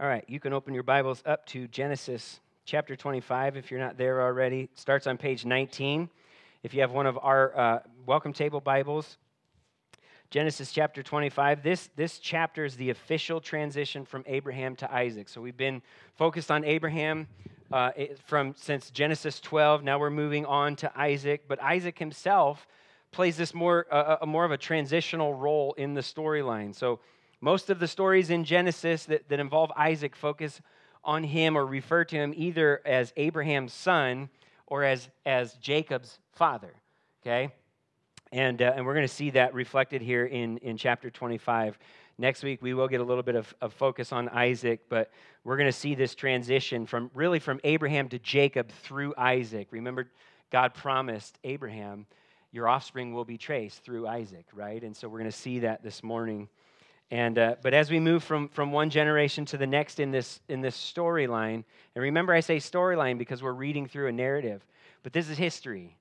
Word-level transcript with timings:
All 0.00 0.06
right, 0.06 0.24
you 0.28 0.40
can 0.40 0.54
open 0.54 0.72
your 0.72 0.82
Bibles 0.82 1.22
up 1.26 1.44
to 1.48 1.68
Genesis 1.68 2.40
chapter 2.64 2.96
25 2.96 3.58
if 3.58 3.70
you're 3.70 3.78
not 3.78 3.98
there 3.98 4.22
already. 4.22 4.60
It 4.60 4.78
starts 4.78 5.06
on 5.06 5.18
page 5.18 5.44
19. 5.44 6.08
If 6.62 6.72
you 6.72 6.80
have 6.80 6.90
one 6.90 7.04
of 7.04 7.18
our 7.20 7.54
uh, 7.54 7.78
welcome 8.06 8.32
table 8.32 8.62
Bibles, 8.62 9.18
Genesis 10.30 10.72
chapter 10.72 11.02
25. 11.02 11.62
This, 11.62 11.90
this 11.96 12.18
chapter 12.18 12.64
is 12.64 12.76
the 12.76 12.88
official 12.88 13.42
transition 13.42 14.06
from 14.06 14.24
Abraham 14.26 14.74
to 14.76 14.90
Isaac. 14.90 15.28
So 15.28 15.42
we've 15.42 15.54
been 15.54 15.82
focused 16.16 16.50
on 16.50 16.64
Abraham 16.64 17.28
uh, 17.70 17.90
from 18.24 18.54
since 18.56 18.90
Genesis 18.90 19.38
12. 19.38 19.84
Now 19.84 19.98
we're 19.98 20.08
moving 20.08 20.46
on 20.46 20.76
to 20.76 20.90
Isaac. 20.98 21.42
But 21.46 21.62
Isaac 21.62 21.98
himself 21.98 22.66
plays 23.12 23.36
this 23.36 23.52
more, 23.52 23.86
uh, 23.90 24.16
a 24.22 24.26
more 24.26 24.46
of 24.46 24.50
a 24.50 24.56
transitional 24.56 25.34
role 25.34 25.74
in 25.74 25.92
the 25.92 26.00
storyline. 26.00 26.74
So 26.74 27.00
most 27.40 27.70
of 27.70 27.78
the 27.78 27.88
stories 27.88 28.30
in 28.30 28.44
Genesis 28.44 29.04
that, 29.06 29.28
that 29.28 29.40
involve 29.40 29.70
Isaac 29.76 30.14
focus 30.14 30.60
on 31.02 31.24
him 31.24 31.56
or 31.56 31.64
refer 31.64 32.04
to 32.04 32.16
him 32.16 32.34
either 32.36 32.80
as 32.84 33.12
Abraham's 33.16 33.72
son 33.72 34.28
or 34.66 34.84
as, 34.84 35.08
as 35.24 35.54
Jacob's 35.54 36.18
father. 36.32 36.74
Okay? 37.22 37.50
And, 38.32 38.62
uh, 38.62 38.72
and 38.76 38.86
we're 38.86 38.94
going 38.94 39.06
to 39.06 39.12
see 39.12 39.30
that 39.30 39.54
reflected 39.54 40.02
here 40.02 40.24
in, 40.24 40.58
in 40.58 40.76
chapter 40.76 41.10
25. 41.10 41.78
Next 42.18 42.42
week, 42.42 42.60
we 42.62 42.74
will 42.74 42.86
get 42.86 43.00
a 43.00 43.04
little 43.04 43.22
bit 43.22 43.34
of, 43.34 43.52
of 43.60 43.72
focus 43.72 44.12
on 44.12 44.28
Isaac, 44.28 44.80
but 44.88 45.10
we're 45.42 45.56
going 45.56 45.68
to 45.68 45.72
see 45.72 45.94
this 45.94 46.14
transition 46.14 46.86
from 46.86 47.10
really 47.14 47.38
from 47.38 47.60
Abraham 47.64 48.08
to 48.10 48.18
Jacob 48.18 48.70
through 48.82 49.14
Isaac. 49.16 49.68
Remember, 49.70 50.06
God 50.50 50.74
promised 50.74 51.38
Abraham, 51.44 52.06
your 52.52 52.68
offspring 52.68 53.14
will 53.14 53.24
be 53.24 53.38
traced 53.38 53.82
through 53.84 54.06
Isaac, 54.06 54.44
right? 54.52 54.82
And 54.82 54.94
so 54.94 55.08
we're 55.08 55.18
going 55.18 55.30
to 55.30 55.36
see 55.36 55.60
that 55.60 55.82
this 55.82 56.02
morning. 56.02 56.48
And, 57.10 57.38
uh, 57.38 57.56
but 57.60 57.74
as 57.74 57.90
we 57.90 57.98
move 57.98 58.22
from, 58.22 58.48
from 58.48 58.70
one 58.70 58.88
generation 58.88 59.44
to 59.46 59.56
the 59.56 59.66
next 59.66 59.98
in 59.98 60.12
this, 60.12 60.40
in 60.48 60.60
this 60.60 60.76
storyline, 60.76 61.64
and 61.94 62.02
remember 62.02 62.32
I 62.32 62.40
say 62.40 62.58
storyline 62.58 63.18
because 63.18 63.42
we're 63.42 63.52
reading 63.52 63.86
through 63.86 64.06
a 64.08 64.12
narrative, 64.12 64.64
but 65.02 65.12
this 65.12 65.28
is 65.28 65.36
history. 65.36 65.96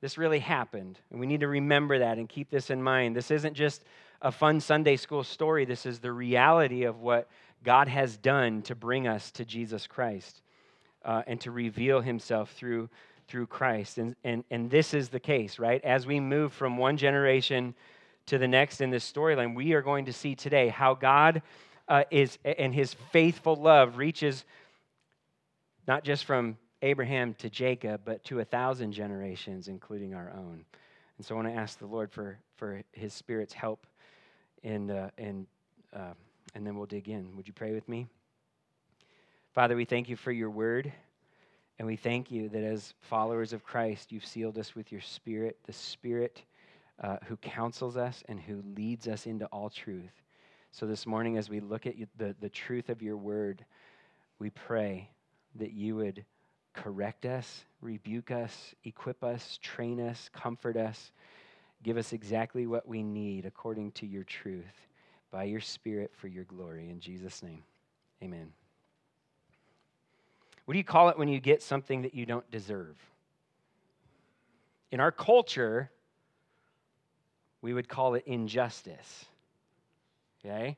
This 0.00 0.16
really 0.16 0.38
happened. 0.38 0.98
And 1.10 1.20
we 1.20 1.26
need 1.26 1.40
to 1.40 1.48
remember 1.48 1.98
that 1.98 2.16
and 2.16 2.28
keep 2.28 2.50
this 2.50 2.70
in 2.70 2.82
mind. 2.82 3.14
This 3.14 3.30
isn't 3.30 3.54
just 3.54 3.84
a 4.22 4.32
fun 4.32 4.58
Sunday 4.60 4.96
school 4.96 5.22
story, 5.22 5.66
this 5.66 5.84
is 5.84 5.98
the 5.98 6.12
reality 6.12 6.84
of 6.84 7.00
what 7.00 7.28
God 7.62 7.88
has 7.88 8.16
done 8.16 8.62
to 8.62 8.74
bring 8.74 9.06
us 9.06 9.30
to 9.32 9.44
Jesus 9.44 9.86
Christ 9.86 10.40
uh, 11.04 11.22
and 11.26 11.38
to 11.42 11.50
reveal 11.50 12.00
himself 12.00 12.52
through, 12.52 12.88
through 13.28 13.46
Christ. 13.48 13.98
And, 13.98 14.16
and, 14.24 14.44
and 14.50 14.70
this 14.70 14.94
is 14.94 15.10
the 15.10 15.20
case, 15.20 15.58
right? 15.58 15.82
As 15.84 16.06
we 16.06 16.20
move 16.20 16.54
from 16.54 16.78
one 16.78 16.96
generation 16.96 17.74
to 18.26 18.38
the 18.38 18.48
next 18.48 18.80
in 18.80 18.90
this 18.90 19.10
storyline, 19.10 19.54
we 19.54 19.72
are 19.72 19.82
going 19.82 20.06
to 20.06 20.12
see 20.12 20.34
today 20.34 20.68
how 20.68 20.94
God 20.94 21.42
uh, 21.88 22.04
is 22.10 22.38
and 22.44 22.74
his 22.74 22.94
faithful 22.94 23.56
love 23.56 23.98
reaches 23.98 24.44
not 25.86 26.04
just 26.04 26.24
from 26.24 26.56
Abraham 26.82 27.34
to 27.34 27.50
Jacob, 27.50 28.02
but 28.04 28.24
to 28.24 28.40
a 28.40 28.44
thousand 28.44 28.92
generations, 28.92 29.68
including 29.68 30.14
our 30.14 30.32
own. 30.34 30.64
And 31.16 31.26
so 31.26 31.34
I 31.34 31.36
want 31.36 31.48
to 31.48 31.54
ask 31.54 31.78
the 31.78 31.86
Lord 31.86 32.10
for, 32.10 32.38
for 32.56 32.82
his 32.92 33.12
Spirit's 33.12 33.52
help, 33.52 33.86
and, 34.62 34.90
uh, 34.90 35.10
and, 35.18 35.46
uh, 35.94 36.14
and 36.54 36.66
then 36.66 36.76
we'll 36.76 36.86
dig 36.86 37.08
in. 37.08 37.36
Would 37.36 37.46
you 37.46 37.52
pray 37.52 37.72
with 37.72 37.88
me? 37.88 38.06
Father, 39.52 39.76
we 39.76 39.84
thank 39.84 40.08
you 40.08 40.16
for 40.16 40.32
your 40.32 40.50
word. 40.50 40.92
And 41.78 41.86
we 41.86 41.96
thank 41.96 42.30
you 42.30 42.48
that 42.50 42.62
as 42.62 42.94
followers 43.00 43.52
of 43.52 43.64
Christ, 43.64 44.12
you've 44.12 44.24
sealed 44.24 44.58
us 44.58 44.76
with 44.76 44.92
your 44.92 45.00
Spirit, 45.00 45.58
the 45.66 45.72
Spirit 45.72 46.42
uh, 47.02 47.16
who 47.26 47.36
counsels 47.36 47.96
us 47.96 48.22
and 48.28 48.38
who 48.38 48.62
leads 48.76 49.08
us 49.08 49.26
into 49.26 49.46
all 49.46 49.70
truth. 49.70 50.12
So 50.70 50.86
this 50.86 51.06
morning, 51.06 51.36
as 51.36 51.48
we 51.48 51.60
look 51.60 51.86
at 51.86 51.94
the, 52.16 52.34
the 52.40 52.48
truth 52.48 52.88
of 52.88 53.02
your 53.02 53.16
word, 53.16 53.64
we 54.38 54.50
pray 54.50 55.10
that 55.56 55.72
you 55.72 55.96
would 55.96 56.24
correct 56.72 57.24
us, 57.24 57.64
rebuke 57.80 58.30
us, 58.30 58.74
equip 58.84 59.22
us, 59.22 59.58
train 59.62 60.00
us, 60.00 60.28
comfort 60.32 60.76
us, 60.76 61.12
give 61.82 61.96
us 61.96 62.12
exactly 62.12 62.66
what 62.66 62.88
we 62.88 63.02
need 63.02 63.46
according 63.46 63.92
to 63.92 64.06
your 64.06 64.24
truth 64.24 64.88
by 65.30 65.44
your 65.44 65.60
Spirit 65.60 66.12
for 66.14 66.28
your 66.28 66.44
glory. 66.44 66.90
In 66.90 67.00
Jesus' 67.00 67.42
name, 67.42 67.62
amen. 68.22 68.52
What 70.64 70.72
do 70.72 70.78
you 70.78 70.84
call 70.84 71.10
it 71.10 71.18
when 71.18 71.28
you 71.28 71.40
get 71.40 71.62
something 71.62 72.02
that 72.02 72.14
you 72.14 72.26
don't 72.26 72.50
deserve? 72.50 72.96
In 74.90 75.00
our 75.00 75.12
culture, 75.12 75.90
we 77.64 77.72
would 77.72 77.88
call 77.88 78.14
it 78.14 78.24
injustice. 78.26 79.24
Okay? 80.44 80.76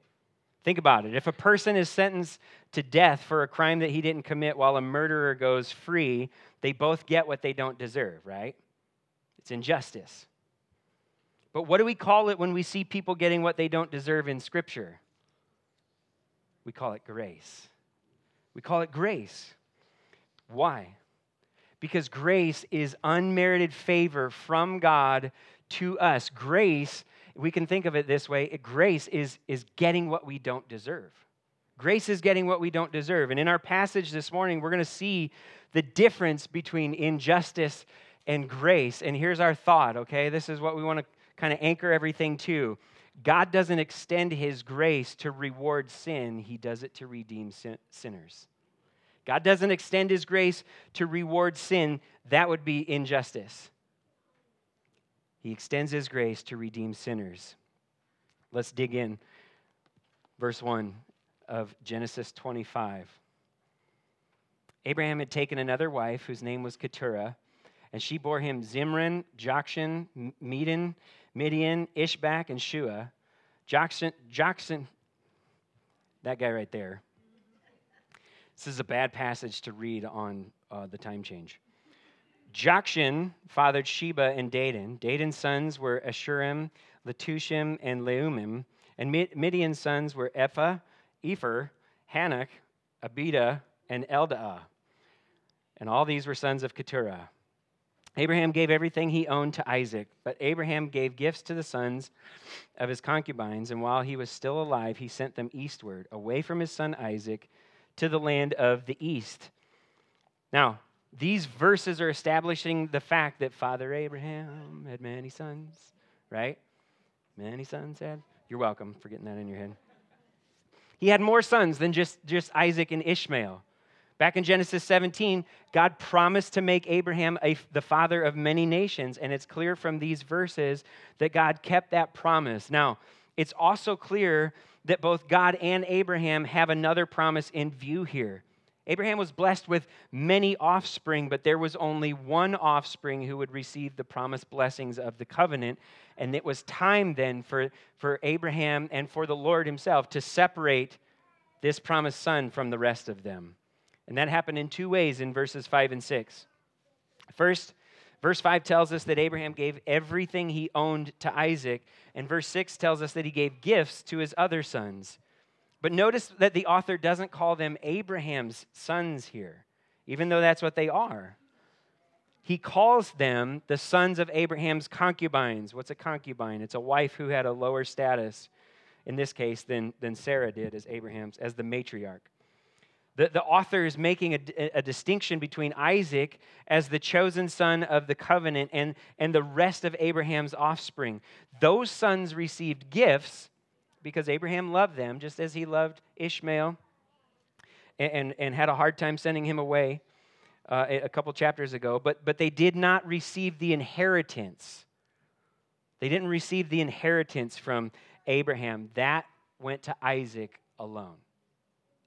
Think 0.62 0.78
about 0.78 1.04
it. 1.04 1.16
If 1.16 1.26
a 1.26 1.32
person 1.32 1.74
is 1.74 1.88
sentenced 1.88 2.38
to 2.72 2.82
death 2.82 3.22
for 3.22 3.42
a 3.42 3.48
crime 3.48 3.80
that 3.80 3.90
he 3.90 4.00
didn't 4.00 4.22
commit 4.22 4.56
while 4.56 4.76
a 4.76 4.80
murderer 4.80 5.34
goes 5.34 5.72
free, 5.72 6.30
they 6.60 6.70
both 6.70 7.04
get 7.04 7.26
what 7.26 7.42
they 7.42 7.52
don't 7.52 7.76
deserve, 7.76 8.24
right? 8.24 8.54
It's 9.38 9.50
injustice. 9.50 10.26
But 11.52 11.64
what 11.64 11.78
do 11.78 11.84
we 11.84 11.96
call 11.96 12.28
it 12.28 12.38
when 12.38 12.52
we 12.52 12.62
see 12.62 12.84
people 12.84 13.16
getting 13.16 13.42
what 13.42 13.56
they 13.56 13.66
don't 13.66 13.90
deserve 13.90 14.28
in 14.28 14.38
Scripture? 14.38 15.00
We 16.64 16.70
call 16.70 16.92
it 16.92 17.02
grace. 17.04 17.68
We 18.54 18.60
call 18.60 18.82
it 18.82 18.92
grace. 18.92 19.54
Why? 20.46 20.94
Because 21.80 22.08
grace 22.08 22.64
is 22.70 22.94
unmerited 23.02 23.74
favor 23.74 24.30
from 24.30 24.78
God 24.78 25.32
to 25.70 25.98
us. 25.98 26.30
Grace, 26.30 27.04
we 27.34 27.50
can 27.50 27.66
think 27.66 27.84
of 27.84 27.96
it 27.96 28.06
this 28.06 28.28
way 28.28 28.48
grace 28.62 29.08
is, 29.08 29.38
is 29.48 29.64
getting 29.76 30.08
what 30.08 30.26
we 30.26 30.38
don't 30.38 30.66
deserve. 30.68 31.12
Grace 31.78 32.08
is 32.08 32.20
getting 32.20 32.46
what 32.46 32.60
we 32.60 32.70
don't 32.70 32.90
deserve. 32.90 33.30
And 33.30 33.38
in 33.38 33.48
our 33.48 33.58
passage 33.58 34.10
this 34.10 34.32
morning, 34.32 34.60
we're 34.60 34.70
going 34.70 34.78
to 34.78 34.84
see 34.84 35.30
the 35.72 35.82
difference 35.82 36.46
between 36.46 36.94
injustice 36.94 37.84
and 38.26 38.48
grace. 38.48 39.02
And 39.02 39.14
here's 39.14 39.40
our 39.40 39.54
thought, 39.54 39.96
okay? 39.96 40.30
This 40.30 40.48
is 40.48 40.58
what 40.58 40.74
we 40.74 40.82
want 40.82 41.00
to 41.00 41.04
kind 41.36 41.52
of 41.52 41.58
anchor 41.60 41.92
everything 41.92 42.38
to. 42.38 42.78
God 43.22 43.50
doesn't 43.50 43.78
extend 43.78 44.32
his 44.32 44.62
grace 44.62 45.14
to 45.16 45.30
reward 45.30 45.90
sin, 45.90 46.38
he 46.38 46.56
does 46.56 46.82
it 46.82 46.94
to 46.94 47.06
redeem 47.06 47.50
sin- 47.50 47.78
sinners. 47.90 48.46
God 49.24 49.42
doesn't 49.42 49.70
extend 49.70 50.10
his 50.10 50.24
grace 50.24 50.64
to 50.94 51.06
reward 51.06 51.56
sin, 51.56 52.00
that 52.30 52.48
would 52.48 52.64
be 52.64 52.88
injustice. 52.88 53.70
He 55.46 55.52
extends 55.52 55.92
his 55.92 56.08
grace 56.08 56.42
to 56.42 56.56
redeem 56.56 56.92
sinners. 56.92 57.54
Let's 58.50 58.72
dig 58.72 58.96
in. 58.96 59.16
Verse 60.40 60.60
1 60.60 60.92
of 61.48 61.72
Genesis 61.84 62.32
25. 62.32 63.08
Abraham 64.86 65.20
had 65.20 65.30
taken 65.30 65.58
another 65.58 65.88
wife 65.88 66.24
whose 66.24 66.42
name 66.42 66.64
was 66.64 66.76
Keturah, 66.76 67.36
and 67.92 68.02
she 68.02 68.18
bore 68.18 68.40
him 68.40 68.64
Zimran, 68.64 69.22
Jokshan, 69.38 70.32
Medan, 70.40 70.96
Midian, 71.32 71.86
Ishbak, 71.94 72.50
and 72.50 72.60
Shua. 72.60 73.12
Jokshan, 73.68 74.10
Jokshan, 74.28 74.88
that 76.24 76.40
guy 76.40 76.50
right 76.50 76.72
there. 76.72 77.02
This 78.56 78.66
is 78.66 78.80
a 78.80 78.84
bad 78.84 79.12
passage 79.12 79.60
to 79.60 79.72
read 79.72 80.04
on 80.04 80.50
uh, 80.72 80.86
the 80.86 80.98
time 80.98 81.22
change. 81.22 81.60
Jokshan 82.56 83.32
fathered 83.48 83.86
Sheba 83.86 84.32
and 84.34 84.50
Dedan. 84.50 84.98
Dedan's 84.98 85.36
sons 85.36 85.78
were 85.78 86.02
Asshurim, 86.06 86.70
Letushim, 87.06 87.78
and 87.82 88.00
Leummim. 88.00 88.64
And 88.96 89.12
Midian's 89.12 89.78
sons 89.78 90.14
were 90.14 90.32
Ephah, 90.34 90.78
Epher, 91.22 91.68
Hanoch, 92.14 92.48
Abida, 93.04 93.60
and 93.90 94.06
Eldaah. 94.08 94.60
And 95.76 95.90
all 95.90 96.06
these 96.06 96.26
were 96.26 96.34
sons 96.34 96.62
of 96.62 96.74
Keturah. 96.74 97.28
Abraham 98.16 98.52
gave 98.52 98.70
everything 98.70 99.10
he 99.10 99.28
owned 99.28 99.52
to 99.54 99.70
Isaac, 99.70 100.08
but 100.24 100.38
Abraham 100.40 100.88
gave 100.88 101.16
gifts 101.16 101.42
to 101.42 101.54
the 101.54 101.62
sons 101.62 102.10
of 102.78 102.88
his 102.88 103.02
concubines, 103.02 103.70
and 103.70 103.82
while 103.82 104.00
he 104.00 104.16
was 104.16 104.30
still 104.30 104.62
alive, 104.62 104.96
he 104.96 105.08
sent 105.08 105.34
them 105.34 105.50
eastward, 105.52 106.08
away 106.10 106.40
from 106.40 106.60
his 106.60 106.70
son 106.70 106.94
Isaac, 106.94 107.50
to 107.96 108.08
the 108.08 108.18
land 108.18 108.54
of 108.54 108.86
the 108.86 108.96
east. 108.98 109.50
Now, 110.50 110.78
these 111.18 111.46
verses 111.46 112.00
are 112.00 112.08
establishing 112.10 112.88
the 112.88 113.00
fact 113.00 113.40
that 113.40 113.52
Father 113.52 113.94
Abraham 113.94 114.86
had 114.88 115.00
many 115.00 115.28
sons, 115.28 115.74
right? 116.30 116.58
Many 117.36 117.64
sons 117.64 117.98
had. 117.98 118.22
You're 118.48 118.58
welcome 118.58 118.94
for 119.00 119.08
getting 119.08 119.24
that 119.24 119.38
in 119.38 119.48
your 119.48 119.58
head. 119.58 119.76
He 120.98 121.08
had 121.08 121.20
more 121.20 121.42
sons 121.42 121.78
than 121.78 121.92
just, 121.92 122.18
just 122.24 122.50
Isaac 122.54 122.90
and 122.90 123.02
Ishmael. 123.04 123.62
Back 124.18 124.36
in 124.36 124.44
Genesis 124.44 124.82
17, 124.84 125.44
God 125.72 125.98
promised 125.98 126.54
to 126.54 126.62
make 126.62 126.86
Abraham 126.88 127.38
a, 127.42 127.56
the 127.72 127.82
father 127.82 128.22
of 128.22 128.34
many 128.34 128.64
nations, 128.64 129.18
and 129.18 129.30
it's 129.30 129.44
clear 129.44 129.76
from 129.76 129.98
these 129.98 130.22
verses 130.22 130.84
that 131.18 131.32
God 131.32 131.60
kept 131.60 131.90
that 131.90 132.14
promise. 132.14 132.70
Now, 132.70 132.98
it's 133.36 133.52
also 133.58 133.94
clear 133.94 134.54
that 134.86 135.02
both 135.02 135.28
God 135.28 135.56
and 135.56 135.84
Abraham 135.86 136.44
have 136.44 136.70
another 136.70 137.04
promise 137.04 137.50
in 137.50 137.70
view 137.70 138.04
here. 138.04 138.42
Abraham 138.86 139.18
was 139.18 139.32
blessed 139.32 139.68
with 139.68 139.86
many 140.12 140.56
offspring, 140.58 141.28
but 141.28 141.42
there 141.42 141.58
was 141.58 141.74
only 141.76 142.12
one 142.12 142.54
offspring 142.54 143.26
who 143.26 143.36
would 143.36 143.50
receive 143.50 143.96
the 143.96 144.04
promised 144.04 144.48
blessings 144.48 144.98
of 144.98 145.18
the 145.18 145.24
covenant. 145.24 145.78
And 146.16 146.36
it 146.36 146.44
was 146.44 146.62
time 146.62 147.14
then 147.14 147.42
for, 147.42 147.72
for 147.98 148.20
Abraham 148.22 148.88
and 148.92 149.10
for 149.10 149.26
the 149.26 149.34
Lord 149.34 149.66
himself 149.66 150.08
to 150.10 150.20
separate 150.20 150.98
this 151.62 151.80
promised 151.80 152.20
son 152.20 152.50
from 152.50 152.70
the 152.70 152.78
rest 152.78 153.08
of 153.08 153.24
them. 153.24 153.56
And 154.06 154.16
that 154.18 154.28
happened 154.28 154.58
in 154.58 154.68
two 154.68 154.88
ways 154.88 155.20
in 155.20 155.32
verses 155.32 155.66
5 155.66 155.90
and 155.90 156.04
6. 156.04 156.46
First, 157.34 157.74
verse 158.22 158.40
5 158.40 158.62
tells 158.62 158.92
us 158.92 159.02
that 159.04 159.18
Abraham 159.18 159.52
gave 159.52 159.80
everything 159.84 160.48
he 160.48 160.70
owned 160.76 161.12
to 161.20 161.36
Isaac, 161.36 161.84
and 162.14 162.28
verse 162.28 162.46
6 162.46 162.76
tells 162.76 163.02
us 163.02 163.12
that 163.14 163.24
he 163.24 163.32
gave 163.32 163.60
gifts 163.60 164.04
to 164.04 164.18
his 164.18 164.32
other 164.38 164.62
sons. 164.62 165.18
But 165.86 165.92
notice 165.92 166.32
that 166.40 166.52
the 166.52 166.66
author 166.66 166.98
doesn't 166.98 167.30
call 167.30 167.54
them 167.54 167.76
Abraham's 167.80 168.66
sons 168.72 169.26
here, 169.26 169.66
even 170.08 170.28
though 170.28 170.40
that's 170.40 170.60
what 170.60 170.74
they 170.74 170.88
are. 170.88 171.36
He 172.42 172.58
calls 172.58 173.12
them 173.12 173.62
the 173.68 173.78
sons 173.78 174.18
of 174.18 174.28
Abraham's 174.34 174.88
concubines. 174.88 175.74
What's 175.74 175.92
a 175.92 175.94
concubine? 175.94 176.60
It's 176.60 176.74
a 176.74 176.80
wife 176.80 177.14
who 177.14 177.28
had 177.28 177.46
a 177.46 177.52
lower 177.52 177.84
status, 177.84 178.48
in 179.04 179.14
this 179.14 179.32
case, 179.32 179.62
than, 179.62 179.92
than 180.00 180.16
Sarah 180.16 180.50
did 180.50 180.74
as 180.74 180.88
Abraham's, 180.90 181.38
as 181.38 181.54
the 181.54 181.62
matriarch. 181.62 182.32
The, 183.14 183.30
the 183.32 183.44
author 183.44 183.86
is 183.86 183.96
making 183.96 184.34
a, 184.34 184.70
a, 184.74 184.82
distinction 184.82 185.38
between 185.38 185.72
Isaac 185.74 186.40
as 186.66 186.88
the 186.88 186.98
chosen 186.98 187.48
son 187.48 187.84
of 187.84 188.08
the 188.08 188.16
covenant 188.16 188.70
and, 188.72 188.96
and 189.20 189.32
the 189.32 189.44
rest 189.44 189.84
of 189.84 189.94
Abraham's 190.00 190.52
offspring. 190.52 191.20
Those 191.60 191.92
sons 191.92 192.34
received 192.34 192.90
gifts 192.90 193.50
because 194.06 194.28
Abraham 194.28 194.70
loved 194.70 194.94
them, 194.94 195.18
just 195.18 195.40
as 195.40 195.52
he 195.52 195.64
loved 195.64 196.00
Ishmael 196.14 196.76
and, 197.98 198.12
and, 198.12 198.34
and 198.38 198.54
had 198.54 198.68
a 198.68 198.74
hard 198.76 198.96
time 198.96 199.18
sending 199.18 199.44
him 199.44 199.58
away 199.58 200.00
uh, 200.68 200.86
a 200.88 201.08
couple 201.08 201.32
chapters 201.32 201.72
ago. 201.72 201.98
But, 201.98 202.24
but 202.24 202.38
they 202.38 202.48
did 202.48 202.76
not 202.76 203.04
receive 203.04 203.58
the 203.58 203.72
inheritance. 203.72 204.84
They 205.98 206.08
didn't 206.08 206.28
receive 206.28 206.68
the 206.68 206.80
inheritance 206.80 207.56
from 207.58 207.90
Abraham. 208.28 208.90
That 208.94 209.24
went 209.58 209.82
to 209.82 209.96
Isaac 210.00 210.60
alone. 210.78 211.16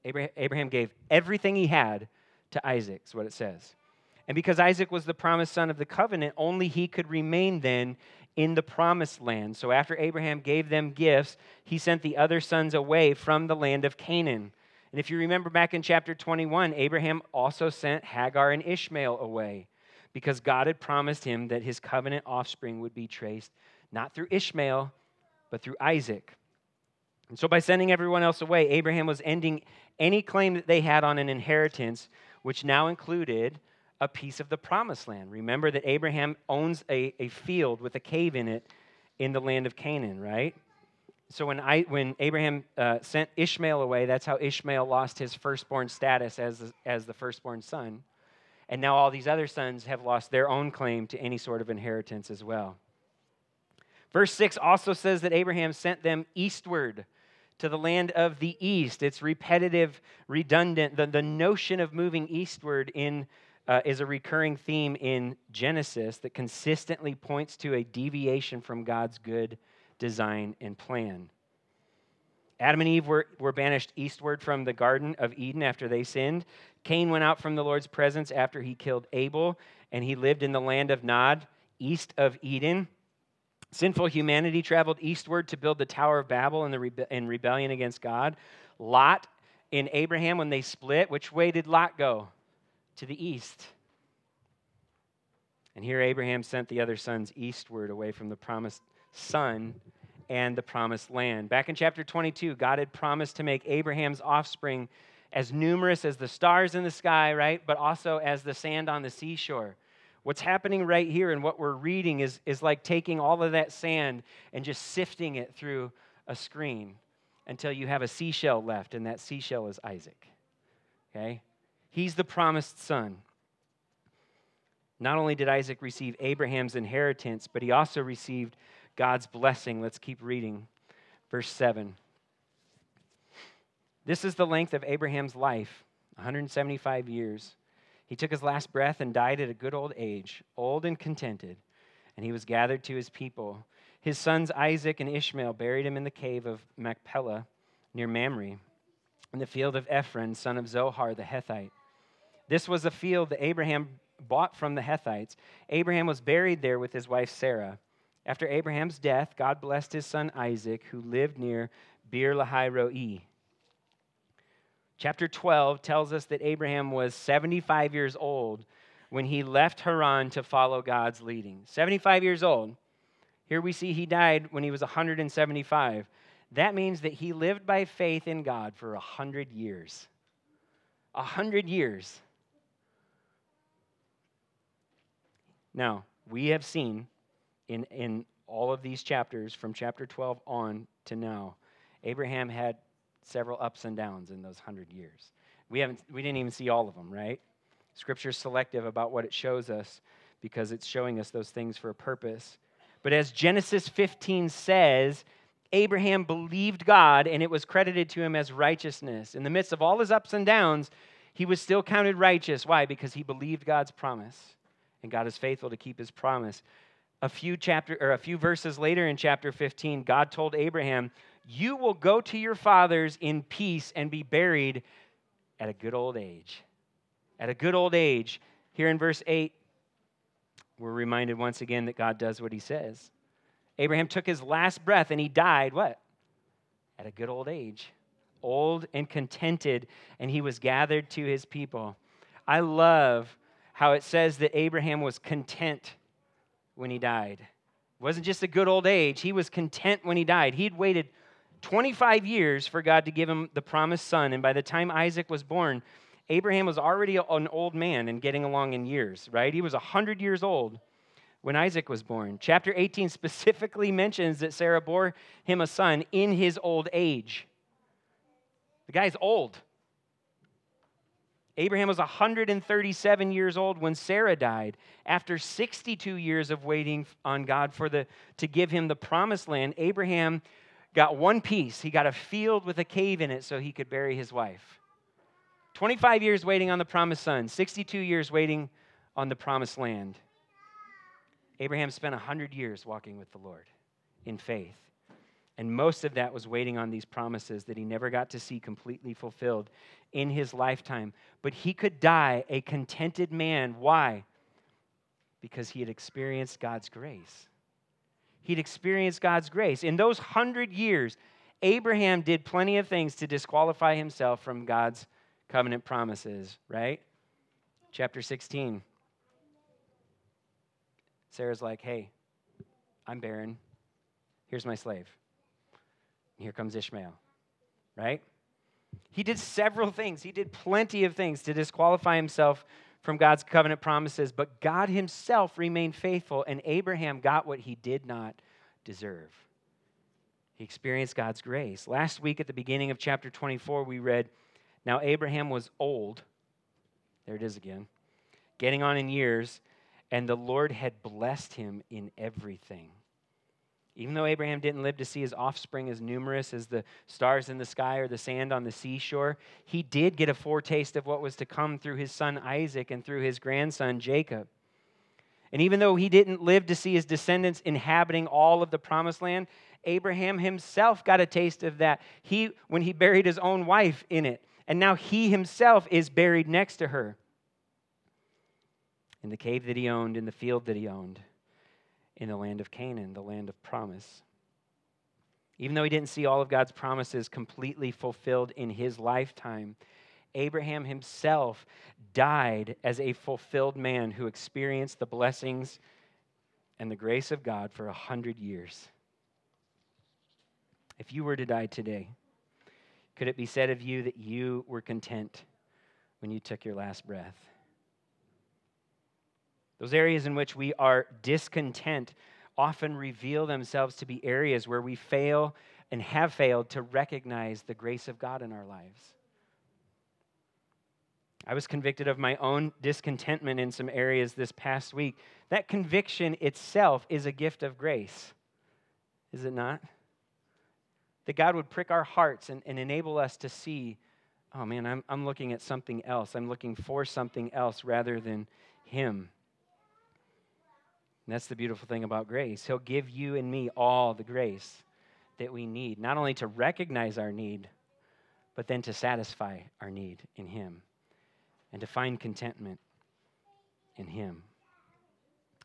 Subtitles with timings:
[0.05, 2.07] Abraham gave everything he had
[2.51, 3.75] to Isaac, is what it says.
[4.29, 7.97] And because Isaac was the promised son of the covenant, only he could remain then
[8.35, 9.57] in the promised land.
[9.57, 13.85] So after Abraham gave them gifts, he sent the other sons away from the land
[13.85, 14.51] of Canaan.
[14.91, 19.67] And if you remember back in chapter 21, Abraham also sent Hagar and Ishmael away
[20.13, 23.51] because God had promised him that his covenant offspring would be traced
[23.91, 24.91] not through Ishmael,
[25.51, 26.35] but through Isaac.
[27.29, 29.61] And so, by sending everyone else away, Abraham was ending
[29.99, 32.09] any claim that they had on an inheritance,
[32.41, 33.59] which now included
[34.01, 35.31] a piece of the promised land.
[35.31, 38.65] Remember that Abraham owns a, a field with a cave in it
[39.17, 40.55] in the land of Canaan, right?
[41.31, 45.87] So, when, I, when Abraham uh, sent Ishmael away, that's how Ishmael lost his firstborn
[45.87, 48.03] status as the, as the firstborn son.
[48.67, 51.69] And now all these other sons have lost their own claim to any sort of
[51.69, 52.77] inheritance as well.
[54.11, 57.05] Verse 6 also says that Abraham sent them eastward
[57.59, 59.03] to the land of the east.
[59.03, 60.95] It's repetitive, redundant.
[60.95, 63.27] The, the notion of moving eastward in,
[63.69, 69.19] uh, is a recurring theme in Genesis that consistently points to a deviation from God's
[69.19, 69.59] good
[69.99, 71.29] design and plan.
[72.59, 76.45] Adam and Eve were, were banished eastward from the Garden of Eden after they sinned.
[76.83, 79.57] Cain went out from the Lord's presence after he killed Abel,
[79.91, 81.45] and he lived in the land of Nod,
[81.77, 82.87] east of Eden.
[83.71, 87.69] Sinful humanity traveled eastward to build the Tower of Babel in, the rebe- in rebellion
[87.69, 88.35] against God.
[88.79, 89.27] Lot
[89.71, 92.29] in Abraham, when they split, which way did Lot go?
[92.99, 93.65] To the east.
[95.73, 98.81] And here Abraham sent the other sons eastward away from the promised
[99.13, 99.73] son
[100.29, 101.47] and the promised land.
[101.47, 104.89] Back in chapter 22, God had promised to make Abraham's offspring
[105.31, 107.61] as numerous as the stars in the sky, right?
[107.65, 109.77] But also as the sand on the seashore.
[110.23, 113.71] What's happening right here and what we're reading is, is like taking all of that
[113.71, 115.93] sand and just sifting it through
[116.27, 116.95] a screen
[117.47, 120.27] until you have a seashell left, and that seashell is Isaac.
[121.15, 121.41] Okay?
[121.91, 123.17] He's the promised son.
[124.99, 128.57] Not only did Isaac receive Abraham's inheritance, but he also received
[128.95, 129.81] God's blessing.
[129.81, 130.67] Let's keep reading.
[131.31, 131.95] Verse 7.
[134.05, 135.83] This is the length of Abraham's life
[136.15, 137.55] 175 years.
[138.07, 141.57] He took his last breath and died at a good old age, old and contented,
[142.17, 143.65] and he was gathered to his people.
[144.01, 147.45] His sons Isaac and Ishmael buried him in the cave of Machpelah
[147.93, 148.57] near Mamre,
[149.31, 151.71] in the field of Ephron, son of Zohar the Hethite.
[152.49, 153.87] This was a field that Abraham
[154.27, 155.35] bought from the Hethites.
[155.69, 157.79] Abraham was buried there with his wife Sarah.
[158.25, 161.69] After Abraham's death, God blessed his son Isaac, who lived near
[162.09, 163.21] Beer Lahai Roi.
[164.97, 168.65] Chapter 12 tells us that Abraham was 75 years old
[169.09, 171.61] when he left Haran to follow God's leading.
[171.65, 172.75] 75 years old.
[173.45, 176.05] Here we see he died when he was 175.
[176.51, 180.07] That means that he lived by faith in God for 100 years.
[181.13, 182.21] 100 years.
[185.79, 187.07] Now, we have seen
[187.69, 191.55] in, in all of these chapters, from chapter 12 on to now,
[192.03, 192.75] Abraham had
[193.23, 195.31] several ups and downs in those hundred years.
[195.69, 197.39] We, haven't, we didn't even see all of them, right?
[197.93, 200.01] Scripture's selective about what it shows us
[200.41, 202.57] because it's showing us those things for a purpose.
[203.01, 205.23] But as Genesis 15 says,
[205.71, 209.33] Abraham believed God and it was credited to him as righteousness.
[209.33, 210.91] In the midst of all his ups and downs,
[211.31, 212.65] he was still counted righteous.
[212.65, 212.85] Why?
[212.85, 214.55] Because he believed God's promise.
[215.03, 216.61] And God is faithful to keep his promise.
[217.21, 221.11] A few chapter or a few verses later in chapter 15, God told Abraham,
[221.47, 224.83] you will go to your fathers in peace and be buried
[225.59, 226.61] at a good old age.
[227.39, 228.39] At a good old age.
[228.73, 229.51] Here in verse 8,
[230.77, 233.11] we're reminded once again that God does what he says.
[233.77, 235.99] Abraham took his last breath and he died, what?
[236.97, 237.91] At a good old age.
[238.41, 239.87] old and contented,
[240.19, 241.97] and he was gathered to his people.
[242.47, 243.35] I love
[243.79, 245.93] how it says that Abraham was content
[246.75, 247.39] when he died.
[247.39, 250.53] It wasn't just a good old age, he was content when he died.
[250.53, 251.07] He'd waited
[251.61, 255.29] 25 years for God to give him the promised son, and by the time Isaac
[255.29, 255.81] was born,
[256.27, 259.53] Abraham was already an old man and getting along in years, right?
[259.53, 260.77] He was 100 years old
[261.41, 262.37] when Isaac was born.
[262.41, 267.47] Chapter 18 specifically mentions that Sarah bore him a son in his old age.
[268.87, 269.57] The guy's old.
[271.59, 274.77] Abraham was 137 years old when Sarah died.
[275.05, 279.73] After 62 years of waiting on God for the, to give him the promised land,
[279.77, 280.41] Abraham
[280.95, 281.81] got one piece.
[281.81, 284.79] He got a field with a cave in it so he could bury his wife.
[285.73, 288.69] 25 years waiting on the promised son, 62 years waiting
[289.17, 290.17] on the promised land.
[291.59, 293.65] Abraham spent 100 years walking with the Lord
[294.25, 294.77] in faith.
[295.59, 298.61] And most of that was waiting on these promises that he never got to see
[298.61, 299.69] completely fulfilled
[300.13, 301.11] in his lifetime.
[301.41, 303.75] But he could die a contented man.
[303.77, 304.23] Why?
[305.41, 307.49] Because he had experienced God's grace.
[308.41, 309.83] He'd experienced God's grace.
[309.83, 311.17] In those hundred years,
[311.61, 315.07] Abraham did plenty of things to disqualify himself from God's
[315.49, 317.01] covenant promises, right?
[317.91, 318.81] Chapter 16.
[321.31, 322.11] Sarah's like, hey,
[323.05, 323.57] I'm barren.
[324.47, 325.13] Here's my slave.
[326.39, 327.13] Here comes Ishmael,
[327.95, 328.21] right?
[329.11, 330.23] He did several things.
[330.23, 332.65] He did plenty of things to disqualify himself
[333.01, 338.05] from God's covenant promises, but God himself remained faithful, and Abraham got what he did
[338.05, 338.35] not
[338.83, 339.29] deserve.
[340.57, 341.87] He experienced God's grace.
[341.87, 344.29] Last week at the beginning of chapter 24, we read,
[344.85, 346.23] now, Abraham was old.
[347.25, 347.87] There it is again.
[348.57, 349.61] Getting on in years,
[350.09, 352.89] and the Lord had blessed him in everything.
[353.95, 357.57] Even though Abraham didn't live to see his offspring as numerous as the stars in
[357.57, 361.21] the sky or the sand on the seashore, he did get a foretaste of what
[361.21, 364.47] was to come through his son Isaac and through his grandson Jacob.
[365.51, 369.21] And even though he didn't live to see his descendants inhabiting all of the promised
[369.21, 369.47] land,
[369.83, 372.01] Abraham himself got a taste of that.
[372.21, 376.47] He when he buried his own wife in it and now he himself is buried
[376.47, 377.17] next to her
[379.23, 381.19] in the cave that he owned, in the field that he owned,
[382.19, 384.21] in the land of Canaan, the land of promise.
[385.57, 389.75] Even though he didn't see all of God's promises completely fulfilled in his lifetime,
[390.35, 391.65] Abraham himself
[392.13, 395.79] died as a fulfilled man who experienced the blessings
[396.79, 398.87] and the grace of God for a hundred years.
[400.97, 402.09] If you were to die today,
[403.15, 405.43] could it be said of you that you were content
[406.19, 407.48] when you took your last breath?
[409.79, 412.13] Those areas in which we are discontent
[412.57, 415.55] often reveal themselves to be areas where we fail
[415.91, 419.01] and have failed to recognize the grace of God in our lives.
[421.47, 425.17] I was convicted of my own discontentment in some areas this past week.
[425.49, 428.33] That conviction itself is a gift of grace,
[429.31, 429.81] is it not?
[431.29, 433.99] that God would prick our hearts and, and enable us to see,
[434.55, 436.33] oh man, I'm, I'm looking at something else.
[436.33, 438.47] I'm looking for something else rather than
[438.83, 439.29] Him.
[441.29, 442.65] And that's the beautiful thing about grace.
[442.65, 444.81] He'll give you and me all the grace
[445.37, 447.69] that we need, not only to recognize our need,
[448.55, 450.81] but then to satisfy our need in Him
[451.71, 452.79] and to find contentment
[453.97, 454.41] in Him.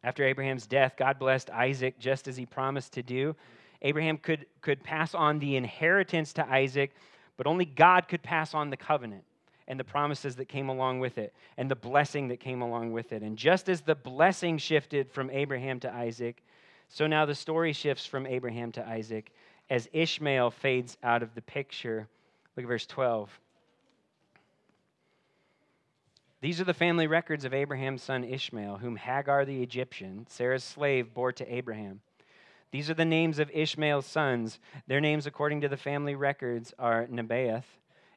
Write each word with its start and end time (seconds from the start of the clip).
After 0.03 0.23
Abraham's 0.23 0.67
death, 0.67 0.97
God 0.99 1.19
blessed 1.19 1.49
Isaac 1.49 1.99
just 1.99 2.29
as 2.29 2.37
He 2.37 2.45
promised 2.45 2.93
to 2.93 3.03
do. 3.03 3.35
Abraham 3.81 4.19
could, 4.19 4.45
could 4.61 4.85
pass 4.85 5.15
on 5.15 5.39
the 5.39 5.57
inheritance 5.57 6.35
to 6.35 6.47
Isaac, 6.47 6.91
but 7.39 7.47
only 7.47 7.65
God 7.65 8.07
could 8.07 8.23
pass 8.23 8.53
on 8.53 8.69
the 8.69 8.77
covenant 8.77 9.25
and 9.69 9.79
the 9.79 9.85
promises 9.85 10.37
that 10.37 10.49
came 10.49 10.69
along 10.69 11.01
with 11.01 11.19
it 11.19 11.35
and 11.57 11.71
the 11.71 11.77
blessing 11.77 12.29
that 12.29 12.41
came 12.41 12.63
along 12.63 12.93
with 12.93 13.13
it. 13.13 13.23
And 13.23 13.37
just 13.37 13.69
as 13.69 13.81
the 13.81 13.95
blessing 13.95 14.59
shifted 14.59 15.11
from 15.11 15.31
Abraham 15.31 15.81
to 15.81 15.95
Isaac, 15.95 16.43
so 16.89 17.07
now 17.07 17.25
the 17.25 17.35
story 17.35 17.73
shifts 17.73 18.07
from 18.07 18.27
Abraham 18.27 18.73
to 18.73 18.87
Isaac 18.87 19.33
as 19.71 19.89
Ishmael 19.93 20.51
fades 20.51 20.97
out 21.03 21.23
of 21.23 21.35
the 21.35 21.43
picture. 21.43 22.09
Look 22.57 22.65
at 22.65 22.69
verse 22.69 22.87
12. 22.87 23.41
These 26.41 26.61
are 26.61 26.65
the 26.65 26.75
family 26.75 27.07
records 27.07 27.47
of 27.47 27.55
Abraham's 27.55 28.03
son 28.03 28.23
Ishmael, 28.23 28.77
whom 28.77 28.97
Hagar 28.97 29.47
the 29.47 29.63
Egyptian, 29.63 30.27
Sarah's 30.29 30.63
slave, 30.63 31.15
bore 31.15 31.33
to 31.33 31.55
Abraham. 31.55 32.01
These 32.71 32.91
are 32.91 32.95
the 32.95 33.05
names 33.07 33.39
of 33.39 33.51
Ishmael's 33.55 34.05
sons. 34.05 34.59
Their 34.87 35.01
names, 35.01 35.27
according 35.27 35.63
to 35.63 35.69
the 35.69 35.79
family 35.79 36.15
records, 36.15 36.75
are 36.79 37.07
Nebaioth, 37.07 37.65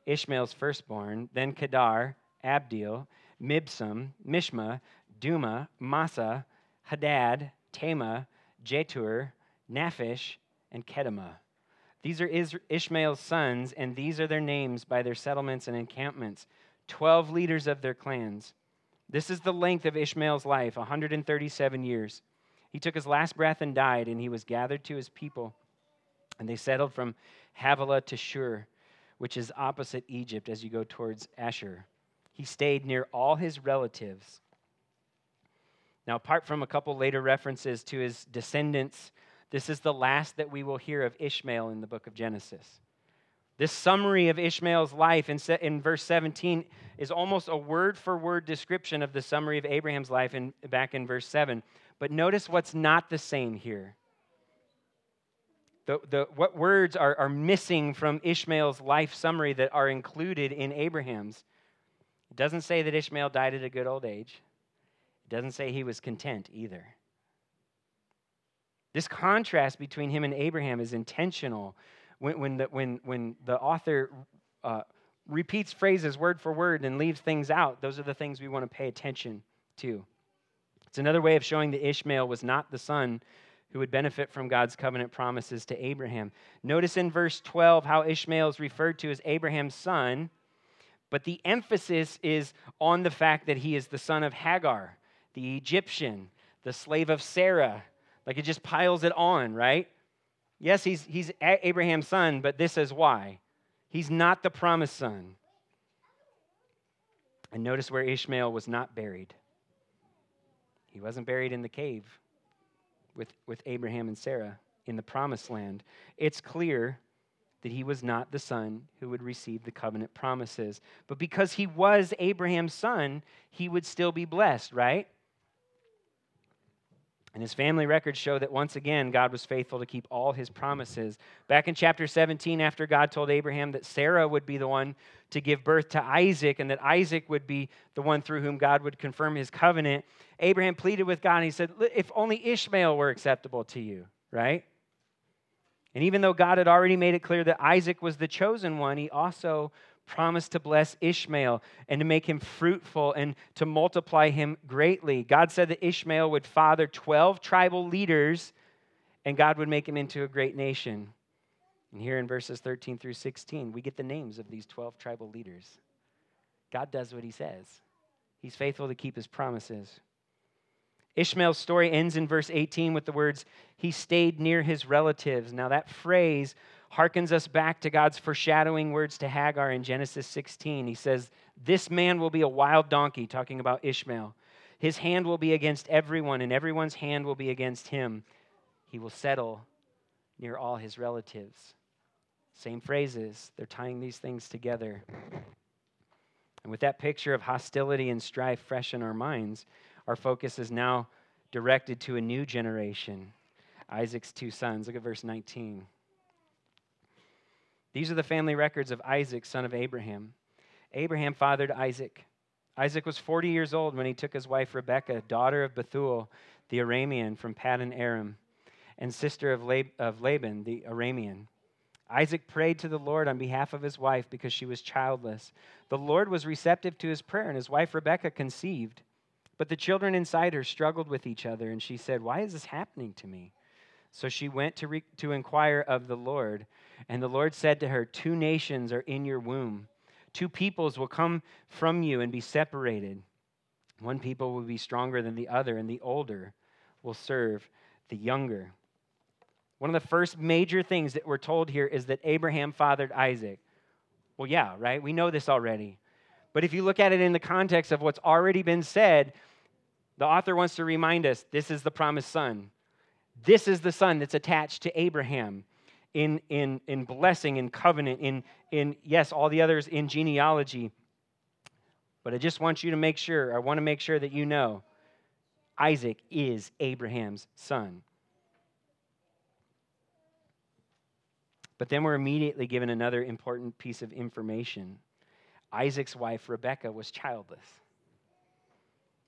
Ishmael's 0.08 0.54
firstborn, 0.54 1.30
then 1.34 1.54
Kedar, 1.54 2.16
Adbeel, 2.44 3.06
Mibsam, 3.40 4.14
Mishma, 4.28 4.82
Duma, 5.20 5.70
Massa, 5.80 6.46
Hadad, 6.84 7.52
Tema, 7.72 8.28
Jetur, 8.66 9.34
Naphish, 9.72 10.38
and 10.72 10.88
Kedemah. 10.88 11.36
These 12.04 12.22
are 12.22 12.32
Ishmael's 12.70 13.20
sons, 13.20 13.74
and 13.74 13.96
these 13.96 14.20
are 14.20 14.28
their 14.28 14.40
names 14.40 14.86
by 14.86 15.04
their 15.04 15.16
settlements 15.16 15.68
and 15.68 15.76
encampments, 15.76 16.48
12 16.88 17.30
leaders 17.32 17.68
of 17.68 17.82
their 17.82 17.94
clans. 17.94 18.54
This 19.10 19.30
is 19.30 19.42
the 19.42 19.54
length 19.54 19.86
of 19.86 19.98
Ishmael's 19.98 20.46
life, 20.46 20.78
137 20.78 21.84
years. 21.84 22.22
He 22.72 22.80
took 22.80 22.96
his 22.96 23.08
last 23.08 23.36
breath 23.36 23.62
and 23.62 23.76
died, 23.76 24.08
and 24.08 24.22
he 24.22 24.30
was 24.30 24.46
gathered 24.46 24.84
to 24.86 24.96
his 24.96 25.10
people. 25.10 25.54
And 26.40 26.48
they 26.48 26.56
settled 26.56 26.94
from 26.94 27.16
Havilah 27.54 28.02
to 28.02 28.16
Shur, 28.16 28.68
which 29.18 29.38
is 29.38 29.52
opposite 29.58 30.04
Egypt 30.08 30.50
as 30.50 30.64
you 30.64 30.70
go 30.70 30.84
towards 30.88 31.28
Asshur. 31.40 31.84
He 32.34 32.44
stayed 32.44 32.86
near 32.86 33.08
all 33.12 33.36
his 33.36 33.64
relatives. 33.64 34.42
Now, 36.06 36.16
apart 36.16 36.46
from 36.46 36.64
a 36.64 36.68
couple 36.68 36.96
later 36.96 37.22
references 37.22 37.84
to 37.86 38.00
his 38.00 38.26
descendants, 38.26 39.12
this 39.50 39.70
is 39.70 39.80
the 39.80 39.94
last 39.94 40.38
that 40.38 40.52
we 40.52 40.64
will 40.64 40.78
hear 40.78 41.04
of 41.04 41.16
Ishmael 41.20 41.70
in 41.70 41.82
the 41.82 41.88
book 41.88 42.08
of 42.08 42.14
Genesis. 42.14 42.82
This 43.58 43.72
summary 43.72 44.30
of 44.30 44.38
Ishmael's 44.38 44.94
life 44.94 45.30
in, 45.30 45.40
in 45.62 45.82
verse 45.82 46.04
17 46.04 46.64
is 46.98 47.10
almost 47.10 47.48
a 47.48 47.58
word 47.58 47.98
for 47.98 48.18
word 48.18 48.46
description 48.46 49.02
of 49.02 49.14
the 49.14 49.22
summary 49.22 49.58
of 49.58 49.66
Abraham's 49.66 50.12
life 50.12 50.36
in, 50.36 50.54
back 50.70 50.94
in 50.94 51.08
verse 51.08 51.26
7. 51.26 51.64
But 51.98 52.12
notice 52.12 52.48
what's 52.48 52.76
not 52.76 53.10
the 53.10 53.18
same 53.18 53.56
here. 53.56 53.96
The, 55.88 56.00
the, 56.10 56.28
what 56.36 56.56
words 56.56 56.98
are, 56.98 57.18
are 57.18 57.30
missing 57.30 57.94
from 57.94 58.20
Ishmael's 58.22 58.82
life 58.82 59.14
summary 59.16 59.54
that 59.54 59.74
are 59.74 59.88
included 59.88 60.52
in 60.52 60.74
Abraham's? 60.74 61.46
It 62.30 62.36
doesn't 62.36 62.62
say 62.62 62.82
that 62.82 62.94
Ishmael 62.94 63.30
died 63.30 63.54
at 63.54 63.64
a 63.64 63.70
good 63.70 63.88
old 63.88 64.04
age. 64.04 64.42
It 65.26 65.36
doesn't 65.36 65.54
say 65.54 65.72
he 65.72 65.86
was 65.86 66.02
content 66.02 66.50
either. 66.52 66.86
This 68.94 69.08
contrast 69.08 69.80
between 69.80 70.10
him 70.10 70.26
and 70.26 70.34
Abraham 70.34 70.82
is 70.82 70.92
intentional 70.92 71.76
when, 72.20 72.38
when, 72.38 72.58
the, 72.58 72.66
when, 72.66 73.00
when 73.06 73.36
the 73.46 73.58
author 73.58 74.12
uh, 74.66 74.82
repeats 75.30 75.72
phrases 75.72 76.18
word 76.18 76.42
for 76.42 76.52
word 76.52 76.84
and 76.84 76.98
leaves 76.98 77.22
things 77.22 77.50
out, 77.50 77.82
those 77.82 77.98
are 77.98 78.04
the 78.04 78.14
things 78.14 78.42
we 78.42 78.48
want 78.50 78.64
to 78.64 78.76
pay 78.76 78.90
attention 78.90 79.42
to. 79.78 80.04
It's 80.88 80.98
another 80.98 81.22
way 81.22 81.38
of 81.38 81.46
showing 81.46 81.72
that 81.72 81.88
Ishmael 81.88 82.28
was 82.28 82.44
not 82.44 82.72
the 82.72 82.78
son 82.78 83.22
who 83.72 83.80
would 83.80 83.92
benefit 83.92 84.32
from 84.32 84.48
God's 84.48 84.76
covenant 84.76 85.12
promises 85.12 85.66
to 85.66 85.86
Abraham. 85.86 86.32
Notice 86.64 86.98
in 86.98 87.12
verse 87.12 87.42
12 87.42 87.86
how 87.86 88.04
Ishmael 88.04 88.50
is 88.50 88.60
referred 88.60 89.00
to 89.00 89.12
as 89.12 89.22
Abraham's 89.26 89.76
son, 89.76 90.30
but 91.10 91.24
the 91.24 91.42
emphasis 91.44 92.20
is 92.24 92.54
on 92.80 93.04
the 93.04 93.12
fact 93.12 93.48
that 93.48 93.58
he 93.58 93.76
is 93.76 93.88
the 93.88 93.98
son 93.98 94.24
of 94.24 94.34
Hagar, 94.34 94.98
the 95.34 95.58
Egyptian, 95.58 96.30
the 96.64 96.74
slave 96.74 97.10
of 97.10 97.22
Sarah. 97.22 97.84
Like 98.26 98.38
it 98.38 98.44
just 98.44 98.64
piles 98.64 99.04
it 99.04 99.14
on, 99.16 99.54
right? 99.54 99.88
Yes, 100.60 100.84
he's, 100.84 101.04
he's 101.04 101.32
Abraham's 101.42 102.08
son, 102.08 102.42
but 102.42 102.58
this 102.58 102.78
is 102.78 102.92
why. 102.92 103.40
He's 103.90 104.10
not 104.10 104.44
the 104.44 104.50
promised 104.50 104.96
son. 104.96 105.36
And 107.52 107.64
notice 107.64 107.90
where 107.90 108.04
Ishmael 108.04 108.52
was 108.52 108.68
not 108.68 108.96
buried. 108.96 109.34
He 110.92 111.00
wasn't 111.00 111.28
buried 111.28 111.54
in 111.54 111.62
the 111.62 111.70
cave 111.70 112.04
with, 113.18 113.34
with 113.48 113.62
Abraham 113.66 114.08
and 114.08 114.18
Sarah 114.18 114.60
in 114.86 114.96
the 114.96 115.02
promised 115.04 115.50
land. 115.50 115.84
It's 116.18 116.40
clear 116.40 117.00
that 117.62 117.72
he 117.72 117.84
was 117.84 118.04
not 118.04 118.32
the 118.32 118.40
son 118.40 118.84
who 119.00 119.10
would 119.10 119.24
receive 119.24 119.64
the 119.64 119.72
covenant 119.72 120.14
promises. 120.14 120.80
But 121.08 121.18
because 121.18 121.54
he 121.54 121.68
was 121.68 122.14
Abraham's 122.20 122.74
son, 122.74 123.24
he 123.50 123.68
would 123.68 123.86
still 123.86 124.12
be 124.12 124.26
blessed, 124.26 124.74
right? 124.74 125.08
And 127.34 127.44
his 127.44 127.54
family 127.54 127.86
records 127.86 128.18
show 128.18 128.40
that 128.40 128.52
once 128.52 128.76
again, 128.76 129.12
God 129.12 129.32
was 129.32 129.46
faithful 129.46 129.80
to 129.80 129.86
keep 129.86 130.08
all 130.10 130.32
his 130.32 130.50
promises. 130.50 131.18
Back 131.48 131.68
in 131.68 131.76
chapter 131.76 132.08
17, 132.08 132.62
after 132.62 132.88
God 132.88 133.12
told 133.12 133.30
Abraham 133.30 133.74
that 133.74 133.86
Sarah 133.86 134.28
would 134.28 134.46
be 134.46 134.58
the 134.58 134.68
one 134.68 134.96
to 135.32 135.42
give 135.42 135.64
birth 135.64 135.90
to 135.90 136.04
Isaac 136.04 136.60
and 136.60 136.72
that 136.72 136.82
Isaac 136.82 137.30
would 137.30 137.46
be 137.46 137.70
the 137.96 138.02
one 138.02 138.22
through 138.22 138.42
whom 138.42 138.58
God 138.58 138.82
would 138.82 138.98
confirm 138.98 139.36
his 139.36 139.50
covenant, 139.50 140.06
Abraham 140.40 140.74
pleaded 140.74 141.04
with 141.04 141.22
God 141.22 141.38
and 141.38 141.46
he 141.46 141.52
said, 141.52 141.72
If 141.96 142.12
only 142.16 142.44
Ishmael 142.44 142.98
were 142.98 143.10
acceptable 143.10 143.66
to 143.66 143.80
you, 143.80 144.06
right? 144.32 144.64
And 145.94 146.04
even 146.04 146.22
though 146.22 146.34
God 146.34 146.58
had 146.58 146.68
already 146.68 146.96
made 146.96 147.16
it 147.16 147.24
clear 147.24 147.44
that 147.44 147.62
Isaac 147.62 148.02
was 148.02 148.18
the 148.18 148.28
chosen 148.28 148.78
one, 148.78 148.98
he 148.98 149.10
also 149.10 149.72
promised 150.08 150.54
to 150.54 150.60
bless 150.60 150.98
Ishmael 151.02 151.62
and 151.88 152.00
to 152.00 152.06
make 152.06 152.26
him 152.26 152.40
fruitful 152.40 153.14
and 153.14 153.36
to 153.56 153.66
multiply 153.66 154.30
him 154.30 154.58
greatly. 154.66 155.24
God 155.24 155.52
said 155.52 155.70
that 155.70 155.86
Ishmael 155.86 156.32
would 156.32 156.48
father 156.48 156.88
12 156.88 157.42
tribal 157.42 157.88
leaders 157.88 158.54
and 159.26 159.38
God 159.38 159.58
would 159.58 159.70
make 159.70 159.88
him 159.88 159.98
into 159.98 160.24
a 160.24 160.28
great 160.28 160.56
nation. 160.56 161.10
And 161.92 162.02
here 162.02 162.18
in 162.18 162.28
verses 162.28 162.60
13 162.60 162.98
through 162.98 163.14
16, 163.14 163.72
we 163.72 163.82
get 163.82 163.98
the 163.98 164.04
names 164.04 164.40
of 164.40 164.50
these 164.50 164.66
12 164.66 164.98
tribal 164.98 165.30
leaders. 165.30 165.80
God 166.72 166.92
does 166.92 167.14
what 167.14 167.24
he 167.24 167.32
says, 167.32 167.66
he's 168.42 168.56
faithful 168.56 168.88
to 168.88 168.96
keep 168.96 169.16
his 169.16 169.28
promises. 169.28 170.00
Ishmael's 171.18 171.58
story 171.58 171.92
ends 171.92 172.16
in 172.16 172.28
verse 172.28 172.52
18 172.54 172.94
with 172.94 173.06
the 173.06 173.12
words, 173.12 173.44
He 173.76 173.90
stayed 173.90 174.40
near 174.40 174.62
his 174.62 174.86
relatives. 174.86 175.52
Now, 175.52 175.70
that 175.70 175.90
phrase 175.90 176.54
harkens 176.94 177.32
us 177.32 177.48
back 177.48 177.82
to 177.82 177.90
God's 177.90 178.18
foreshadowing 178.18 178.92
words 178.92 179.18
to 179.20 179.28
Hagar 179.28 179.72
in 179.72 179.84
Genesis 179.84 180.28
16. 180.28 180.88
He 180.88 180.94
says, 180.94 181.30
This 181.64 181.90
man 181.90 182.20
will 182.20 182.30
be 182.30 182.42
a 182.42 182.48
wild 182.48 182.90
donkey, 182.90 183.28
talking 183.28 183.60
about 183.60 183.84
Ishmael. 183.84 184.36
His 184.80 184.98
hand 184.98 185.26
will 185.26 185.38
be 185.38 185.54
against 185.54 185.88
everyone, 185.90 186.42
and 186.42 186.52
everyone's 186.52 186.96
hand 186.96 187.26
will 187.26 187.36
be 187.36 187.50
against 187.50 187.88
him. 187.88 188.24
He 188.90 189.00
will 189.00 189.10
settle 189.10 189.62
near 190.40 190.56
all 190.56 190.78
his 190.78 190.98
relatives. 190.98 191.74
Same 192.54 192.80
phrases, 192.80 193.52
they're 193.58 193.66
tying 193.66 194.00
these 194.00 194.18
things 194.18 194.48
together. 194.48 195.04
And 196.64 196.72
with 196.72 196.80
that 196.82 197.00
picture 197.00 197.34
of 197.34 197.42
hostility 197.42 198.10
and 198.10 198.22
strife 198.22 198.60
fresh 198.60 198.94
in 198.94 199.02
our 199.02 199.14
minds, 199.14 199.66
our 200.08 200.16
focus 200.16 200.60
is 200.60 200.72
now 200.72 201.08
directed 201.52 202.00
to 202.02 202.18
a 202.18 202.22
new 202.22 202.46
generation 202.46 203.32
Isaac's 203.90 204.34
two 204.34 204.52
sons. 204.52 204.88
Look 204.88 204.98
at 204.98 205.02
verse 205.02 205.24
19. 205.24 205.86
These 207.98 208.12
are 208.12 208.14
the 208.14 208.22
family 208.22 208.54
records 208.54 208.92
of 208.92 209.02
Isaac, 209.04 209.44
son 209.44 209.66
of 209.66 209.74
Abraham. 209.74 210.36
Abraham 210.94 211.34
fathered 211.34 211.72
Isaac. 211.72 212.26
Isaac 212.78 213.08
was 213.08 213.18
40 213.18 213.50
years 213.50 213.74
old 213.74 213.96
when 213.96 214.06
he 214.06 214.14
took 214.14 214.34
his 214.34 214.48
wife 214.48 214.76
Rebekah, 214.76 215.24
daughter 215.28 215.64
of 215.64 215.74
Bethuel, 215.74 216.30
the 216.70 216.78
Aramean 216.78 217.36
from 217.36 217.56
Paddan 217.56 217.92
Aram, 217.98 218.38
and 219.00 219.12
sister 219.12 219.52
of, 219.52 219.64
Lab- 219.64 219.90
of 219.98 220.22
Laban, 220.22 220.64
the 220.64 220.84
Aramean. 220.88 221.48
Isaac 222.08 222.46
prayed 222.46 222.78
to 222.78 222.88
the 222.88 223.00
Lord 223.00 223.28
on 223.28 223.40
behalf 223.40 223.74
of 223.74 223.82
his 223.82 223.98
wife 223.98 224.30
because 224.30 224.54
she 224.54 224.68
was 224.68 224.84
childless. 224.84 225.52
The 225.90 225.98
Lord 225.98 226.30
was 226.30 226.46
receptive 226.46 227.00
to 227.00 227.08
his 227.08 227.24
prayer, 227.24 227.48
and 227.48 227.56
his 227.56 227.68
wife 227.68 227.96
Rebekah 227.96 228.30
conceived. 228.30 229.02
But 229.58 229.70
the 229.70 229.76
children 229.76 230.14
inside 230.14 230.54
her 230.54 230.64
struggled 230.64 231.08
with 231.08 231.26
each 231.26 231.48
other, 231.48 231.72
and 231.72 231.82
she 231.82 231.98
said, 231.98 232.22
Why 232.22 232.42
is 232.42 232.54
this 232.54 232.66
happening 232.66 233.14
to 233.14 233.26
me? 233.26 233.54
So 234.18 234.30
she 234.30 234.50
went 234.50 234.76
to, 234.78 234.88
re- 234.88 235.04
to 235.18 235.32
inquire 235.32 235.86
of 235.88 236.08
the 236.08 236.18
Lord. 236.18 236.66
And 237.08 237.22
the 237.22 237.28
Lord 237.28 237.54
said 237.54 237.80
to 237.82 237.88
her, 237.88 238.04
Two 238.04 238.36
nations 238.36 238.92
are 238.92 239.02
in 239.02 239.26
your 239.26 239.40
womb. 239.40 239.90
Two 240.34 240.50
peoples 240.50 240.98
will 240.98 241.08
come 241.08 241.44
from 241.70 242.02
you 242.02 242.22
and 242.22 242.32
be 242.32 242.40
separated. 242.40 243.22
One 244.00 244.18
people 244.18 244.56
will 244.56 244.64
be 244.64 244.78
stronger 244.78 245.22
than 245.22 245.36
the 245.36 245.50
other, 245.50 245.78
and 245.78 245.88
the 245.88 246.00
older 246.02 246.54
will 247.04 247.14
serve 247.14 247.70
the 248.10 248.18
younger. 248.18 248.72
One 249.78 249.94
of 249.94 250.02
the 250.02 250.08
first 250.08 250.40
major 250.40 250.82
things 250.82 251.14
that 251.14 251.28
we're 251.28 251.38
told 251.38 251.70
here 251.70 251.86
is 251.86 252.08
that 252.08 252.20
Abraham 252.24 252.72
fathered 252.72 253.12
Isaac. 253.12 253.60
Well, 254.36 254.50
yeah, 254.50 254.74
right? 254.80 255.02
We 255.02 255.14
know 255.14 255.30
this 255.30 255.48
already. 255.48 256.00
But 256.54 256.64
if 256.64 256.74
you 256.74 256.82
look 256.82 257.00
at 257.00 257.12
it 257.12 257.22
in 257.22 257.34
the 257.34 257.40
context 257.40 257.92
of 257.92 258.02
what's 258.02 258.20
already 258.26 258.64
been 258.64 258.82
said, 258.82 259.34
the 260.18 260.26
author 260.26 260.56
wants 260.56 260.74
to 260.78 260.86
remind 260.86 261.28
us 261.28 261.46
this 261.52 261.70
is 261.70 261.84
the 261.84 261.92
promised 261.92 262.32
son. 262.32 262.72
This 263.44 263.68
is 263.68 263.82
the 263.82 263.92
son 263.92 264.20
that's 264.20 264.34
attached 264.34 264.84
to 264.84 265.00
Abraham 265.00 265.64
in, 266.14 266.42
in, 266.50 266.82
in 266.88 267.06
blessing, 267.06 267.58
in 267.58 267.70
covenant, 267.70 268.20
in, 268.20 268.44
in, 268.72 268.96
yes, 269.04 269.32
all 269.32 269.50
the 269.50 269.62
others 269.62 269.88
in 269.88 270.08
genealogy. 270.08 270.92
But 272.24 272.34
I 272.34 272.38
just 272.38 272.60
want 272.60 272.84
you 272.84 272.92
to 272.92 272.98
make 272.98 273.18
sure, 273.18 273.56
I 273.56 273.60
want 273.60 273.78
to 273.78 273.82
make 273.82 274.02
sure 274.02 274.20
that 274.20 274.32
you 274.32 274.46
know 274.46 274.84
Isaac 275.78 276.18
is 276.32 276.72
Abraham's 276.80 277.48
son. 277.56 278.02
But 281.78 281.90
then 281.90 282.04
we're 282.04 282.16
immediately 282.16 282.66
given 282.68 282.90
another 282.90 283.24
important 283.24 283.78
piece 283.78 284.02
of 284.02 284.12
information. 284.12 284.98
Isaac's 285.72 286.16
wife, 286.16 286.50
Rebekah, 286.50 286.92
was 286.92 287.12
childless. 287.12 287.60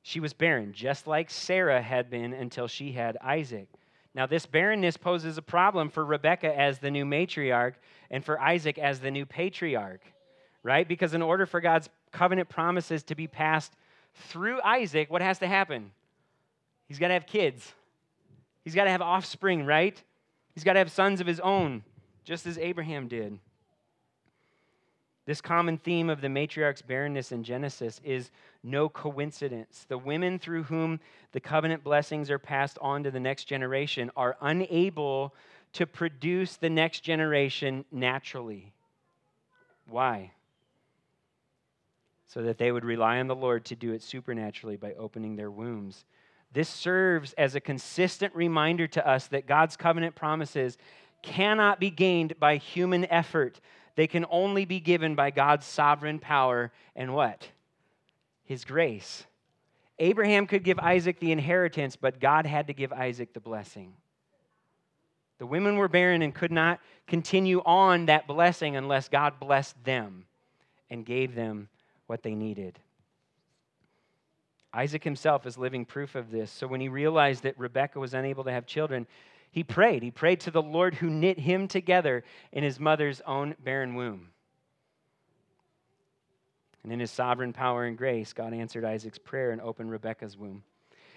She 0.01 0.19
was 0.19 0.33
barren, 0.33 0.73
just 0.73 1.05
like 1.05 1.29
Sarah 1.29 1.81
had 1.81 2.09
been 2.09 2.33
until 2.33 2.67
she 2.67 2.91
had 2.91 3.17
Isaac. 3.21 3.67
Now, 4.15 4.25
this 4.25 4.45
barrenness 4.45 4.97
poses 4.97 5.37
a 5.37 5.41
problem 5.41 5.89
for 5.89 6.03
Rebekah 6.03 6.57
as 6.57 6.79
the 6.79 6.89
new 6.89 7.05
matriarch 7.05 7.75
and 8.09 8.25
for 8.25 8.39
Isaac 8.39 8.77
as 8.77 8.99
the 8.99 9.11
new 9.11 9.25
patriarch, 9.25 10.01
right? 10.63 10.87
Because 10.87 11.13
in 11.13 11.21
order 11.21 11.45
for 11.45 11.61
God's 11.61 11.89
covenant 12.11 12.49
promises 12.49 13.03
to 13.03 13.15
be 13.15 13.27
passed 13.27 13.73
through 14.15 14.61
Isaac, 14.61 15.11
what 15.11 15.21
has 15.21 15.39
to 15.39 15.47
happen? 15.47 15.91
He's 16.87 16.97
got 16.97 17.09
to 17.09 17.13
have 17.13 17.27
kids, 17.27 17.71
he's 18.63 18.75
got 18.75 18.85
to 18.85 18.91
have 18.91 19.01
offspring, 19.01 19.65
right? 19.65 20.01
He's 20.55 20.63
got 20.63 20.73
to 20.73 20.79
have 20.79 20.91
sons 20.91 21.21
of 21.21 21.27
his 21.27 21.39
own, 21.39 21.83
just 22.23 22.47
as 22.47 22.57
Abraham 22.57 23.07
did. 23.07 23.39
This 25.29 25.41
common 25.41 25.77
theme 25.77 26.09
of 26.09 26.21
the 26.21 26.27
matriarch's 26.27 26.81
barrenness 26.81 27.31
in 27.31 27.43
Genesis 27.43 28.01
is 28.03 28.31
no 28.63 28.89
coincidence. 28.89 29.85
The 29.87 29.99
women 29.99 30.39
through 30.39 30.63
whom 30.63 30.99
the 31.33 31.39
covenant 31.39 31.83
blessings 31.83 32.31
are 32.31 32.39
passed 32.39 32.79
on 32.81 33.03
to 33.03 33.11
the 33.11 33.19
next 33.19 33.43
generation 33.43 34.09
are 34.17 34.37
unable 34.41 35.35
to 35.73 35.85
produce 35.85 36.55
the 36.55 36.71
next 36.71 37.01
generation 37.01 37.85
naturally. 37.91 38.73
Why? 39.87 40.31
So 42.25 42.41
that 42.41 42.57
they 42.57 42.71
would 42.71 42.83
rely 42.83 43.19
on 43.19 43.27
the 43.27 43.35
Lord 43.35 43.65
to 43.65 43.75
do 43.75 43.93
it 43.93 44.01
supernaturally 44.01 44.77
by 44.77 44.93
opening 44.93 45.35
their 45.35 45.51
wombs. 45.51 46.05
This 46.53 46.69
serves 46.69 47.33
as 47.33 47.53
a 47.53 47.61
consistent 47.61 48.33
reminder 48.33 48.87
to 48.87 49.07
us 49.07 49.27
that 49.27 49.45
God's 49.45 49.77
covenant 49.77 50.15
promises 50.15 50.79
cannot 51.21 51.79
be 51.79 51.91
gained 51.91 52.39
by 52.39 52.55
human 52.55 53.05
effort 53.11 53.59
they 53.99 54.07
can 54.07 54.25
only 54.29 54.63
be 54.63 54.79
given 54.79 55.13
by 55.13 55.29
God's 55.29 55.65
sovereign 55.65 56.19
power 56.19 56.71
and 56.95 57.13
what? 57.13 57.49
His 58.45 58.63
grace. 58.63 59.25
Abraham 59.97 60.47
could 60.47 60.63
give 60.63 60.79
Isaac 60.79 61.19
the 61.19 61.33
inheritance, 61.33 61.97
but 61.97 62.21
God 62.21 62.45
had 62.45 62.67
to 62.67 62.73
give 62.73 62.93
Isaac 62.93 63.33
the 63.33 63.41
blessing. 63.41 63.93
The 65.37 65.45
women 65.45 65.75
were 65.75 65.89
barren 65.89 66.21
and 66.21 66.33
could 66.33 66.49
not 66.49 66.79
continue 67.07 67.61
on 67.65 68.05
that 68.05 68.25
blessing 68.25 68.77
unless 68.77 69.09
God 69.09 69.37
blessed 69.37 69.83
them 69.83 70.23
and 70.89 71.05
gave 71.05 71.35
them 71.35 71.67
what 72.07 72.23
they 72.23 72.35
needed. 72.35 72.79
Isaac 74.73 75.03
himself 75.03 75.45
is 75.45 75.57
living 75.57 75.83
proof 75.83 76.15
of 76.15 76.31
this. 76.31 76.49
So 76.51 76.67
when 76.67 76.79
he 76.79 76.87
realized 76.87 77.43
that 77.43 77.59
Rebekah 77.59 77.99
was 77.99 78.13
unable 78.13 78.45
to 78.45 78.51
have 78.53 78.65
children, 78.65 79.07
he 79.51 79.63
prayed. 79.63 80.03
He 80.03 80.11
prayed 80.11 80.41
to 80.41 80.51
the 80.51 80.61
Lord 80.61 80.95
who 80.95 81.09
knit 81.09 81.39
him 81.39 81.67
together 81.67 82.23
in 82.51 82.63
his 82.63 82.79
mother's 82.79 83.21
own 83.25 83.55
barren 83.63 83.95
womb. 83.95 84.29
And 86.83 86.93
in 86.93 86.99
his 86.99 87.11
sovereign 87.11 87.53
power 87.53 87.85
and 87.85 87.97
grace, 87.97 88.31
God 88.33 88.53
answered 88.53 88.85
Isaac's 88.85 89.17
prayer 89.17 89.51
and 89.51 89.61
opened 89.61 89.91
Rebekah's 89.91 90.37
womb. 90.37 90.63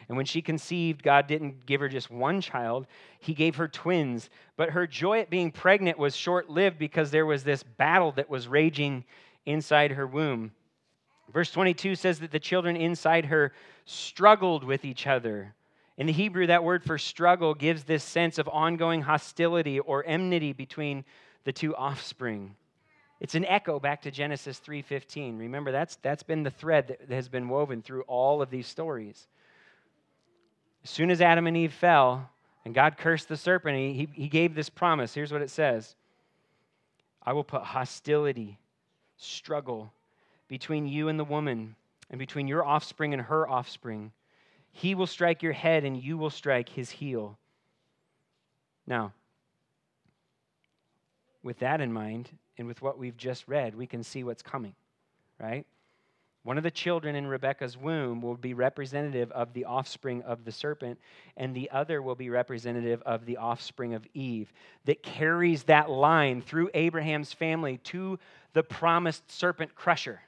And 0.09 0.17
when 0.17 0.27
she 0.27 0.43
conceived, 0.43 1.03
God 1.03 1.27
didn't 1.27 1.65
give 1.65 1.81
her 1.81 1.89
just 1.89 2.11
one 2.11 2.41
child, 2.41 2.87
He 3.21 3.35
gave 3.35 3.57
her 3.57 3.69
twins. 3.69 4.31
But 4.57 4.71
her 4.71 4.87
joy 4.87 5.21
at 5.21 5.31
being 5.31 5.53
pregnant 5.53 5.99
was 5.99 6.17
short 6.17 6.51
lived 6.51 6.79
because 6.79 7.11
there 7.11 7.27
was 7.27 7.45
this 7.45 7.63
battle 7.63 8.13
that 8.13 8.29
was 8.29 8.49
raging 8.49 9.05
inside 9.47 9.93
her 9.93 10.07
womb. 10.07 10.53
Verse 11.33 11.51
22 11.51 11.95
says 11.95 12.19
that 12.21 12.31
the 12.31 12.41
children 12.41 12.77
inside 12.77 13.27
her 13.27 13.53
struggled 13.85 14.65
with 14.65 14.85
each 14.85 15.07
other. 15.07 15.55
In 15.99 16.07
the 16.07 16.13
Hebrew, 16.13 16.47
that 16.47 16.65
word 16.65 16.83
for 16.83 16.99
struggle 16.99 17.55
gives 17.55 17.85
this 17.85 18.03
sense 18.03 18.39
of 18.39 18.49
ongoing 18.49 19.03
hostility 19.03 19.79
or 19.79 20.05
enmity 20.07 20.53
between 20.53 21.05
the 21.45 21.53
two 21.53 21.77
offspring. 21.77 22.57
It's 23.21 23.35
an 23.35 23.45
echo 23.45 23.79
back 23.79 24.03
to 24.03 24.11
Genesis 24.11 24.59
3:15. 24.59 25.39
Remember 25.39 25.71
that's 25.71 25.97
that's 25.97 26.23
been 26.23 26.43
the 26.43 26.51
thread 26.51 26.89
that 26.89 27.15
has 27.15 27.29
been 27.29 27.49
woven 27.49 27.83
through 27.83 28.03
all 28.03 28.43
of 28.43 28.51
these 28.51 28.67
stories. 28.67 29.29
As 30.83 30.91
soon 30.91 31.11
as 31.11 31.21
Adam 31.21 31.47
and 31.47 31.57
Eve 31.57 31.73
fell 31.73 32.31
and 32.65 32.75
God 32.75 32.97
cursed 32.97 33.29
the 33.29 33.37
serpent, 33.37 33.77
he, 33.77 34.09
he 34.13 34.29
gave 34.29 34.55
this 34.55 34.69
promise. 34.69 35.15
Here's 35.15 35.33
what 35.33 35.43
it 35.43 35.51
says 35.51 35.95
I 37.23 37.33
will 37.33 37.45
put 37.45 37.63
hostility, 37.63 38.59
struggle 39.17 39.93
between 40.49 40.87
you 40.87 41.09
and 41.09 41.19
the 41.19 41.25
woman, 41.25 41.77
and 42.11 42.19
between 42.19 42.49
your 42.49 42.65
offspring 42.65 43.13
and 43.13 43.23
her 43.23 43.49
offspring. 43.49 44.13
He 44.73 44.95
will 44.95 45.07
strike 45.07 45.43
your 45.43 45.53
head, 45.53 45.85
and 45.85 45.97
you 45.97 46.19
will 46.19 46.31
strike 46.31 46.69
his 46.69 46.91
heel. 46.91 47.39
Now, 48.87 49.13
with 51.43 51.59
that 51.61 51.81
in 51.81 51.93
mind, 51.93 52.31
and 52.59 52.67
with 52.67 52.83
what 52.83 52.99
we've 52.99 53.17
just 53.17 53.47
read, 53.47 53.75
we 53.75 53.87
can 53.87 54.03
see 54.03 54.25
what's 54.25 54.43
coming, 54.43 54.75
right? 55.39 55.67
One 56.45 56.57
of 56.57 56.65
the 56.65 56.71
children 56.73 57.15
in 57.15 57.27
Rebekah's 57.27 57.77
womb 57.77 58.21
will 58.21 58.37
be 58.37 58.53
representative 58.53 59.31
of 59.31 59.53
the 59.53 59.65
offspring 59.65 60.23
of 60.23 60.45
the 60.45 60.51
serpent, 60.51 60.99
and 61.37 61.55
the 61.55 61.71
other 61.71 62.03
will 62.03 62.17
be 62.17 62.31
representative 62.31 63.01
of 63.03 63.27
the 63.27 63.37
offspring 63.37 63.95
of 63.95 64.05
Eve, 64.13 64.53
that 64.85 65.03
carries 65.05 65.63
that 65.65 65.89
line 65.89 66.43
through 66.43 66.71
Abraham's 66.75 67.33
family 67.33 67.79
to 67.79 68.19
the 68.55 68.63
promised 68.65 69.31
serpent 69.31 69.75
crusher. 69.77 70.21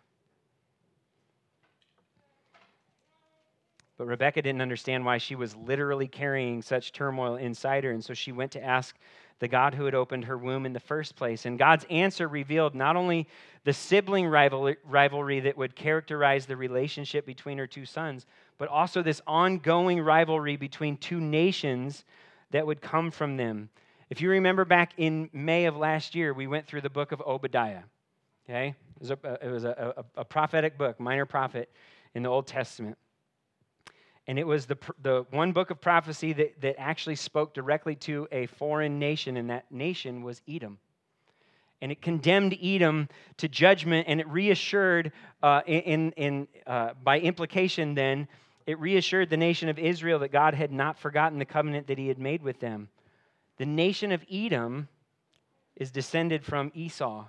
But 3.97 4.07
Rebekah 4.07 4.43
didn't 4.43 4.63
understand 4.63 5.05
why 5.05 5.19
she 5.19 5.37
was 5.37 5.55
literally 5.55 6.09
carrying 6.09 6.63
such 6.63 6.93
turmoil 6.93 7.37
inside 7.37 7.85
her, 7.85 7.91
and 7.91 8.05
so 8.05 8.13
she 8.13 8.33
went 8.33 8.51
to 8.53 8.65
ask 8.65 8.97
the 9.39 9.49
God 9.49 9.75
who 9.75 9.85
had 9.85 9.95
opened 9.95 10.25
her 10.25 10.39
womb 10.39 10.67
in 10.67 10.73
the 10.73 10.81
first 10.81 11.17
place. 11.17 11.45
And 11.45 11.59
God's 11.59 11.87
answer 11.91 12.29
revealed 12.29 12.75
not 12.75 12.97
only 12.97 13.29
the 13.65 13.73
sibling 13.73 14.27
rivalry 14.27 15.41
that 15.41 15.57
would 15.57 15.77
characterize 15.77 16.47
the 16.47 16.57
relationship 16.57 17.27
between 17.27 17.59
her 17.59 17.67
two 17.67 17.85
sons, 17.85 18.27
but 18.59 18.69
also 18.69 19.03
this 19.03 19.21
ongoing 19.27 20.01
rivalry 20.01 20.57
between 20.57 20.97
two 20.97 21.21
nations 21.21 22.05
that 22.51 22.67
would 22.67 22.81
come 22.81 23.11
from 23.11 23.37
them. 23.37 23.69
If 24.11 24.21
you 24.21 24.31
remember 24.31 24.65
back 24.65 24.93
in 24.97 25.29
May 25.33 25.65
of 25.65 25.77
last 25.77 26.15
year, 26.15 26.33
we 26.33 26.47
went 26.47 26.67
through 26.67 26.83
the 26.83 26.91
book 26.91 27.11
of 27.11 27.21
Obadiah. 27.23 27.83
Okay? 28.49 28.69
It 28.69 29.01
was 29.01 29.11
a, 29.11 29.39
it 29.43 29.51
was 29.51 29.65
a, 29.65 29.95
a, 30.17 30.21
a 30.21 30.25
prophetic 30.25 30.79
book, 30.79 31.01
minor 31.01 31.27
prophet 31.27 31.71
in 32.15 32.23
the 32.23 32.29
Old 32.29 32.47
Testament. 32.47 32.97
And 34.27 34.39
it 34.39 34.47
was 34.47 34.67
the, 34.67 34.79
the 35.03 35.27
one 35.31 35.53
book 35.53 35.71
of 35.71 35.81
prophecy 35.81 36.33
that, 36.33 36.61
that 36.63 36.77
actually 36.79 37.17
spoke 37.17 37.53
directly 37.53 37.95
to 37.97 38.27
a 38.33 38.47
foreign 38.47 38.99
nation, 38.99 39.37
and 39.37 39.51
that 39.51 39.71
nation 39.71 40.23
was 40.23 40.41
Edom. 40.49 40.79
And 41.83 41.93
it 41.93 42.01
condemned 42.01 42.57
Edom 42.63 43.09
to 43.39 43.49
judgment, 43.49 44.07
and 44.09 44.21
it 44.21 44.29
reassured, 44.29 45.13
uh, 45.43 45.61
in, 45.67 46.13
in, 46.13 46.49
uh, 46.67 46.91
by 47.03 47.21
implication, 47.21 47.95
then, 47.95 48.29
it 48.67 48.81
reassured 48.81 49.29
the 49.29 49.37
nation 49.37 49.69
of 49.69 49.79
Israel 49.79 50.21
that 50.21 50.33
God 50.33 50.55
had 50.55 50.73
not 50.73 50.99
forgotten 50.99 51.39
the 51.39 51.45
covenant 51.45 51.89
that 51.89 51.99
he 51.99 52.09
had 52.09 52.19
made 52.19 52.43
with 52.43 52.61
them. 52.61 52.89
The 53.59 53.67
nation 53.67 54.11
of 54.11 54.25
Edom 54.33 54.89
is 55.77 55.91
descended 55.91 56.47
from 56.47 56.73
Esau, 56.75 57.27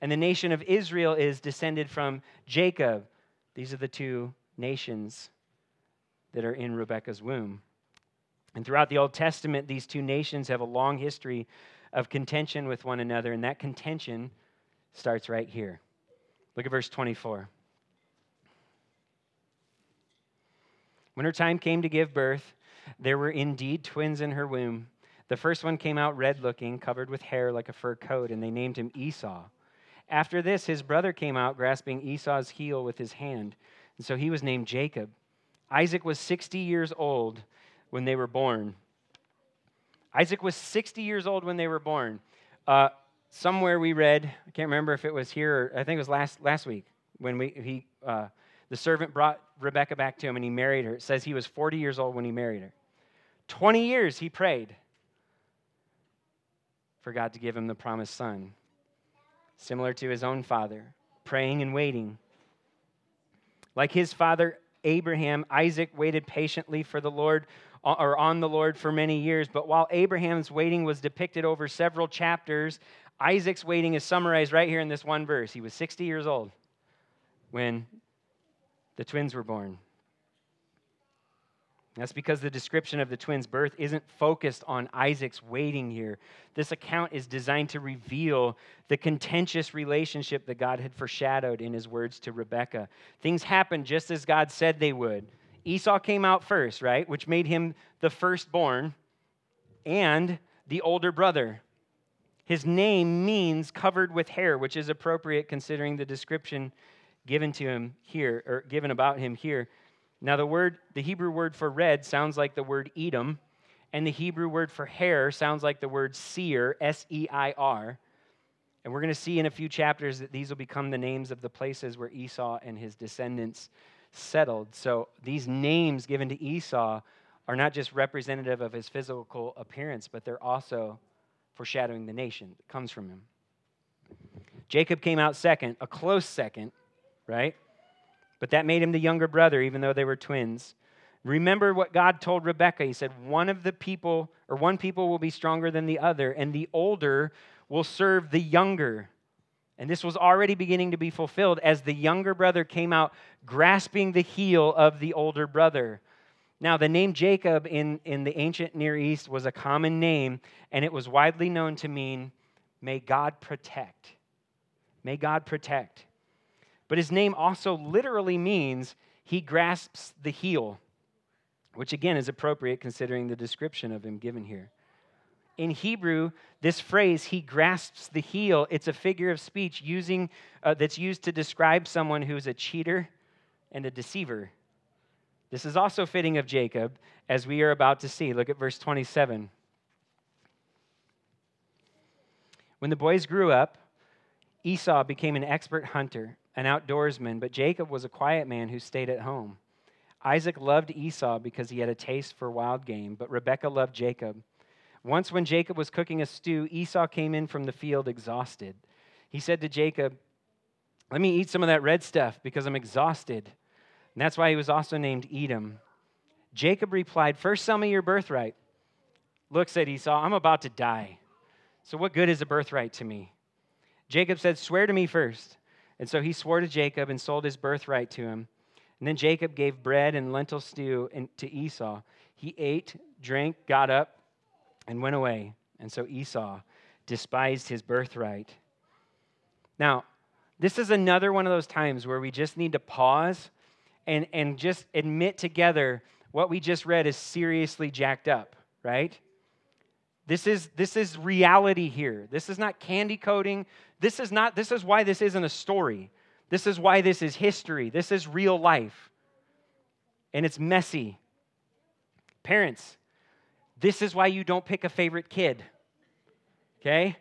and 0.00 0.12
the 0.12 0.16
nation 0.16 0.52
of 0.52 0.62
Israel 0.62 1.14
is 1.14 1.40
descended 1.40 1.90
from 1.90 2.22
Jacob. 2.46 3.04
These 3.56 3.74
are 3.74 3.78
the 3.78 3.88
two 3.88 4.32
nations 4.56 5.30
that 6.36 6.44
are 6.44 6.52
in 6.52 6.76
Rebekah's 6.76 7.22
womb. 7.22 7.62
And 8.54 8.62
throughout 8.62 8.90
the 8.90 8.98
Old 8.98 9.14
Testament, 9.14 9.66
these 9.66 9.86
two 9.86 10.02
nations 10.02 10.48
have 10.48 10.60
a 10.60 10.64
long 10.64 10.98
history 10.98 11.46
of 11.94 12.10
contention 12.10 12.68
with 12.68 12.84
one 12.84 13.00
another, 13.00 13.32
and 13.32 13.42
that 13.42 13.58
contention 13.58 14.30
starts 14.92 15.30
right 15.30 15.48
here. 15.48 15.80
Look 16.54 16.66
at 16.66 16.70
verse 16.70 16.90
24. 16.90 17.48
When 21.14 21.24
her 21.24 21.32
time 21.32 21.58
came 21.58 21.80
to 21.80 21.88
give 21.88 22.12
birth, 22.12 22.52
there 22.98 23.16
were 23.16 23.30
indeed 23.30 23.82
twins 23.82 24.20
in 24.20 24.32
her 24.32 24.46
womb. 24.46 24.88
The 25.28 25.38
first 25.38 25.64
one 25.64 25.78
came 25.78 25.96
out 25.96 26.18
red 26.18 26.40
looking, 26.40 26.78
covered 26.78 27.08
with 27.08 27.22
hair 27.22 27.50
like 27.50 27.70
a 27.70 27.72
fur 27.72 27.96
coat, 27.96 28.30
and 28.30 28.42
they 28.42 28.50
named 28.50 28.76
him 28.76 28.92
Esau. 28.94 29.42
After 30.10 30.42
this, 30.42 30.66
his 30.66 30.82
brother 30.82 31.14
came 31.14 31.38
out, 31.38 31.56
grasping 31.56 32.02
Esau's 32.02 32.50
heel 32.50 32.84
with 32.84 32.98
his 32.98 33.14
hand, 33.14 33.56
and 33.96 34.04
so 34.04 34.16
he 34.16 34.28
was 34.28 34.42
named 34.42 34.66
Jacob. 34.66 35.08
Isaac 35.70 36.04
was 36.04 36.18
60 36.18 36.58
years 36.58 36.92
old 36.96 37.42
when 37.90 38.04
they 38.04 38.16
were 38.16 38.26
born. 38.26 38.74
Isaac 40.14 40.42
was 40.42 40.56
60 40.56 41.02
years 41.02 41.26
old 41.26 41.44
when 41.44 41.56
they 41.56 41.68
were 41.68 41.78
born. 41.78 42.20
Uh, 42.66 42.88
somewhere 43.30 43.78
we 43.78 43.92
read, 43.92 44.24
I 44.24 44.50
can't 44.50 44.68
remember 44.68 44.92
if 44.92 45.04
it 45.04 45.12
was 45.12 45.30
here 45.30 45.72
or 45.74 45.78
I 45.78 45.84
think 45.84 45.96
it 45.96 46.00
was 46.00 46.08
last, 46.08 46.42
last 46.42 46.66
week 46.66 46.86
when 47.18 47.38
we, 47.38 47.48
he, 47.48 47.86
uh, 48.04 48.28
the 48.68 48.76
servant 48.76 49.12
brought 49.12 49.40
Rebekah 49.60 49.96
back 49.96 50.18
to 50.18 50.26
him 50.26 50.36
and 50.36 50.44
he 50.44 50.50
married 50.50 50.84
her. 50.84 50.94
It 50.94 51.02
says 51.02 51.24
he 51.24 51.34
was 51.34 51.46
40 51.46 51.78
years 51.78 51.98
old 51.98 52.14
when 52.14 52.24
he 52.24 52.32
married 52.32 52.62
her. 52.62 52.72
20 53.48 53.86
years 53.86 54.18
he 54.18 54.28
prayed 54.28 54.74
for 57.02 57.12
God 57.12 57.32
to 57.34 57.38
give 57.38 57.56
him 57.56 57.66
the 57.66 57.74
promised 57.74 58.14
son, 58.14 58.52
similar 59.56 59.92
to 59.94 60.08
his 60.08 60.24
own 60.24 60.42
father, 60.42 60.84
praying 61.24 61.62
and 61.62 61.72
waiting. 61.72 62.18
Like 63.76 63.92
his 63.92 64.12
father 64.12 64.58
Abraham, 64.86 65.44
Isaac 65.50 65.90
waited 65.96 66.26
patiently 66.26 66.82
for 66.82 67.00
the 67.00 67.10
Lord 67.10 67.46
uh, 67.84 67.94
or 67.98 68.16
on 68.16 68.40
the 68.40 68.48
Lord 68.48 68.78
for 68.78 68.90
many 68.90 69.20
years. 69.20 69.48
But 69.52 69.68
while 69.68 69.86
Abraham's 69.90 70.50
waiting 70.50 70.84
was 70.84 71.00
depicted 71.00 71.44
over 71.44 71.68
several 71.68 72.08
chapters, 72.08 72.78
Isaac's 73.20 73.64
waiting 73.64 73.94
is 73.94 74.04
summarized 74.04 74.52
right 74.52 74.68
here 74.68 74.80
in 74.80 74.88
this 74.88 75.04
one 75.04 75.26
verse. 75.26 75.52
He 75.52 75.60
was 75.60 75.74
60 75.74 76.04
years 76.04 76.26
old 76.26 76.50
when 77.50 77.86
the 78.96 79.04
twins 79.04 79.34
were 79.34 79.44
born. 79.44 79.78
That's 81.96 82.12
because 82.12 82.40
the 82.40 82.50
description 82.50 83.00
of 83.00 83.08
the 83.08 83.16
twins' 83.16 83.46
birth 83.46 83.72
isn't 83.78 84.02
focused 84.18 84.62
on 84.66 84.88
Isaac's 84.92 85.42
waiting 85.42 85.90
here. 85.90 86.18
This 86.54 86.70
account 86.70 87.12
is 87.14 87.26
designed 87.26 87.70
to 87.70 87.80
reveal 87.80 88.58
the 88.88 88.98
contentious 88.98 89.72
relationship 89.72 90.44
that 90.46 90.58
God 90.58 90.78
had 90.78 90.94
foreshadowed 90.94 91.62
in 91.62 91.72
his 91.72 91.88
words 91.88 92.20
to 92.20 92.32
Rebekah. 92.32 92.88
Things 93.22 93.42
happened 93.42 93.86
just 93.86 94.10
as 94.10 94.26
God 94.26 94.50
said 94.50 94.78
they 94.78 94.92
would. 94.92 95.26
Esau 95.64 95.98
came 95.98 96.24
out 96.24 96.44
first, 96.44 96.82
right, 96.82 97.08
which 97.08 97.26
made 97.26 97.46
him 97.46 97.74
the 98.00 98.10
firstborn 98.10 98.94
and 99.86 100.38
the 100.68 100.82
older 100.82 101.10
brother. 101.10 101.62
His 102.44 102.66
name 102.66 103.24
means 103.24 103.70
covered 103.70 104.14
with 104.14 104.28
hair, 104.28 104.58
which 104.58 104.76
is 104.76 104.88
appropriate 104.88 105.48
considering 105.48 105.96
the 105.96 106.04
description 106.04 106.72
given 107.26 107.52
to 107.52 107.64
him 107.64 107.96
here, 108.02 108.44
or 108.46 108.64
given 108.68 108.90
about 108.90 109.18
him 109.18 109.34
here. 109.34 109.68
Now, 110.20 110.36
the 110.36 110.46
word, 110.46 110.78
the 110.94 111.02
Hebrew 111.02 111.30
word 111.30 111.54
for 111.54 111.70
red 111.70 112.04
sounds 112.04 112.36
like 112.36 112.54
the 112.54 112.62
word 112.62 112.90
Edom, 112.96 113.38
and 113.92 114.06
the 114.06 114.10
Hebrew 114.10 114.48
word 114.48 114.70
for 114.70 114.86
hair 114.86 115.30
sounds 115.30 115.62
like 115.62 115.80
the 115.80 115.88
word 115.88 116.16
seir, 116.16 116.76
S 116.80 117.06
E 117.08 117.26
I 117.30 117.52
R. 117.56 117.98
And 118.84 118.92
we're 118.92 119.00
going 119.00 119.12
to 119.12 119.20
see 119.20 119.38
in 119.38 119.46
a 119.46 119.50
few 119.50 119.68
chapters 119.68 120.20
that 120.20 120.32
these 120.32 120.48
will 120.48 120.56
become 120.56 120.90
the 120.90 120.98
names 120.98 121.30
of 121.30 121.40
the 121.40 121.50
places 121.50 121.98
where 121.98 122.08
Esau 122.10 122.58
and 122.62 122.78
his 122.78 122.94
descendants 122.94 123.68
settled. 124.12 124.74
So 124.74 125.08
these 125.24 125.48
names 125.48 126.06
given 126.06 126.28
to 126.28 126.40
Esau 126.42 127.00
are 127.48 127.56
not 127.56 127.72
just 127.72 127.92
representative 127.92 128.60
of 128.60 128.72
his 128.72 128.88
physical 128.88 129.54
appearance, 129.56 130.08
but 130.08 130.24
they're 130.24 130.42
also 130.42 130.98
foreshadowing 131.54 132.06
the 132.06 132.12
nation 132.12 132.54
that 132.56 132.68
comes 132.68 132.90
from 132.90 133.08
him. 133.08 133.22
Jacob 134.68 135.00
came 135.00 135.18
out 135.18 135.36
second, 135.36 135.76
a 135.80 135.86
close 135.86 136.26
second, 136.26 136.72
right? 137.26 137.54
But 138.38 138.50
that 138.50 138.66
made 138.66 138.82
him 138.82 138.92
the 138.92 138.98
younger 138.98 139.28
brother, 139.28 139.62
even 139.62 139.80
though 139.80 139.92
they 139.92 140.04
were 140.04 140.16
twins. 140.16 140.74
Remember 141.24 141.74
what 141.74 141.92
God 141.92 142.20
told 142.20 142.44
Rebekah. 142.44 142.84
He 142.84 142.92
said, 142.92 143.10
One 143.26 143.48
of 143.48 143.62
the 143.62 143.72
people, 143.72 144.30
or 144.48 144.56
one 144.56 144.78
people 144.78 145.08
will 145.08 145.18
be 145.18 145.30
stronger 145.30 145.70
than 145.70 145.86
the 145.86 145.98
other, 145.98 146.32
and 146.32 146.52
the 146.52 146.68
older 146.72 147.32
will 147.68 147.84
serve 147.84 148.30
the 148.30 148.40
younger. 148.40 149.08
And 149.78 149.90
this 149.90 150.04
was 150.04 150.16
already 150.16 150.54
beginning 150.54 150.92
to 150.92 150.96
be 150.96 151.10
fulfilled 151.10 151.58
as 151.62 151.82
the 151.82 151.92
younger 151.92 152.34
brother 152.34 152.64
came 152.64 152.92
out 152.92 153.12
grasping 153.44 154.12
the 154.12 154.22
heel 154.22 154.72
of 154.74 155.00
the 155.00 155.12
older 155.14 155.46
brother. 155.46 156.00
Now, 156.60 156.76
the 156.76 156.88
name 156.88 157.12
Jacob 157.12 157.66
in, 157.66 158.00
in 158.04 158.24
the 158.24 158.38
ancient 158.38 158.74
Near 158.74 158.96
East 158.96 159.28
was 159.28 159.44
a 159.44 159.52
common 159.52 160.00
name, 160.00 160.40
and 160.72 160.84
it 160.84 160.92
was 160.92 161.08
widely 161.08 161.50
known 161.50 161.76
to 161.76 161.88
mean, 161.88 162.32
may 162.80 162.98
God 163.00 163.40
protect. 163.40 164.12
May 165.04 165.18
God 165.18 165.44
protect. 165.44 166.06
But 166.88 166.98
his 166.98 167.10
name 167.10 167.34
also 167.34 167.76
literally 167.76 168.38
means 168.38 168.94
he 169.24 169.40
grasps 169.40 170.14
the 170.22 170.30
heel, 170.30 170.78
which 171.74 171.92
again 171.92 172.16
is 172.16 172.28
appropriate 172.28 172.80
considering 172.80 173.26
the 173.26 173.36
description 173.36 173.92
of 173.92 174.04
him 174.04 174.18
given 174.18 174.44
here. 174.44 174.70
In 175.58 175.70
Hebrew, 175.70 176.32
this 176.60 176.80
phrase, 176.80 177.24
he 177.24 177.40
grasps 177.40 178.08
the 178.08 178.20
heel, 178.20 178.66
it's 178.70 178.88
a 178.88 178.92
figure 178.92 179.30
of 179.30 179.40
speech 179.40 179.80
using, 179.82 180.28
uh, 180.62 180.74
that's 180.74 180.98
used 180.98 181.22
to 181.22 181.32
describe 181.32 181.88
someone 181.88 182.22
who's 182.22 182.46
a 182.46 182.54
cheater 182.54 183.08
and 183.72 183.86
a 183.86 183.90
deceiver. 183.90 184.50
This 185.50 185.64
is 185.64 185.76
also 185.76 186.04
fitting 186.06 186.38
of 186.38 186.46
Jacob, 186.46 186.98
as 187.28 187.46
we 187.46 187.62
are 187.62 187.70
about 187.70 188.00
to 188.00 188.08
see. 188.08 188.32
Look 188.32 188.50
at 188.50 188.58
verse 188.58 188.78
27. 188.78 189.48
When 192.78 192.90
the 192.90 192.96
boys 192.96 193.26
grew 193.26 193.50
up, 193.50 193.78
Esau 194.62 195.04
became 195.04 195.36
an 195.36 195.44
expert 195.44 195.84
hunter, 195.86 196.36
an 196.56 196.64
outdoorsman, 196.64 197.38
but 197.38 197.52
Jacob 197.52 197.90
was 197.90 198.04
a 198.04 198.08
quiet 198.08 198.48
man 198.48 198.68
who 198.68 198.78
stayed 198.78 199.10
at 199.10 199.20
home. 199.20 199.58
Isaac 200.24 200.60
loved 200.60 200.90
Esau 200.90 201.38
because 201.38 201.70
he 201.70 201.78
had 201.80 201.88
a 201.88 201.94
taste 201.94 202.34
for 202.36 202.50
wild 202.50 202.84
game, 202.86 203.14
but 203.14 203.30
Rebekah 203.30 203.68
loved 203.68 203.94
Jacob. 203.94 204.42
Once, 205.04 205.30
when 205.30 205.44
Jacob 205.44 205.78
was 205.78 205.90
cooking 205.90 206.20
a 206.20 206.26
stew, 206.26 206.66
Esau 206.70 207.06
came 207.06 207.34
in 207.34 207.46
from 207.46 207.64
the 207.64 207.72
field 207.72 208.08
exhausted. 208.08 208.74
He 209.28 209.38
said 209.38 209.60
to 209.60 209.68
Jacob, 209.68 210.16
Let 211.12 211.20
me 211.20 211.36
eat 211.36 211.50
some 211.50 211.62
of 211.62 211.68
that 211.68 211.82
red 211.82 212.02
stuff 212.02 212.40
because 212.42 212.66
I'm 212.66 212.74
exhausted. 212.74 213.52
And 214.14 214.22
that's 214.22 214.36
why 214.36 214.50
he 214.50 214.56
was 214.56 214.68
also 214.68 214.96
named 214.96 215.28
Edom. 215.32 215.78
Jacob 216.54 216.92
replied, 216.92 217.38
First, 217.38 217.64
sell 217.64 217.78
me 217.78 217.90
your 217.90 218.02
birthright. 218.02 218.56
Look, 219.50 219.68
said 219.68 219.88
Esau, 219.88 220.12
I'm 220.12 220.32
about 220.32 220.62
to 220.62 220.70
die. 220.70 221.18
So, 221.84 221.96
what 221.96 222.12
good 222.12 222.28
is 222.28 222.42
a 222.42 222.46
birthright 222.46 222.94
to 222.94 223.04
me? 223.04 223.32
Jacob 224.08 224.40
said, 224.40 224.58
Swear 224.58 224.86
to 224.86 224.92
me 224.92 225.06
first. 225.06 225.56
And 225.98 226.08
so 226.08 226.20
he 226.20 226.32
swore 226.32 226.60
to 226.60 226.68
Jacob 226.68 227.08
and 227.08 227.20
sold 227.20 227.44
his 227.44 227.56
birthright 227.56 228.10
to 228.12 228.22
him. 228.22 228.48
And 229.00 229.08
then 229.08 229.16
Jacob 229.16 229.54
gave 229.54 229.82
bread 229.82 230.14
and 230.14 230.32
lentil 230.32 230.60
stew 230.60 231.08
to 231.36 231.52
Esau. 231.52 232.02
He 232.34 232.54
ate, 232.58 232.94
drank, 233.22 233.56
got 233.66 233.90
up, 233.90 234.18
and 234.86 235.02
went 235.02 235.16
away. 235.16 235.54
And 235.80 235.90
so 235.90 236.06
Esau 236.06 236.60
despised 237.06 237.68
his 237.68 237.82
birthright. 237.82 238.50
Now, 239.78 240.04
this 240.58 240.78
is 240.78 240.90
another 240.90 241.32
one 241.32 241.46
of 241.46 241.52
those 241.52 241.66
times 241.66 242.06
where 242.06 242.20
we 242.20 242.30
just 242.30 242.56
need 242.56 242.72
to 242.72 242.78
pause 242.78 243.50
and, 244.06 244.26
and 244.32 244.56
just 244.56 244.86
admit 244.94 245.36
together 245.36 246.02
what 246.32 246.48
we 246.48 246.60
just 246.60 246.86
read 246.86 247.06
is 247.06 247.16
seriously 247.16 247.90
jacked 247.90 248.28
up, 248.28 248.56
right? 248.82 249.18
This 250.26 250.46
is, 250.46 250.68
this 250.76 250.96
is 250.96 251.16
reality 251.16 251.88
here. 251.88 252.26
This 252.30 252.48
is 252.48 252.58
not 252.58 252.80
candy 252.80 253.16
coating. 253.16 253.64
This 254.00 254.18
is 254.18 254.32
not, 254.32 254.56
this 254.56 254.72
is 254.72 254.84
why 254.84 255.04
this 255.04 255.22
isn't 255.22 255.44
a 255.44 255.48
story. 255.48 256.10
This 256.48 256.66
is 256.66 256.80
why 256.80 257.00
this 257.00 257.22
is 257.22 257.36
history. 257.36 257.90
This 257.90 258.10
is 258.10 258.26
real 258.26 258.58
life. 258.58 259.10
And 260.34 260.44
it's 260.44 260.58
messy. 260.58 261.18
Parents, 262.42 262.96
this 263.80 264.02
is 264.02 264.14
why 264.14 264.26
you 264.26 264.44
don't 264.44 264.64
pick 264.64 264.84
a 264.84 264.88
favorite 264.88 265.28
kid. 265.28 265.64
Okay? 266.80 267.16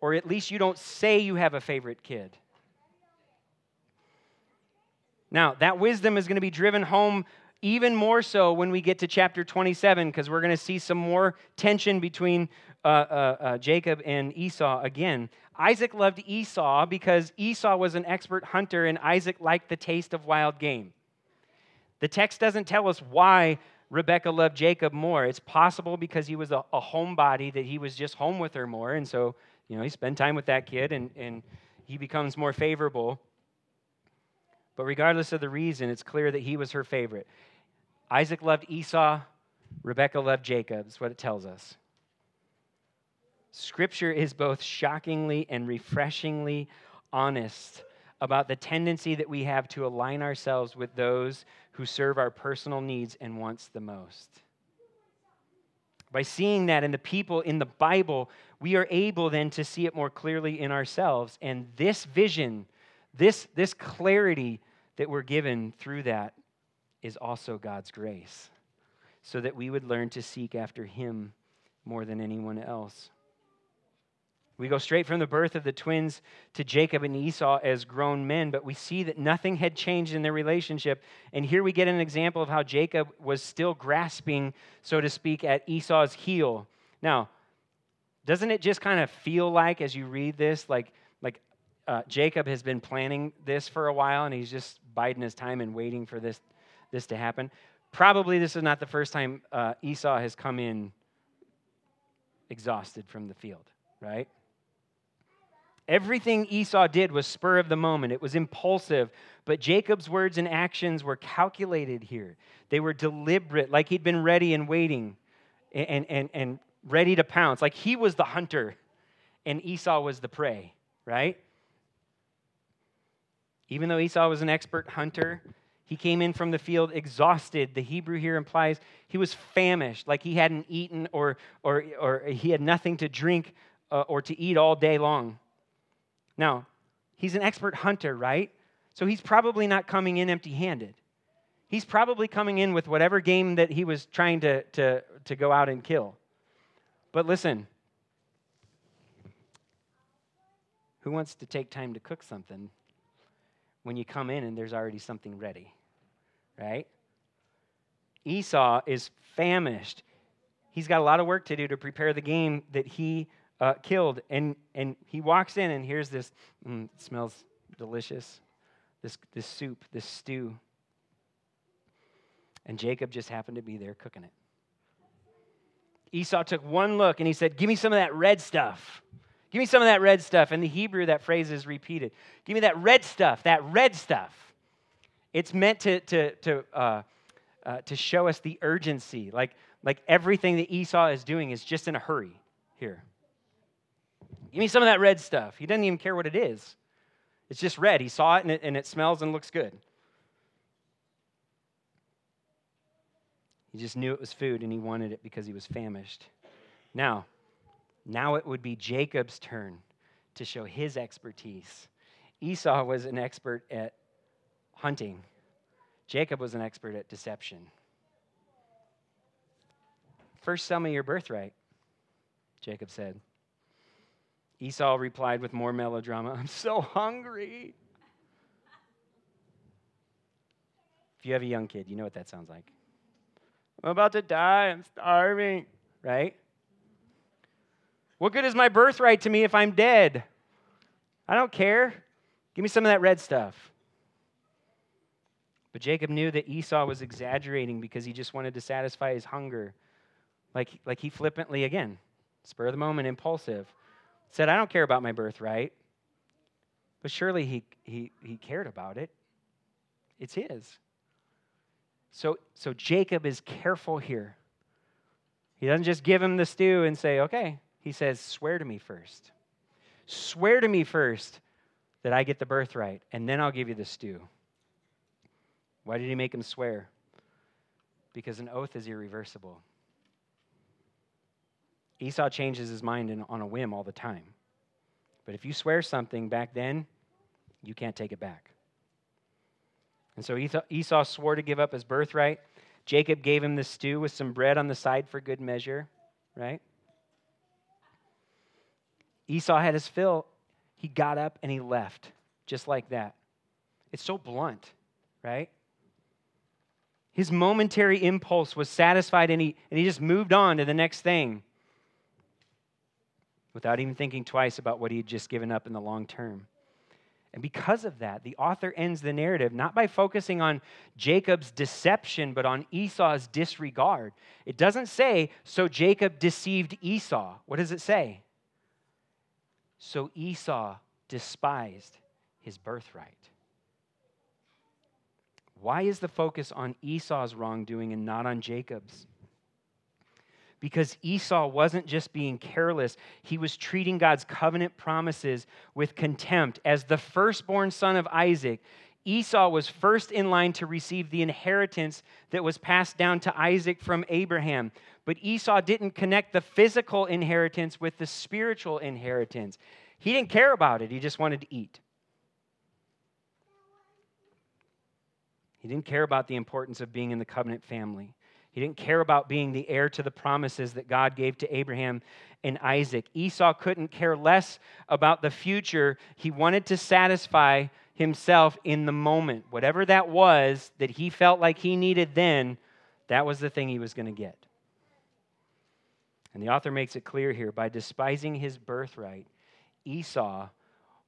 Or 0.00 0.14
at 0.14 0.26
least 0.26 0.50
you 0.50 0.58
don't 0.58 0.78
say 0.78 1.18
you 1.18 1.36
have 1.36 1.54
a 1.54 1.60
favorite 1.60 2.02
kid. 2.02 2.36
Now, 5.30 5.54
that 5.60 5.78
wisdom 5.78 6.16
is 6.16 6.26
going 6.26 6.36
to 6.36 6.40
be 6.40 6.50
driven 6.50 6.82
home 6.82 7.24
even 7.62 7.94
more 7.94 8.22
so 8.22 8.52
when 8.52 8.70
we 8.70 8.80
get 8.80 8.98
to 9.00 9.06
chapter 9.06 9.44
27, 9.44 10.08
because 10.08 10.30
we're 10.30 10.40
going 10.40 10.50
to 10.50 10.56
see 10.56 10.78
some 10.78 10.98
more 10.98 11.34
tension 11.56 12.00
between 12.00 12.48
uh, 12.84 12.88
uh, 12.88 13.36
uh, 13.40 13.58
Jacob 13.58 14.00
and 14.04 14.36
Esau 14.36 14.80
again. 14.82 15.28
Isaac 15.58 15.92
loved 15.92 16.22
Esau 16.24 16.86
because 16.86 17.32
Esau 17.36 17.76
was 17.76 17.96
an 17.96 18.06
expert 18.06 18.44
hunter 18.44 18.86
and 18.86 18.96
Isaac 18.98 19.40
liked 19.40 19.68
the 19.68 19.76
taste 19.76 20.14
of 20.14 20.24
wild 20.24 20.60
game. 20.60 20.92
The 21.98 22.06
text 22.06 22.38
doesn't 22.38 22.66
tell 22.66 22.86
us 22.86 23.00
why 23.00 23.58
Rebekah 23.90 24.30
loved 24.30 24.56
Jacob 24.56 24.92
more. 24.92 25.24
It's 25.24 25.40
possible 25.40 25.96
because 25.96 26.28
he 26.28 26.36
was 26.36 26.52
a, 26.52 26.62
a 26.72 26.80
homebody 26.80 27.52
that 27.54 27.64
he 27.64 27.78
was 27.78 27.96
just 27.96 28.14
home 28.14 28.38
with 28.38 28.54
her 28.54 28.68
more. 28.68 28.94
And 28.94 29.08
so, 29.08 29.34
you 29.66 29.76
know, 29.76 29.82
he 29.82 29.88
spent 29.88 30.16
time 30.16 30.36
with 30.36 30.46
that 30.46 30.66
kid 30.66 30.92
and, 30.92 31.10
and 31.16 31.42
he 31.86 31.96
becomes 31.96 32.36
more 32.36 32.52
favorable. 32.52 33.18
But 34.76 34.84
regardless 34.84 35.32
of 35.32 35.40
the 35.40 35.48
reason, 35.48 35.90
it's 35.90 36.04
clear 36.04 36.30
that 36.30 36.42
he 36.42 36.56
was 36.56 36.70
her 36.70 36.84
favorite. 36.84 37.26
Isaac 38.10 38.42
loved 38.42 38.64
Esau, 38.68 39.20
Rebekah 39.82 40.20
loved 40.20 40.44
Jacob, 40.44 40.86
is 40.86 41.00
what 41.00 41.10
it 41.10 41.18
tells 41.18 41.44
us. 41.44 41.76
Scripture 43.52 44.12
is 44.12 44.32
both 44.32 44.62
shockingly 44.62 45.46
and 45.50 45.66
refreshingly 45.66 46.68
honest 47.12 47.84
about 48.20 48.48
the 48.48 48.56
tendency 48.56 49.14
that 49.14 49.28
we 49.28 49.44
have 49.44 49.68
to 49.68 49.86
align 49.86 50.22
ourselves 50.22 50.74
with 50.74 50.94
those 50.94 51.44
who 51.72 51.86
serve 51.86 52.18
our 52.18 52.30
personal 52.30 52.80
needs 52.80 53.16
and 53.20 53.38
wants 53.38 53.68
the 53.68 53.80
most. 53.80 54.28
By 56.10 56.22
seeing 56.22 56.66
that 56.66 56.84
in 56.84 56.90
the 56.90 56.98
people 56.98 57.42
in 57.42 57.58
the 57.58 57.66
Bible, 57.66 58.30
we 58.60 58.76
are 58.76 58.86
able 58.90 59.28
then 59.28 59.50
to 59.50 59.64
see 59.64 59.86
it 59.86 59.94
more 59.94 60.10
clearly 60.10 60.60
in 60.60 60.72
ourselves. 60.72 61.38
And 61.42 61.68
this 61.76 62.06
vision, 62.06 62.66
this, 63.14 63.46
this 63.54 63.74
clarity 63.74 64.60
that 64.96 65.10
we're 65.10 65.22
given 65.22 65.72
through 65.78 66.04
that 66.04 66.32
is 67.02 67.16
also 67.16 67.58
God's 67.58 67.90
grace, 67.90 68.50
so 69.22 69.40
that 69.40 69.56
we 69.56 69.70
would 69.70 69.84
learn 69.84 70.10
to 70.10 70.22
seek 70.22 70.54
after 70.54 70.84
Him 70.84 71.32
more 71.84 72.04
than 72.04 72.20
anyone 72.20 72.58
else. 72.58 73.10
We 74.58 74.66
go 74.66 74.78
straight 74.78 75.06
from 75.06 75.20
the 75.20 75.26
birth 75.26 75.54
of 75.54 75.62
the 75.62 75.70
twins 75.70 76.20
to 76.54 76.64
Jacob 76.64 77.04
and 77.04 77.14
Esau 77.14 77.60
as 77.62 77.84
grown 77.84 78.26
men, 78.26 78.50
but 78.50 78.64
we 78.64 78.74
see 78.74 79.04
that 79.04 79.16
nothing 79.16 79.56
had 79.56 79.76
changed 79.76 80.14
in 80.14 80.22
their 80.22 80.32
relationship. 80.32 81.00
And 81.32 81.46
here 81.46 81.62
we 81.62 81.70
get 81.70 81.86
an 81.86 82.00
example 82.00 82.42
of 82.42 82.48
how 82.48 82.64
Jacob 82.64 83.08
was 83.20 83.40
still 83.40 83.72
grasping, 83.72 84.52
so 84.82 85.00
to 85.00 85.08
speak, 85.08 85.44
at 85.44 85.62
Esau's 85.68 86.12
heel. 86.12 86.66
Now, 87.00 87.28
doesn't 88.26 88.50
it 88.50 88.60
just 88.60 88.80
kind 88.80 88.98
of 88.98 89.10
feel 89.10 89.48
like, 89.48 89.80
as 89.80 89.94
you 89.94 90.06
read 90.06 90.36
this, 90.36 90.68
like, 90.68 90.92
like 91.22 91.40
uh, 91.86 92.02
Jacob 92.08 92.48
has 92.48 92.64
been 92.64 92.80
planning 92.80 93.32
this 93.44 93.68
for 93.68 93.86
a 93.86 93.94
while 93.94 94.24
and 94.24 94.34
he's 94.34 94.50
just 94.50 94.80
biding 94.92 95.22
his 95.22 95.34
time 95.34 95.60
and 95.60 95.72
waiting 95.72 96.04
for 96.04 96.18
this, 96.18 96.40
this 96.90 97.06
to 97.06 97.16
happen. 97.16 97.50
Probably 97.92 98.38
this 98.38 98.56
is 98.56 98.62
not 98.62 98.80
the 98.80 98.86
first 98.86 99.12
time 99.12 99.42
uh, 99.52 99.74
Esau 99.82 100.18
has 100.18 100.34
come 100.34 100.58
in 100.58 100.92
exhausted 102.50 103.08
from 103.08 103.28
the 103.28 103.34
field, 103.34 103.64
right? 104.00 104.28
Everything 105.86 106.46
Esau 106.50 106.86
did 106.86 107.10
was 107.10 107.26
spur 107.26 107.58
of 107.58 107.70
the 107.70 107.76
moment. 107.76 108.12
It 108.12 108.20
was 108.20 108.34
impulsive, 108.34 109.10
but 109.46 109.58
Jacob's 109.58 110.08
words 110.08 110.36
and 110.36 110.46
actions 110.46 111.02
were 111.02 111.16
calculated 111.16 112.04
here. 112.04 112.36
They 112.68 112.80
were 112.80 112.92
deliberate, 112.92 113.70
like 113.70 113.88
he'd 113.88 114.04
been 114.04 114.22
ready 114.22 114.52
and 114.52 114.68
waiting 114.68 115.16
and, 115.72 116.04
and, 116.10 116.28
and 116.34 116.58
ready 116.86 117.16
to 117.16 117.24
pounce. 117.24 117.62
Like 117.62 117.72
he 117.72 117.96
was 117.96 118.16
the 118.16 118.24
hunter 118.24 118.76
and 119.46 119.64
Esau 119.64 120.00
was 120.00 120.20
the 120.20 120.28
prey, 120.28 120.74
right? 121.06 121.38
Even 123.70 123.88
though 123.88 123.98
Esau 123.98 124.28
was 124.28 124.42
an 124.42 124.50
expert 124.50 124.90
hunter, 124.90 125.42
he 125.88 125.96
came 125.96 126.20
in 126.20 126.34
from 126.34 126.50
the 126.50 126.58
field 126.58 126.92
exhausted. 126.92 127.70
The 127.74 127.80
Hebrew 127.80 128.18
here 128.18 128.36
implies 128.36 128.78
he 129.06 129.16
was 129.16 129.32
famished, 129.32 130.06
like 130.06 130.22
he 130.22 130.34
hadn't 130.34 130.66
eaten 130.68 131.08
or, 131.12 131.38
or, 131.62 131.82
or 131.98 132.22
he 132.26 132.50
had 132.50 132.60
nothing 132.60 132.98
to 132.98 133.08
drink 133.08 133.54
uh, 133.90 134.02
or 134.02 134.20
to 134.20 134.38
eat 134.38 134.58
all 134.58 134.76
day 134.76 134.98
long. 134.98 135.38
Now, 136.36 136.66
he's 137.16 137.34
an 137.34 137.40
expert 137.40 137.74
hunter, 137.74 138.14
right? 138.14 138.50
So 138.92 139.06
he's 139.06 139.22
probably 139.22 139.66
not 139.66 139.86
coming 139.86 140.18
in 140.18 140.28
empty 140.28 140.52
handed. 140.52 140.92
He's 141.68 141.86
probably 141.86 142.28
coming 142.28 142.58
in 142.58 142.74
with 142.74 142.86
whatever 142.86 143.20
game 143.20 143.54
that 143.54 143.70
he 143.70 143.86
was 143.86 144.04
trying 144.04 144.40
to, 144.40 144.64
to, 144.64 145.02
to 145.24 145.36
go 145.36 145.52
out 145.52 145.70
and 145.70 145.82
kill. 145.82 146.16
But 147.12 147.24
listen, 147.24 147.66
who 151.00 151.12
wants 151.12 151.34
to 151.36 151.46
take 151.46 151.70
time 151.70 151.94
to 151.94 152.00
cook 152.00 152.22
something 152.22 152.68
when 153.84 153.96
you 153.96 154.04
come 154.04 154.28
in 154.28 154.44
and 154.44 154.58
there's 154.58 154.74
already 154.74 154.98
something 154.98 155.38
ready, 155.38 155.72
right? 156.58 156.86
Esau 158.24 158.80
is 158.86 159.10
famished. 159.36 160.02
He's 160.70 160.88
got 160.88 161.00
a 161.00 161.04
lot 161.04 161.20
of 161.20 161.26
work 161.26 161.46
to 161.46 161.56
do 161.56 161.68
to 161.68 161.76
prepare 161.76 162.12
the 162.12 162.20
game 162.20 162.62
that 162.72 162.86
he 162.86 163.28
uh, 163.60 163.74
killed. 163.74 164.20
And, 164.30 164.56
and 164.74 164.96
he 165.06 165.20
walks 165.20 165.56
in, 165.56 165.70
and 165.70 165.84
here's 165.84 166.08
this 166.08 166.32
mm, 166.66 166.88
smells 166.98 167.44
delicious 167.76 168.40
this, 169.02 169.16
this 169.32 169.46
soup, 169.46 169.84
this 169.92 170.04
stew. 170.04 170.58
And 172.66 172.78
Jacob 172.78 173.10
just 173.10 173.28
happened 173.28 173.56
to 173.56 173.62
be 173.62 173.76
there 173.76 173.94
cooking 173.94 174.24
it. 174.24 174.30
Esau 176.10 176.42
took 176.42 176.64
one 176.64 176.98
look 176.98 177.20
and 177.20 177.26
he 177.26 177.32
said, 177.32 177.56
Give 177.56 177.68
me 177.68 177.76
some 177.76 177.92
of 177.92 177.98
that 177.98 178.14
red 178.14 178.40
stuff. 178.40 179.02
Give 179.50 179.60
me 179.60 179.66
some 179.66 179.82
of 179.82 179.86
that 179.86 180.00
red 180.00 180.22
stuff. 180.22 180.52
In 180.52 180.60
the 180.60 180.68
Hebrew, 180.68 181.06
that 181.06 181.22
phrase 181.22 181.50
is 181.50 181.66
repeated. 181.66 182.12
Give 182.44 182.54
me 182.54 182.60
that 182.60 182.76
red 182.78 183.04
stuff, 183.04 183.42
that 183.44 183.62
red 183.64 183.94
stuff. 183.94 184.47
It's 185.38 185.54
meant 185.54 185.78
to, 185.80 186.00
to, 186.00 186.34
to, 186.34 186.64
uh, 186.74 187.02
uh, 187.64 187.80
to 187.82 187.94
show 187.94 188.26
us 188.26 188.40
the 188.40 188.58
urgency. 188.60 189.30
Like, 189.30 189.52
like 189.84 190.02
everything 190.08 190.56
that 190.56 190.68
Esau 190.68 191.10
is 191.10 191.22
doing 191.22 191.52
is 191.52 191.62
just 191.62 191.86
in 191.86 191.94
a 191.94 192.00
hurry 192.00 192.32
here. 192.80 193.04
Give 194.50 194.58
me 194.58 194.66
some 194.66 194.82
of 194.82 194.88
that 194.88 194.98
red 194.98 195.20
stuff. 195.20 195.56
He 195.56 195.64
doesn't 195.64 195.84
even 195.84 195.96
care 195.96 196.16
what 196.16 196.26
it 196.26 196.34
is. 196.34 196.74
It's 197.50 197.60
just 197.60 197.78
red. 197.78 198.00
He 198.00 198.08
saw 198.08 198.38
it 198.38 198.42
and 198.42 198.50
it, 198.50 198.62
and 198.64 198.76
it 198.76 198.84
smells 198.84 199.22
and 199.22 199.32
looks 199.32 199.48
good. 199.48 199.72
He 203.70 203.78
just 203.78 203.96
knew 203.96 204.12
it 204.12 204.18
was 204.18 204.32
food 204.32 204.64
and 204.64 204.72
he 204.72 204.78
wanted 204.80 205.12
it 205.12 205.22
because 205.22 205.46
he 205.46 205.52
was 205.52 205.66
famished. 205.66 206.26
Now, 206.94 207.26
now 208.04 208.34
it 208.34 208.44
would 208.44 208.60
be 208.60 208.74
Jacob's 208.74 209.38
turn 209.38 209.78
to 210.34 210.44
show 210.44 210.64
his 210.64 210.96
expertise. 210.96 211.86
Esau 212.40 212.82
was 212.82 213.04
an 213.04 213.18
expert 213.18 213.62
at 213.70 213.92
hunting, 214.78 215.22
Jacob 216.06 216.40
was 216.40 216.54
an 216.54 216.62
expert 216.62 216.94
at 216.94 217.08
deception. 217.08 217.58
First, 220.40 220.66
sell 220.66 220.80
me 220.80 220.92
your 220.92 221.02
birthright, 221.02 221.52
Jacob 222.60 222.90
said. 222.90 223.20
Esau 224.60 224.96
replied 224.96 225.40
with 225.40 225.52
more 225.52 225.72
melodrama 225.72 226.32
I'm 226.32 226.46
so 226.46 226.80
hungry. 226.80 227.74
If 231.20 231.26
you 231.26 231.32
have 231.32 231.42
a 231.42 231.46
young 231.46 231.66
kid, 231.66 231.88
you 231.88 231.96
know 231.96 232.04
what 232.04 232.14
that 232.14 232.28
sounds 232.28 232.48
like. 232.48 232.72
I'm 233.82 233.90
about 233.90 234.12
to 234.12 234.22
die. 234.22 234.68
I'm 234.68 234.84
starving, 234.84 235.66
right? 236.02 236.34
What 238.18 238.32
good 238.32 238.44
is 238.44 238.54
my 238.54 238.68
birthright 238.68 239.20
to 239.22 239.30
me 239.30 239.44
if 239.44 239.54
I'm 239.54 239.72
dead? 239.72 240.24
I 241.28 241.34
don't 241.34 241.52
care. 241.52 241.94
Give 242.54 242.62
me 242.62 242.68
some 242.68 242.84
of 242.84 242.90
that 242.90 243.00
red 243.00 243.20
stuff. 243.20 243.72
But 245.72 245.82
Jacob 245.82 246.10
knew 246.10 246.30
that 246.30 246.48
Esau 246.48 246.86
was 246.86 247.02
exaggerating 247.02 247.80
because 247.80 248.04
he 248.04 248.12
just 248.12 248.34
wanted 248.34 248.54
to 248.54 248.60
satisfy 248.60 249.14
his 249.14 249.24
hunger. 249.24 249.74
Like, 250.54 250.70
like 250.86 250.98
he 250.98 251.10
flippantly, 251.10 251.64
again, 251.64 251.98
spur 252.42 252.66
of 252.66 252.72
the 252.72 252.78
moment, 252.78 253.06
impulsive, 253.06 253.66
said, 254.30 254.48
I 254.48 254.56
don't 254.56 254.70
care 254.70 254.82
about 254.82 255.02
my 255.02 255.12
birthright. 255.12 255.72
But 257.02 257.10
surely 257.10 257.44
he, 257.44 257.62
he, 257.84 258.10
he 258.22 258.36
cared 258.36 258.66
about 258.66 258.96
it. 258.96 259.10
It's 260.18 260.34
his. 260.34 260.78
So, 262.10 262.38
so 262.54 262.72
Jacob 262.72 263.26
is 263.26 263.40
careful 263.40 263.98
here. 263.98 264.36
He 265.60 265.66
doesn't 265.66 265.84
just 265.84 266.02
give 266.02 266.22
him 266.22 266.36
the 266.36 266.46
stew 266.46 266.84
and 266.84 266.96
say, 266.96 267.20
okay. 267.20 267.58
He 267.80 267.92
says, 267.92 268.20
swear 268.20 268.58
to 268.58 268.64
me 268.64 268.78
first. 268.78 269.30
Swear 270.06 270.60
to 270.60 270.68
me 270.68 270.84
first 270.84 271.40
that 272.02 272.12
I 272.12 272.24
get 272.24 272.38
the 272.38 272.46
birthright, 272.46 273.02
and 273.12 273.28
then 273.28 273.40
I'll 273.40 273.52
give 273.52 273.68
you 273.68 273.74
the 273.74 273.84
stew. 273.84 274.20
Why 275.88 275.96
did 275.96 276.06
he 276.06 276.14
make 276.14 276.34
him 276.34 276.42
swear? 276.42 276.90
Because 278.12 278.40
an 278.40 278.50
oath 278.50 278.76
is 278.76 278.86
irreversible. 278.86 279.58
Esau 281.98 282.28
changes 282.28 282.68
his 282.68 282.82
mind 282.82 283.08
in, 283.08 283.24
on 283.30 283.40
a 283.40 283.46
whim 283.46 283.72
all 283.72 283.84
the 283.84 283.90
time. 283.90 284.24
But 285.24 285.34
if 285.34 285.46
you 285.46 285.54
swear 285.54 285.80
something 285.80 286.28
back 286.28 286.52
then, 286.52 286.84
you 287.62 287.72
can't 287.72 287.96
take 287.96 288.12
it 288.12 288.20
back. 288.20 288.50
And 290.16 290.22
so 290.22 290.36
Esau 290.68 291.04
swore 291.04 291.36
to 291.36 291.40
give 291.40 291.58
up 291.58 291.72
his 291.72 291.84
birthright. 291.84 292.40
Jacob 292.84 293.22
gave 293.22 293.42
him 293.42 293.56
the 293.56 293.64
stew 293.64 293.98
with 293.98 294.12
some 294.12 294.34
bread 294.34 294.58
on 294.58 294.68
the 294.68 294.74
side 294.74 295.08
for 295.08 295.22
good 295.22 295.40
measure, 295.40 295.88
right? 296.36 296.60
Esau 299.26 299.58
had 299.58 299.72
his 299.72 299.88
fill. 299.88 300.26
He 300.76 300.88
got 300.88 301.16
up 301.16 301.38
and 301.42 301.50
he 301.50 301.60
left, 301.60 302.12
just 302.44 302.68
like 302.68 302.90
that. 302.90 303.14
It's 303.90 304.04
so 304.04 304.18
blunt, 304.18 304.70
right? 305.24 305.48
His 307.18 307.32
momentary 307.32 308.00
impulse 308.04 308.54
was 308.54 308.68
satisfied 308.68 309.28
and 309.28 309.42
he, 309.42 309.56
and 309.72 309.78
he 309.78 309.84
just 309.84 310.00
moved 310.00 310.32
on 310.32 310.58
to 310.58 310.64
the 310.64 310.72
next 310.72 311.00
thing 311.00 311.42
without 313.54 313.80
even 313.80 313.96
thinking 313.96 314.24
twice 314.24 314.60
about 314.60 314.78
what 314.78 314.92
he 314.92 314.98
had 314.98 315.06
just 315.08 315.28
given 315.28 315.50
up 315.50 315.66
in 315.66 315.72
the 315.72 315.80
long 315.80 316.06
term. 316.06 316.46
And 317.34 317.42
because 317.42 317.84
of 317.84 317.98
that, 317.98 318.22
the 318.22 318.36
author 318.36 318.72
ends 318.76 319.00
the 319.00 319.12
narrative 319.12 319.52
not 319.52 319.74
by 319.74 319.88
focusing 319.88 320.40
on 320.40 320.62
Jacob's 320.96 321.50
deception, 321.50 322.34
but 322.34 322.46
on 322.46 322.66
Esau's 322.70 323.26
disregard. 323.26 324.12
It 324.46 324.56
doesn't 324.56 324.86
say, 324.86 325.30
so 325.42 325.66
Jacob 325.66 326.20
deceived 326.20 326.78
Esau. 326.80 327.34
What 327.46 327.56
does 327.56 327.72
it 327.72 327.80
say? 327.80 328.20
So 329.80 330.12
Esau 330.14 330.76
despised 331.08 331.98
his 332.38 332.58
birthright. 332.58 333.27
Why 335.60 335.82
is 335.82 335.98
the 335.98 336.08
focus 336.08 336.52
on 336.52 336.74
Esau's 336.82 337.34
wrongdoing 337.34 337.92
and 337.92 338.04
not 338.04 338.26
on 338.26 338.40
Jacob's? 338.40 339.06
because 340.60 340.96
Esau 341.02 341.46
wasn't 341.46 341.86
just 341.86 342.12
being 342.12 342.38
careless, 342.38 342.96
he 343.22 343.38
was 343.38 343.56
treating 343.56 343.98
God's 343.98 344.24
covenant 344.24 344.76
promises 344.76 345.46
with 345.74 345.94
contempt. 345.94 346.60
As 346.64 346.84
the 346.84 346.98
firstborn 346.98 347.70
son 347.70 347.96
of 347.96 348.06
Isaac, 348.08 348.60
Esau 349.04 349.48
was 349.48 349.68
first 349.68 350.10
in 350.12 350.30
line 350.30 350.52
to 350.54 350.66
receive 350.66 351.10
the 351.10 351.22
inheritance 351.22 352.02
that 352.30 352.44
was 352.44 352.58
passed 352.58 352.96
down 352.98 353.20
to 353.20 353.40
Isaac 353.40 353.80
from 353.80 354.04
Abraham. 354.08 354.72
But 355.04 355.16
Esau 355.22 355.60
didn't 355.60 355.92
connect 355.92 356.32
the 356.32 356.40
physical 356.40 357.06
inheritance 357.06 357.80
with 357.80 357.96
the 357.96 358.06
spiritual 358.06 358.78
inheritance. 358.78 359.56
He 359.98 360.12
didn't 360.12 360.28
care 360.28 360.52
about 360.52 360.82
it, 360.82 360.90
he 360.90 361.00
just 361.00 361.18
wanted 361.18 361.40
to 361.42 361.54
eat. 361.54 361.80
He 365.58 365.68
didn't 365.68 365.84
care 365.84 366.02
about 366.02 366.28
the 366.28 366.36
importance 366.36 366.80
of 366.80 366.92
being 366.92 367.10
in 367.10 367.18
the 367.18 367.24
covenant 367.24 367.64
family. 367.64 368.14
He 368.50 368.60
didn't 368.60 368.76
care 368.76 369.00
about 369.00 369.28
being 369.28 369.52
the 369.52 369.68
heir 369.68 369.88
to 369.90 370.02
the 370.02 370.10
promises 370.10 370.72
that 370.74 370.88
God 370.88 371.14
gave 371.14 371.36
to 371.38 371.56
Abraham 371.56 372.02
and 372.42 372.58
Isaac. 372.58 373.04
Esau 373.14 373.52
couldn't 373.52 373.90
care 373.90 374.16
less 374.16 374.58
about 374.88 375.22
the 375.22 375.30
future. 375.30 375.98
He 376.16 376.30
wanted 376.30 376.66
to 376.66 376.76
satisfy 376.76 377.66
himself 377.94 378.56
in 378.64 378.86
the 378.86 378.92
moment. 378.92 379.44
Whatever 379.50 379.84
that 379.86 380.08
was 380.08 380.70
that 380.78 380.90
he 380.90 381.10
felt 381.10 381.40
like 381.40 381.58
he 381.58 381.76
needed 381.76 382.14
then, 382.14 382.56
that 383.08 383.26
was 383.26 383.38
the 383.38 383.50
thing 383.50 383.68
he 383.68 383.78
was 383.78 383.94
going 383.94 384.06
to 384.06 384.12
get. 384.12 384.36
And 386.32 386.42
the 386.42 386.50
author 386.50 386.70
makes 386.70 386.94
it 386.94 387.04
clear 387.04 387.32
here 387.32 387.52
by 387.52 387.68
despising 387.68 388.34
his 388.34 388.58
birthright, 388.58 389.26
Esau 389.84 390.48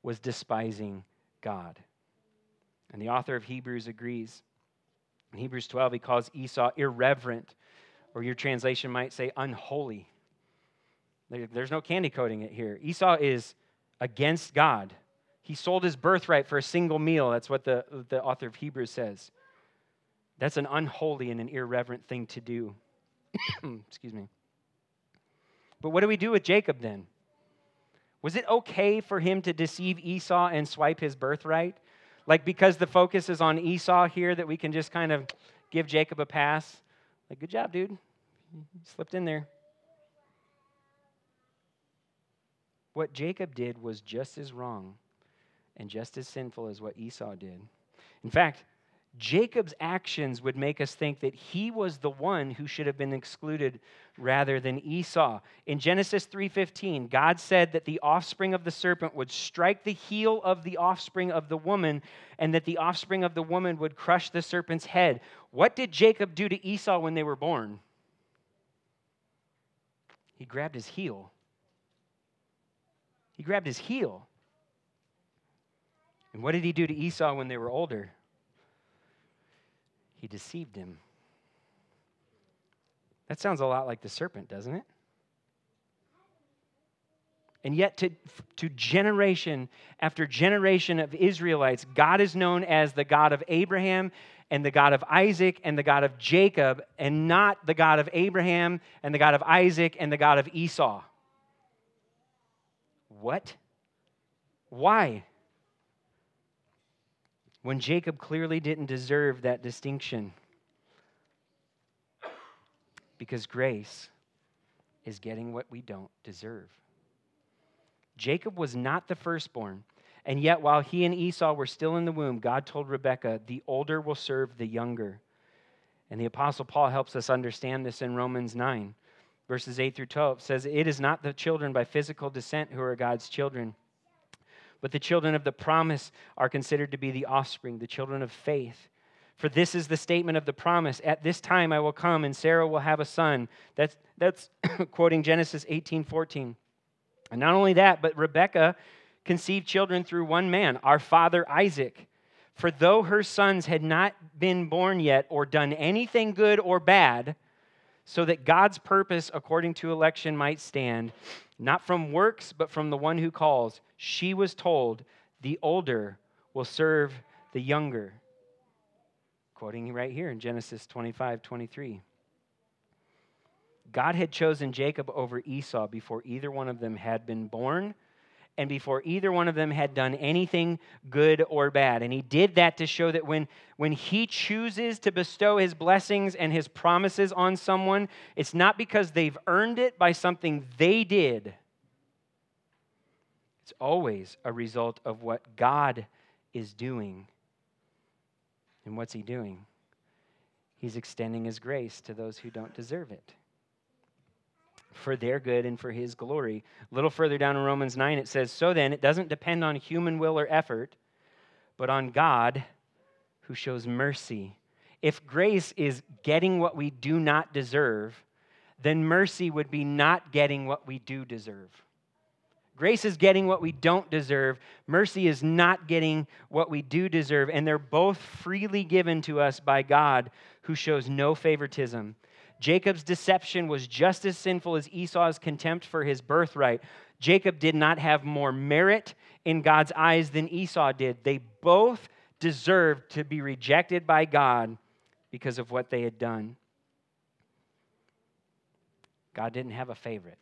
was 0.03 0.19
despising 0.19 1.05
God. 1.41 1.79
And 2.93 3.01
the 3.01 3.09
author 3.11 3.37
of 3.37 3.45
Hebrews 3.45 3.87
agrees. 3.87 4.43
In 5.33 5.39
Hebrews 5.39 5.69
12, 5.69 5.93
he 5.93 5.99
calls 5.99 6.31
Esau 6.35 6.71
irreverent, 6.77 7.55
or 8.15 8.23
your 8.23 8.35
translation 8.35 8.91
might 8.91 9.13
say 9.13 9.31
unholy. 9.37 10.09
There's 11.31 11.71
no 11.71 11.81
candy 11.81 12.11
coating 12.11 12.43
it 12.43 12.53
here. 12.53 12.79
Esau 12.83 13.17
is 13.21 13.55
against 14.01 14.53
God. 14.53 14.93
He 15.43 15.55
sold 15.55 15.85
his 15.85 15.95
birthright 15.95 16.47
for 16.47 16.59
a 16.59 16.63
single 16.63 16.99
meal. 16.99 17.31
That's 17.31 17.49
what 17.49 17.65
the, 17.65 17.85
the 18.09 18.23
author 18.23 18.49
of 18.49 18.57
Hebrews 18.57 18.91
says. 18.91 19.31
That's 20.39 20.57
an 20.57 20.67
unholy 20.69 21.31
and 21.31 21.41
an 21.41 21.49
irreverent 21.49 22.09
thing 22.09 22.27
to 22.29 22.41
do. 22.41 22.75
Excuse 23.89 24.13
me. 24.13 24.29
But 25.81 25.91
what 25.91 26.01
do 26.01 26.09
we 26.09 26.17
do 26.17 26.33
with 26.33 26.43
Jacob 26.43 26.81
then? 26.81 27.07
Was 28.23 28.37
it 28.37 28.45
okay 28.49 29.01
for 29.01 29.21
him 29.21 29.41
to 29.43 29.53
deceive 29.53 29.99
Esau 29.99 30.49
and 30.49 30.69
swipe 30.69 31.01
his 31.01 31.15
birthright? 31.15 31.77
Like, 32.27 32.45
because 32.45 32.77
the 32.77 32.87
focus 32.87 33.29
is 33.29 33.41
on 33.41 33.59
Esau 33.59 34.07
here, 34.09 34.35
that 34.35 34.47
we 34.47 34.57
can 34.57 34.73
just 34.73 34.93
kind 34.93 35.13
of 35.13 35.27
give 35.71 35.87
Jacob 35.87 36.21
a 36.21 36.27
pass. 36.27 36.77
Like, 37.29 37.41
good 37.41 37.51
job, 37.51 37.73
dude. 37.73 37.97
Slipped 38.95 39.15
in 39.15 39.25
there. 39.25 39.47
What 42.93 43.13
Jacob 43.13 43.55
did 43.55 43.81
was 43.81 44.01
just 44.01 44.37
as 44.37 44.53
wrong 44.53 44.95
and 45.77 45.89
just 45.89 46.19
as 46.19 46.29
sinful 46.29 46.69
as 46.69 46.81
what 46.81 46.99
Esau 46.99 47.35
did. 47.35 47.61
In 48.25 48.31
fact, 48.31 48.65
Jacob's 49.19 49.75
actions 49.81 50.41
would 50.41 50.57
make 50.57 50.81
us 50.81 50.95
think 50.95 51.21
that 51.21 51.35
he 51.35 51.71
was 51.71 51.99
the 51.99 52.11
one 52.11 52.53
who 52.53 52.67
should 52.67 52.87
have 52.87 52.97
been 52.97 53.13
excluded 53.13 53.81
rather 54.17 54.61
than 54.61 54.79
Esau. 54.79 55.41
In 55.67 55.79
Genesis 55.79 56.27
3:15, 56.27 57.09
God 57.09 57.41
said 57.41 57.73
that 57.73 57.85
the 57.85 58.01
offspring 58.01 58.55
of 58.55 58.65
the 58.65 58.71
serpent 58.71 59.15
would 59.15 59.31
strike 59.31 59.83
the 59.83 59.93
heel 59.93 60.41
of 60.43 60.63
the 60.63 60.77
offspring 60.77 61.33
of 61.33 61.49
the 61.49 61.57
woman 61.57 62.03
and 62.39 62.55
that 62.55 62.65
the 62.65 62.79
offspring 62.79 63.25
of 63.25 63.35
the 63.35 63.43
woman 63.43 63.79
would 63.79 63.97
crush 63.97 64.31
the 64.31 64.43
serpent's 64.43 64.87
head. 64.87 65.21
What 65.51 65.75
did 65.75 65.91
Jacob 65.91 66.35
do 66.35 66.49
to 66.49 66.65
Esau 66.65 66.99
when 66.99 67.15
they 67.15 67.25
were 67.25 67.37
born? 67.37 67.81
He 70.39 70.45
grabbed 70.47 70.75
his 70.75 70.87
heel. 70.87 71.33
He 73.33 73.43
grabbed 73.43 73.67
his 73.67 73.79
heel. 73.79 74.27
And 76.33 76.43
what 76.43 76.53
did 76.53 76.63
he 76.65 76.73
do 76.73 76.87
to 76.87 76.95
Esau 76.95 77.35
when 77.35 77.49
they 77.49 77.59
were 77.59 77.69
older? 77.69 78.13
He 80.21 80.27
deceived 80.27 80.77
him. 80.77 80.99
That 83.29 83.41
sounds 83.41 83.61
a 83.61 83.67
lot 83.67 83.87
like 83.87 84.03
the 84.03 84.09
serpent, 84.09 84.49
doesn't 84.49 84.75
it? 84.75 84.83
And 87.63 87.75
yet, 87.75 87.99
to, 87.99 88.11
to 88.57 88.69
generation 88.71 89.69
after 90.01 90.27
generation 90.27 90.99
of 90.99 91.15
Israelites, 91.15 91.87
God 91.95 92.21
is 92.21 92.35
known 92.35 92.65
as 92.65 92.93
the 92.93 93.05
God 93.05 93.33
of 93.33 93.43
Abraham 93.49 94.13
and 94.51 94.65
the 94.65 94.71
God 94.71 94.93
of 94.93 95.05
Isaac 95.09 95.61
and 95.63 95.79
the 95.79 95.83
God 95.83 96.03
of 96.03 96.19
Jacob, 96.19 96.83
and 96.99 97.29
not 97.29 97.65
the 97.67 97.75
God 97.75 97.99
of 97.99 98.09
Abraham 98.13 98.81
and 99.03 99.15
the 99.15 99.19
God 99.19 99.35
of 99.35 99.43
Isaac 99.43 99.97
and 100.01 100.11
the 100.11 100.17
God 100.17 100.39
of 100.39 100.49
Esau. 100.53 101.03
What? 103.21 103.55
Why? 104.71 105.25
When 107.63 107.79
Jacob 107.79 108.19
clearly 108.19 108.61
didn't 108.61 108.87
deserve 108.87 109.43
that 109.43 109.63
distinction. 109.63 110.33
Because 113.19 113.47
grace 113.47 114.09
is 115.05 115.19
getting 115.19 115.53
what 115.53 115.67
we 115.71 115.83
don't 115.83 116.11
deserve. 116.25 116.69
Jacob 118.17 118.59
was 118.59 118.75
not 118.75 119.09
the 119.09 119.15
firstborn. 119.15 119.85
And 120.27 120.41
yet, 120.41 120.61
while 120.61 120.81
he 120.81 121.05
and 121.05 121.15
Esau 121.15 121.53
were 121.55 121.67
still 121.67 121.97
in 121.97 122.05
the 122.05 122.13
womb, 122.13 122.39
God 122.39 122.67
told 122.67 122.89
Rebekah, 122.89 123.41
the 123.47 123.63
older 123.67 124.01
will 124.01 124.15
serve 124.15 124.57
the 124.57 124.67
younger. 124.67 125.21
And 126.11 126.21
the 126.21 126.27
Apostle 126.27 126.65
Paul 126.65 126.91
helps 126.91 127.17
us 127.17 127.31
understand 127.31 127.87
this 127.87 128.03
in 128.03 128.15
Romans 128.15 128.55
9, 128.55 128.95
verses 129.49 129.81
8 129.81 129.95
through 129.95 130.07
12. 130.07 130.39
It 130.39 130.43
says, 130.43 130.67
It 130.67 130.87
is 130.87 131.01
not 131.01 131.23
the 131.23 131.33
children 131.33 131.73
by 131.73 131.85
physical 131.85 132.29
descent 132.29 132.71
who 132.71 132.81
are 132.83 132.97
God's 132.97 133.29
children, 133.29 133.75
but 134.81 134.93
the 134.93 134.99
children 134.99 135.35
of 135.35 135.45
the 135.45 135.53
promise 135.53 136.13
are 136.37 136.49
considered 136.49 136.93
to 136.93 136.99
be 136.99 137.11
the 137.11 137.27
offspring, 137.27 137.79
the 137.79 137.87
children 137.87 138.23
of 138.23 138.33
faith. 138.33 138.89
For 139.37 139.49
this 139.49 139.75
is 139.75 139.89
the 139.89 139.97
statement 139.97 140.37
of 140.37 140.45
the 140.45 140.53
promise 140.53 141.01
At 141.03 141.23
this 141.23 141.41
time 141.41 141.73
I 141.73 141.81
will 141.81 141.93
come, 141.93 142.25
and 142.25 142.37
Sarah 142.37 142.69
will 142.69 142.81
have 142.81 143.01
a 143.01 143.05
son. 143.05 143.49
That's, 143.75 143.97
that's 144.19 144.51
quoting 144.91 145.23
Genesis 145.23 145.65
18 145.69 146.05
14. 146.05 146.57
And 147.31 147.41
not 147.41 147.55
only 147.55 147.75
that, 147.75 148.03
but 148.03 148.17
Rebekah 148.17 148.77
conceived 149.25 149.67
children 149.67 150.05
through 150.05 150.25
one 150.25 150.51
man, 150.51 150.79
our 150.79 150.99
father 150.99 151.49
Isaac. 151.51 152.07
For 152.55 152.71
though 152.71 153.03
her 153.03 153.23
sons 153.23 153.67
had 153.67 153.83
not 153.83 154.15
been 154.39 154.67
born 154.67 155.01
yet 155.01 155.27
or 155.31 155.47
done 155.47 155.73
anything 155.73 156.33
good 156.33 156.61
or 156.61 156.79
bad, 156.79 157.37
so 158.05 158.25
that 158.25 158.45
God's 158.45 158.77
purpose 158.77 159.31
according 159.33 159.75
to 159.75 159.93
election 159.93 160.37
might 160.37 160.61
stand, 160.61 161.13
not 161.61 161.87
from 161.87 162.11
works, 162.11 162.55
but 162.55 162.71
from 162.71 162.89
the 162.89 162.97
one 162.97 163.19
who 163.19 163.31
calls, 163.31 163.81
she 163.99 164.33
was 164.33 164.55
told, 164.55 165.05
The 165.43 165.59
older 165.63 166.19
will 166.55 166.65
serve 166.65 167.13
the 167.53 167.61
younger. 167.61 168.15
Quoting 169.55 169.93
right 169.93 170.11
here 170.11 170.31
in 170.31 170.41
Genesis 170.41 170.87
25 170.87 171.43
23. 171.43 172.01
God 173.93 174.15
had 174.15 174.31
chosen 174.31 174.73
Jacob 174.73 175.11
over 175.15 175.41
Esau 175.45 175.87
before 175.87 176.23
either 176.25 176.51
one 176.51 176.69
of 176.69 176.81
them 176.81 176.97
had 176.97 177.27
been 177.27 177.47
born 177.47 177.95
and 178.59 178.69
before 178.69 179.03
either 179.05 179.33
one 179.33 179.49
of 179.49 179.55
them 179.55 179.71
had 179.71 179.95
done 179.95 180.15
anything 180.15 180.79
good 181.09 181.43
or 181.49 181.71
bad. 181.71 182.03
And 182.03 182.13
he 182.13 182.23
did 182.23 182.57
that 182.57 182.77
to 182.79 182.87
show 182.87 183.11
that 183.11 183.27
when, 183.27 183.49
when 183.77 183.93
he 183.93 184.27
chooses 184.27 184.99
to 185.01 185.13
bestow 185.13 185.57
his 185.57 185.75
blessings 185.75 186.35
and 186.35 186.53
his 186.53 186.69
promises 186.69 187.33
on 187.33 187.57
someone, 187.57 188.09
it's 188.37 188.53
not 188.53 188.77
because 188.77 189.13
they've 189.13 189.39
earned 189.47 189.79
it 189.79 189.99
by 189.99 190.13
something 190.13 190.67
they 190.79 191.05
did. 191.05 191.55
It's 193.63 193.73
always 193.81 194.37
a 194.45 194.53
result 194.53 195.01
of 195.05 195.23
what 195.23 195.57
God 195.57 196.07
is 196.53 196.75
doing. 196.75 197.29
And 198.85 198.97
what's 198.97 199.13
he 199.13 199.23
doing? 199.23 199.65
He's 200.77 200.97
extending 200.97 201.45
his 201.45 201.59
grace 201.59 202.01
to 202.03 202.15
those 202.15 202.39
who 202.39 202.51
don't 202.51 202.75
deserve 202.75 203.11
it 203.11 203.35
for 204.93 205.17
their 205.17 205.41
good 205.41 205.67
and 205.67 205.79
for 205.79 205.91
his 205.91 206.15
glory. 206.15 206.65
A 206.91 206.95
little 206.95 207.11
further 207.11 207.39
down 207.39 207.57
in 207.57 207.63
Romans 207.63 207.97
9, 207.97 208.19
it 208.19 208.29
says, 208.29 208.51
So 208.51 208.75
then, 208.75 208.93
it 208.93 209.01
doesn't 209.01 209.29
depend 209.29 209.65
on 209.65 209.77
human 209.77 210.19
will 210.19 210.39
or 210.39 210.47
effort, 210.51 210.97
but 211.77 211.91
on 211.91 212.11
God 212.11 212.65
who 213.43 213.55
shows 213.55 213.87
mercy. 213.87 214.57
If 215.03 215.27
grace 215.27 215.73
is 215.77 216.03
getting 216.23 216.59
what 216.59 216.77
we 216.77 216.91
do 216.91 217.19
not 217.19 217.53
deserve, 217.53 218.23
then 218.83 219.05
mercy 219.05 219.51
would 219.51 219.71
be 219.71 219.85
not 219.85 220.33
getting 220.33 220.67
what 220.67 220.87
we 220.87 220.99
do 220.99 221.25
deserve. 221.25 221.71
Grace 222.77 223.05
is 223.05 223.19
getting 223.19 223.47
what 223.47 223.61
we 223.61 223.73
don't 223.73 224.11
deserve. 224.11 224.59
Mercy 224.87 225.27
is 225.27 225.43
not 225.43 225.87
getting 225.87 226.27
what 226.49 226.71
we 226.71 226.81
do 226.81 227.11
deserve. 227.11 227.51
And 227.51 227.67
they're 227.67 227.79
both 227.79 228.17
freely 228.17 228.85
given 228.85 229.21
to 229.23 229.39
us 229.39 229.61
by 229.61 229.83
God, 229.83 230.31
who 230.63 230.75
shows 230.75 231.09
no 231.09 231.35
favoritism. 231.35 232.17
Jacob's 232.61 233.03
deception 233.03 233.69
was 233.69 233.87
just 233.87 234.27
as 234.27 234.37
sinful 234.37 234.77
as 234.77 234.89
Esau's 234.91 235.39
contempt 235.39 235.87
for 235.87 236.05
his 236.05 236.21
birthright. 236.21 236.83
Jacob 237.19 237.59
did 237.59 237.75
not 237.75 237.99
have 237.99 238.23
more 238.23 238.53
merit 238.53 239.15
in 239.45 239.63
God's 239.63 239.93
eyes 239.97 240.31
than 240.31 240.47
Esau 240.49 240.93
did. 240.93 241.17
They 241.25 241.39
both 241.63 242.09
deserved 242.39 243.11
to 243.13 243.25
be 243.25 243.41
rejected 243.41 244.07
by 244.07 244.27
God 244.27 244.77
because 245.31 245.59
of 245.59 245.71
what 245.71 245.89
they 245.89 246.03
had 246.03 246.19
done. 246.19 246.57
God 249.35 249.53
didn't 249.55 249.73
have 249.73 249.89
a 249.89 249.95
favorite. 249.95 250.39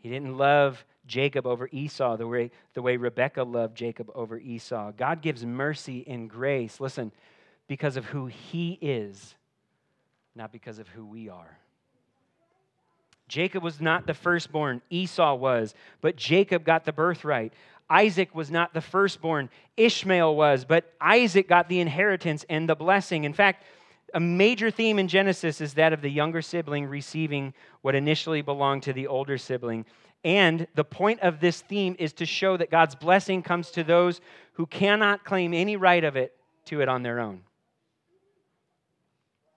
He 0.00 0.08
didn't 0.08 0.36
love 0.36 0.84
Jacob 1.06 1.46
over 1.46 1.68
Esau 1.70 2.16
the 2.16 2.26
way, 2.26 2.50
the 2.74 2.82
way 2.82 2.96
Rebekah 2.96 3.42
loved 3.42 3.76
Jacob 3.76 4.10
over 4.14 4.38
Esau. 4.38 4.92
God 4.92 5.20
gives 5.20 5.44
mercy 5.44 6.04
and 6.06 6.30
grace, 6.30 6.80
listen, 6.80 7.12
because 7.68 7.96
of 7.96 8.06
who 8.06 8.26
He 8.26 8.78
is 8.80 9.34
not 10.34 10.52
because 10.52 10.78
of 10.78 10.88
who 10.88 11.04
we 11.04 11.28
are. 11.28 11.58
Jacob 13.28 13.62
was 13.62 13.80
not 13.80 14.06
the 14.06 14.14
firstborn, 14.14 14.82
Esau 14.90 15.34
was, 15.34 15.74
but 16.00 16.16
Jacob 16.16 16.64
got 16.64 16.84
the 16.84 16.92
birthright. 16.92 17.52
Isaac 17.88 18.34
was 18.34 18.50
not 18.50 18.74
the 18.74 18.80
firstborn, 18.80 19.48
Ishmael 19.76 20.34
was, 20.34 20.64
but 20.64 20.92
Isaac 21.00 21.48
got 21.48 21.68
the 21.68 21.80
inheritance 21.80 22.44
and 22.48 22.68
the 22.68 22.74
blessing. 22.74 23.24
In 23.24 23.32
fact, 23.32 23.64
a 24.14 24.20
major 24.20 24.70
theme 24.70 24.98
in 24.98 25.08
Genesis 25.08 25.60
is 25.60 25.74
that 25.74 25.92
of 25.92 26.02
the 26.02 26.10
younger 26.10 26.42
sibling 26.42 26.86
receiving 26.86 27.54
what 27.80 27.94
initially 27.94 28.42
belonged 28.42 28.82
to 28.82 28.92
the 28.92 29.06
older 29.06 29.38
sibling. 29.38 29.86
And 30.24 30.66
the 30.74 30.84
point 30.84 31.20
of 31.20 31.40
this 31.40 31.62
theme 31.62 31.96
is 31.98 32.12
to 32.14 32.26
show 32.26 32.56
that 32.56 32.70
God's 32.70 32.94
blessing 32.94 33.42
comes 33.42 33.70
to 33.72 33.84
those 33.84 34.20
who 34.52 34.66
cannot 34.66 35.24
claim 35.24 35.54
any 35.54 35.76
right 35.76 36.04
of 36.04 36.16
it 36.16 36.36
to 36.66 36.80
it 36.80 36.88
on 36.88 37.02
their 37.02 37.18
own 37.18 37.42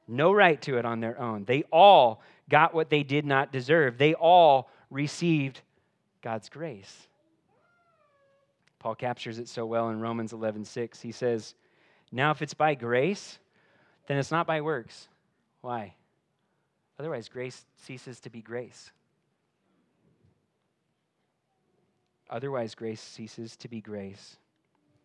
no 0.07 0.31
right 0.31 0.61
to 0.63 0.77
it 0.77 0.85
on 0.85 0.99
their 0.99 1.19
own. 1.19 1.45
They 1.45 1.63
all 1.71 2.21
got 2.49 2.73
what 2.73 2.89
they 2.89 3.03
did 3.03 3.25
not 3.25 3.51
deserve. 3.51 3.97
They 3.97 4.13
all 4.13 4.69
received 4.89 5.61
God's 6.21 6.49
grace. 6.49 7.07
Paul 8.79 8.95
captures 8.95 9.39
it 9.39 9.47
so 9.47 9.65
well 9.65 9.89
in 9.89 9.99
Romans 9.99 10.31
11:6. 10.31 11.01
He 11.01 11.11
says, 11.11 11.55
"Now 12.11 12.31
if 12.31 12.41
it's 12.41 12.53
by 12.53 12.75
grace, 12.75 13.39
then 14.05 14.17
it's 14.17 14.31
not 14.31 14.45
by 14.45 14.61
works. 14.61 15.07
Why? 15.61 15.95
Otherwise 16.99 17.27
grace 17.27 17.65
ceases 17.75 18.19
to 18.21 18.29
be 18.29 18.41
grace. 18.41 18.91
Otherwise 22.29 22.75
grace 22.75 23.01
ceases 23.01 23.57
to 23.57 23.67
be 23.67 23.81
grace." 23.81 24.37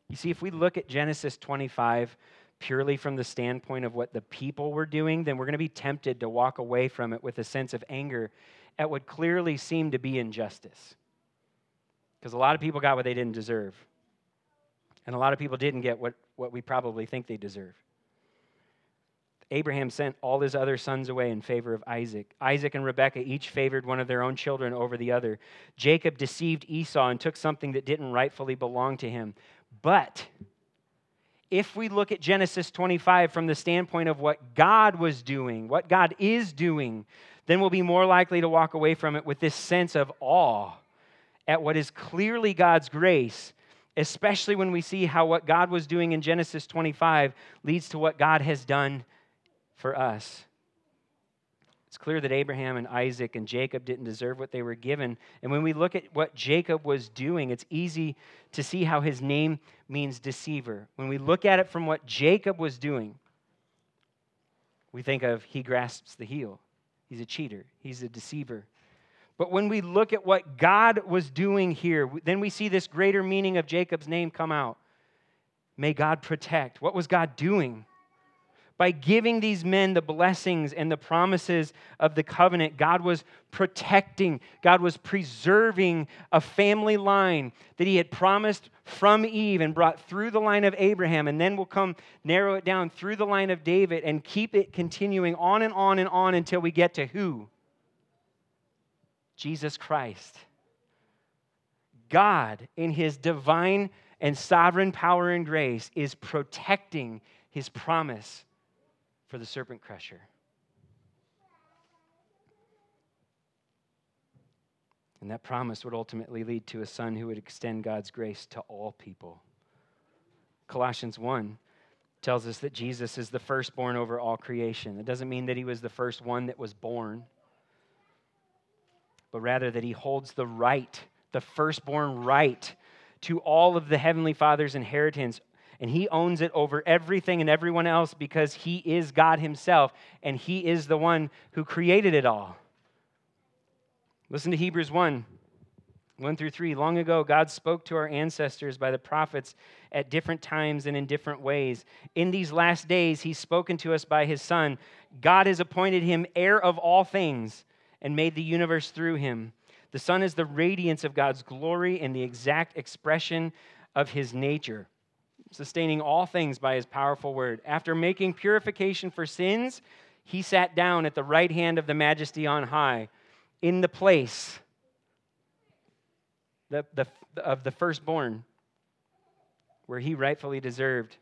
You 0.08 0.16
see, 0.16 0.30
if 0.30 0.42
we 0.42 0.50
look 0.50 0.76
at 0.76 0.88
Genesis 0.88 1.38
25 1.38 2.16
purely 2.60 2.96
from 2.96 3.16
the 3.16 3.24
standpoint 3.24 3.84
of 3.84 3.94
what 3.94 4.12
the 4.12 4.20
people 4.20 4.72
were 4.72 4.86
doing, 4.86 5.24
then 5.24 5.36
we're 5.36 5.46
going 5.46 5.52
to 5.52 5.58
be 5.58 5.68
tempted 5.68 6.20
to 6.20 6.28
walk 6.28 6.58
away 6.58 6.86
from 6.88 7.12
it 7.12 7.22
with 7.22 7.38
a 7.38 7.44
sense 7.44 7.74
of 7.74 7.82
anger 7.88 8.30
at 8.78 8.88
what 8.88 9.06
clearly 9.06 9.56
seemed 9.56 9.92
to 9.92 9.98
be 9.98 10.18
injustice. 10.18 10.94
Because 12.20 12.34
a 12.34 12.38
lot 12.38 12.54
of 12.54 12.60
people 12.60 12.80
got 12.80 12.96
what 12.96 13.04
they 13.04 13.14
didn't 13.14 13.32
deserve. 13.32 13.74
And 15.06 15.16
a 15.16 15.18
lot 15.18 15.32
of 15.32 15.38
people 15.38 15.56
didn't 15.56 15.80
get 15.80 15.98
what, 15.98 16.14
what 16.36 16.52
we 16.52 16.60
probably 16.60 17.06
think 17.06 17.26
they 17.26 17.38
deserve. 17.38 17.74
Abraham 19.50 19.90
sent 19.90 20.14
all 20.20 20.38
his 20.38 20.54
other 20.54 20.76
sons 20.76 21.08
away 21.08 21.30
in 21.30 21.40
favor 21.40 21.74
of 21.74 21.82
Isaac. 21.86 22.34
Isaac 22.40 22.74
and 22.76 22.84
Rebekah 22.84 23.20
each 23.20 23.48
favored 23.48 23.84
one 23.84 23.98
of 23.98 24.06
their 24.06 24.22
own 24.22 24.36
children 24.36 24.72
over 24.72 24.96
the 24.96 25.10
other. 25.10 25.40
Jacob 25.76 26.18
deceived 26.18 26.64
Esau 26.68 27.08
and 27.08 27.18
took 27.18 27.36
something 27.36 27.72
that 27.72 27.84
didn't 27.84 28.12
rightfully 28.12 28.54
belong 28.54 28.96
to 28.98 29.10
him. 29.10 29.34
But 29.82 30.26
if 31.50 31.74
we 31.74 31.88
look 31.88 32.12
at 32.12 32.20
Genesis 32.20 32.70
25 32.70 33.32
from 33.32 33.46
the 33.46 33.54
standpoint 33.54 34.08
of 34.08 34.20
what 34.20 34.54
God 34.54 34.96
was 34.96 35.22
doing, 35.22 35.68
what 35.68 35.88
God 35.88 36.14
is 36.18 36.52
doing, 36.52 37.04
then 37.46 37.60
we'll 37.60 37.70
be 37.70 37.82
more 37.82 38.06
likely 38.06 38.40
to 38.40 38.48
walk 38.48 38.74
away 38.74 38.94
from 38.94 39.16
it 39.16 39.26
with 39.26 39.40
this 39.40 39.54
sense 39.54 39.96
of 39.96 40.12
awe 40.20 40.72
at 41.48 41.62
what 41.62 41.76
is 41.76 41.90
clearly 41.90 42.54
God's 42.54 42.88
grace, 42.88 43.52
especially 43.96 44.54
when 44.54 44.70
we 44.70 44.80
see 44.80 45.06
how 45.06 45.26
what 45.26 45.46
God 45.46 45.70
was 45.70 45.86
doing 45.88 46.12
in 46.12 46.20
Genesis 46.20 46.66
25 46.66 47.32
leads 47.64 47.88
to 47.88 47.98
what 47.98 48.18
God 48.18 48.40
has 48.40 48.64
done 48.64 49.04
for 49.74 49.98
us. 49.98 50.44
It's 51.90 51.98
clear 51.98 52.20
that 52.20 52.30
Abraham 52.30 52.76
and 52.76 52.86
Isaac 52.86 53.34
and 53.34 53.48
Jacob 53.48 53.84
didn't 53.84 54.04
deserve 54.04 54.38
what 54.38 54.52
they 54.52 54.62
were 54.62 54.76
given. 54.76 55.18
And 55.42 55.50
when 55.50 55.64
we 55.64 55.72
look 55.72 55.96
at 55.96 56.04
what 56.12 56.36
Jacob 56.36 56.84
was 56.84 57.08
doing, 57.08 57.50
it's 57.50 57.64
easy 57.68 58.14
to 58.52 58.62
see 58.62 58.84
how 58.84 59.00
his 59.00 59.20
name 59.20 59.58
means 59.88 60.20
deceiver. 60.20 60.86
When 60.94 61.08
we 61.08 61.18
look 61.18 61.44
at 61.44 61.58
it 61.58 61.68
from 61.68 61.86
what 61.86 62.06
Jacob 62.06 62.60
was 62.60 62.78
doing, 62.78 63.18
we 64.92 65.02
think 65.02 65.24
of 65.24 65.42
he 65.42 65.64
grasps 65.64 66.14
the 66.14 66.24
heel. 66.24 66.60
He's 67.08 67.20
a 67.20 67.26
cheater, 67.26 67.64
he's 67.80 68.04
a 68.04 68.08
deceiver. 68.08 68.66
But 69.36 69.50
when 69.50 69.68
we 69.68 69.80
look 69.80 70.12
at 70.12 70.24
what 70.24 70.58
God 70.58 71.04
was 71.08 71.28
doing 71.28 71.72
here, 71.72 72.08
then 72.24 72.38
we 72.38 72.50
see 72.50 72.68
this 72.68 72.86
greater 72.86 73.24
meaning 73.24 73.56
of 73.56 73.66
Jacob's 73.66 74.06
name 74.06 74.30
come 74.30 74.52
out. 74.52 74.78
May 75.76 75.92
God 75.92 76.22
protect. 76.22 76.80
What 76.80 76.94
was 76.94 77.08
God 77.08 77.34
doing? 77.34 77.84
By 78.80 78.92
giving 78.92 79.40
these 79.40 79.62
men 79.62 79.92
the 79.92 80.00
blessings 80.00 80.72
and 80.72 80.90
the 80.90 80.96
promises 80.96 81.74
of 81.98 82.14
the 82.14 82.22
covenant, 82.22 82.78
God 82.78 83.02
was 83.02 83.24
protecting, 83.50 84.40
God 84.62 84.80
was 84.80 84.96
preserving 84.96 86.08
a 86.32 86.40
family 86.40 86.96
line 86.96 87.52
that 87.76 87.86
He 87.86 87.96
had 87.96 88.10
promised 88.10 88.70
from 88.84 89.26
Eve 89.26 89.60
and 89.60 89.74
brought 89.74 90.00
through 90.08 90.30
the 90.30 90.40
line 90.40 90.64
of 90.64 90.74
Abraham, 90.78 91.28
and 91.28 91.38
then 91.38 91.58
we'll 91.58 91.66
come 91.66 91.94
narrow 92.24 92.54
it 92.54 92.64
down 92.64 92.88
through 92.88 93.16
the 93.16 93.26
line 93.26 93.50
of 93.50 93.64
David 93.64 94.02
and 94.02 94.24
keep 94.24 94.54
it 94.54 94.72
continuing 94.72 95.34
on 95.34 95.60
and 95.60 95.74
on 95.74 95.98
and 95.98 96.08
on 96.08 96.32
until 96.32 96.60
we 96.60 96.70
get 96.70 96.94
to 96.94 97.04
who? 97.04 97.48
Jesus 99.36 99.76
Christ. 99.76 100.38
God, 102.08 102.66
in 102.78 102.92
His 102.92 103.18
divine 103.18 103.90
and 104.22 104.38
sovereign 104.38 104.90
power 104.90 105.32
and 105.32 105.44
grace, 105.44 105.90
is 105.94 106.14
protecting 106.14 107.20
His 107.50 107.68
promise 107.68 108.46
for 109.30 109.38
the 109.38 109.46
serpent 109.46 109.80
crusher. 109.80 110.20
And 115.20 115.30
that 115.30 115.44
promise 115.44 115.84
would 115.84 115.94
ultimately 115.94 116.42
lead 116.42 116.66
to 116.68 116.82
a 116.82 116.86
son 116.86 117.14
who 117.14 117.28
would 117.28 117.38
extend 117.38 117.84
God's 117.84 118.10
grace 118.10 118.44
to 118.46 118.60
all 118.68 118.92
people. 118.92 119.40
Colossians 120.66 121.18
1 121.18 121.58
tells 122.22 122.46
us 122.46 122.58
that 122.58 122.72
Jesus 122.72 123.18
is 123.18 123.30
the 123.30 123.38
firstborn 123.38 123.96
over 123.96 124.18
all 124.18 124.36
creation. 124.36 124.98
It 124.98 125.06
doesn't 125.06 125.28
mean 125.28 125.46
that 125.46 125.56
he 125.56 125.64
was 125.64 125.80
the 125.80 125.88
first 125.88 126.22
one 126.22 126.46
that 126.46 126.58
was 126.58 126.74
born, 126.74 127.24
but 129.30 129.40
rather 129.40 129.70
that 129.70 129.84
he 129.84 129.92
holds 129.92 130.32
the 130.32 130.46
right, 130.46 131.00
the 131.30 131.40
firstborn 131.40 132.24
right, 132.24 132.74
to 133.22 133.38
all 133.40 133.76
of 133.76 133.88
the 133.88 133.98
Heavenly 133.98 134.32
Father's 134.32 134.74
inheritance 134.74 135.40
and 135.80 135.90
he 135.90 136.08
owns 136.10 136.42
it 136.42 136.52
over 136.54 136.82
everything 136.86 137.40
and 137.40 137.48
everyone 137.48 137.86
else 137.86 138.12
because 138.12 138.52
he 138.52 138.76
is 138.84 139.12
God 139.12 139.40
himself 139.40 139.92
and 140.22 140.36
he 140.36 140.66
is 140.66 140.86
the 140.86 140.98
one 140.98 141.30
who 141.52 141.64
created 141.64 142.12
it 142.12 142.26
all. 142.26 142.56
Listen 144.28 144.50
to 144.50 144.56
Hebrews 144.56 144.90
1 144.90 145.24
1 146.18 146.36
through 146.36 146.50
3. 146.50 146.74
Long 146.74 146.98
ago, 146.98 147.24
God 147.24 147.50
spoke 147.50 147.86
to 147.86 147.96
our 147.96 148.06
ancestors 148.06 148.76
by 148.76 148.90
the 148.90 148.98
prophets 148.98 149.54
at 149.90 150.10
different 150.10 150.42
times 150.42 150.84
and 150.84 150.94
in 150.94 151.06
different 151.06 151.40
ways. 151.40 151.86
In 152.14 152.30
these 152.30 152.52
last 152.52 152.86
days, 152.86 153.22
he's 153.22 153.38
spoken 153.38 153.78
to 153.78 153.94
us 153.94 154.04
by 154.04 154.26
his 154.26 154.42
Son. 154.42 154.76
God 155.22 155.46
has 155.46 155.60
appointed 155.60 156.02
him 156.02 156.26
heir 156.36 156.62
of 156.62 156.76
all 156.76 157.04
things 157.04 157.64
and 158.02 158.14
made 158.14 158.34
the 158.34 158.42
universe 158.42 158.90
through 158.90 159.14
him. 159.14 159.54
The 159.92 159.98
Son 159.98 160.22
is 160.22 160.34
the 160.34 160.44
radiance 160.44 161.04
of 161.04 161.14
God's 161.14 161.42
glory 161.42 161.98
and 162.02 162.14
the 162.14 162.22
exact 162.22 162.76
expression 162.76 163.54
of 163.94 164.10
his 164.10 164.34
nature 164.34 164.88
sustaining 165.50 166.00
all 166.00 166.26
things 166.26 166.58
by 166.58 166.76
his 166.76 166.86
powerful 166.86 167.34
word. 167.34 167.60
After 167.64 167.94
making 167.94 168.34
purification 168.34 169.10
for 169.10 169.26
sins, 169.26 169.82
he 170.24 170.42
sat 170.42 170.76
down 170.76 171.06
at 171.06 171.14
the 171.14 171.24
right 171.24 171.50
hand 171.50 171.78
of 171.78 171.86
the 171.86 171.94
majesty 171.94 172.46
on 172.46 172.64
high 172.64 173.08
in 173.62 173.80
the 173.80 173.88
place 173.88 174.60
the, 176.70 176.84
the, 176.94 177.06
of 177.36 177.64
the 177.64 177.70
firstborn 177.70 178.44
where 179.86 179.98
he 179.98 180.14
rightfully 180.14 180.60
deserved. 180.60 181.16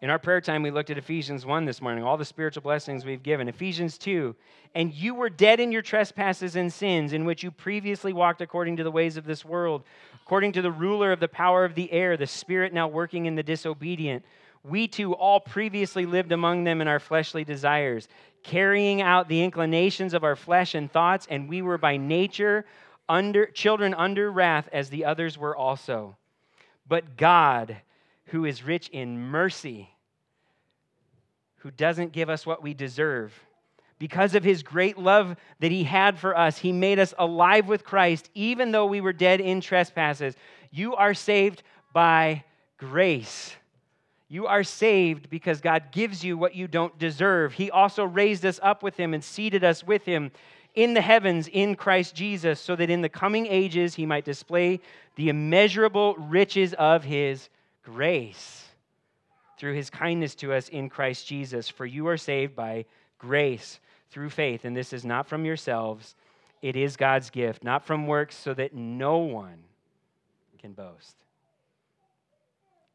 In 0.00 0.10
our 0.10 0.18
prayer 0.18 0.40
time, 0.40 0.62
we 0.62 0.70
looked 0.70 0.90
at 0.90 0.98
Ephesians 0.98 1.46
1 1.46 1.64
this 1.66 1.80
morning, 1.80 2.04
all 2.04 2.16
the 2.16 2.24
spiritual 2.24 2.62
blessings 2.62 3.04
we've 3.04 3.22
given. 3.22 3.48
Ephesians 3.48 3.96
2, 3.98 4.34
and 4.74 4.92
you 4.92 5.14
were 5.14 5.30
dead 5.30 5.60
in 5.60 5.72
your 5.72 5.82
trespasses 5.82 6.56
and 6.56 6.72
sins, 6.72 7.12
in 7.12 7.24
which 7.24 7.42
you 7.42 7.50
previously 7.50 8.12
walked 8.12 8.40
according 8.40 8.76
to 8.76 8.84
the 8.84 8.90
ways 8.90 9.16
of 9.16 9.24
this 9.24 9.44
world 9.44 9.82
according 10.24 10.52
to 10.52 10.62
the 10.62 10.72
ruler 10.72 11.12
of 11.12 11.20
the 11.20 11.28
power 11.28 11.66
of 11.66 11.74
the 11.74 11.92
air, 11.92 12.16
the 12.16 12.26
spirit 12.26 12.72
now 12.72 12.88
working 12.88 13.26
in 13.26 13.34
the 13.34 13.42
disobedient. 13.42 14.24
We 14.62 14.88
too 14.88 15.12
all 15.12 15.38
previously 15.38 16.06
lived 16.06 16.32
among 16.32 16.64
them 16.64 16.80
in 16.80 16.88
our 16.88 16.98
fleshly 16.98 17.44
desires, 17.44 18.08
carrying 18.42 19.02
out 19.02 19.28
the 19.28 19.42
inclinations 19.42 20.14
of 20.14 20.24
our 20.24 20.34
flesh 20.34 20.74
and 20.74 20.90
thoughts, 20.90 21.26
and 21.28 21.46
we 21.46 21.60
were 21.60 21.76
by 21.76 21.98
nature 21.98 22.64
under 23.06 23.44
children 23.44 23.92
under 23.92 24.32
wrath 24.32 24.66
as 24.72 24.88
the 24.88 25.04
others 25.04 25.36
were 25.36 25.54
also. 25.54 26.16
But 26.88 27.18
God, 27.18 27.76
who 28.26 28.46
is 28.46 28.62
rich 28.62 28.88
in 28.88 29.18
mercy, 29.18 29.90
who 31.56 31.70
doesn't 31.70 32.12
give 32.12 32.30
us 32.30 32.46
what 32.46 32.62
we 32.62 32.72
deserve, 32.72 33.38
because 33.98 34.34
of 34.34 34.44
his 34.44 34.62
great 34.62 34.98
love 34.98 35.36
that 35.60 35.70
he 35.70 35.84
had 35.84 36.18
for 36.18 36.36
us, 36.36 36.58
he 36.58 36.72
made 36.72 36.98
us 36.98 37.14
alive 37.18 37.68
with 37.68 37.84
Christ, 37.84 38.30
even 38.34 38.72
though 38.72 38.86
we 38.86 39.00
were 39.00 39.12
dead 39.12 39.40
in 39.40 39.60
trespasses. 39.60 40.34
You 40.70 40.94
are 40.96 41.14
saved 41.14 41.62
by 41.92 42.44
grace. 42.76 43.54
You 44.28 44.46
are 44.46 44.64
saved 44.64 45.30
because 45.30 45.60
God 45.60 45.92
gives 45.92 46.24
you 46.24 46.36
what 46.36 46.56
you 46.56 46.66
don't 46.66 46.98
deserve. 46.98 47.52
He 47.52 47.70
also 47.70 48.04
raised 48.04 48.44
us 48.44 48.58
up 48.62 48.82
with 48.82 48.96
him 48.96 49.14
and 49.14 49.22
seated 49.22 49.62
us 49.62 49.84
with 49.84 50.04
him 50.04 50.32
in 50.74 50.94
the 50.94 51.00
heavens 51.00 51.46
in 51.46 51.76
Christ 51.76 52.16
Jesus, 52.16 52.58
so 52.58 52.74
that 52.74 52.90
in 52.90 53.00
the 53.00 53.08
coming 53.08 53.46
ages 53.46 53.94
he 53.94 54.06
might 54.06 54.24
display 54.24 54.80
the 55.14 55.28
immeasurable 55.28 56.16
riches 56.16 56.74
of 56.74 57.04
his 57.04 57.48
grace 57.84 58.64
through 59.56 59.74
his 59.74 59.88
kindness 59.88 60.34
to 60.34 60.52
us 60.52 60.68
in 60.68 60.88
Christ 60.88 61.28
Jesus. 61.28 61.68
For 61.68 61.86
you 61.86 62.08
are 62.08 62.16
saved 62.16 62.56
by 62.56 62.86
grace 63.24 63.80
through 64.10 64.30
faith, 64.30 64.64
and 64.64 64.76
this 64.76 64.92
is 64.92 65.04
not 65.04 65.26
from 65.26 65.44
yourselves, 65.44 66.14
it 66.62 66.76
is 66.76 66.96
God's 66.96 67.30
gift, 67.30 67.64
not 67.64 67.84
from 67.84 68.06
works, 68.06 68.36
so 68.36 68.54
that 68.54 68.74
no 68.74 69.18
one 69.18 69.64
can 70.58 70.72
boast. 70.72 71.16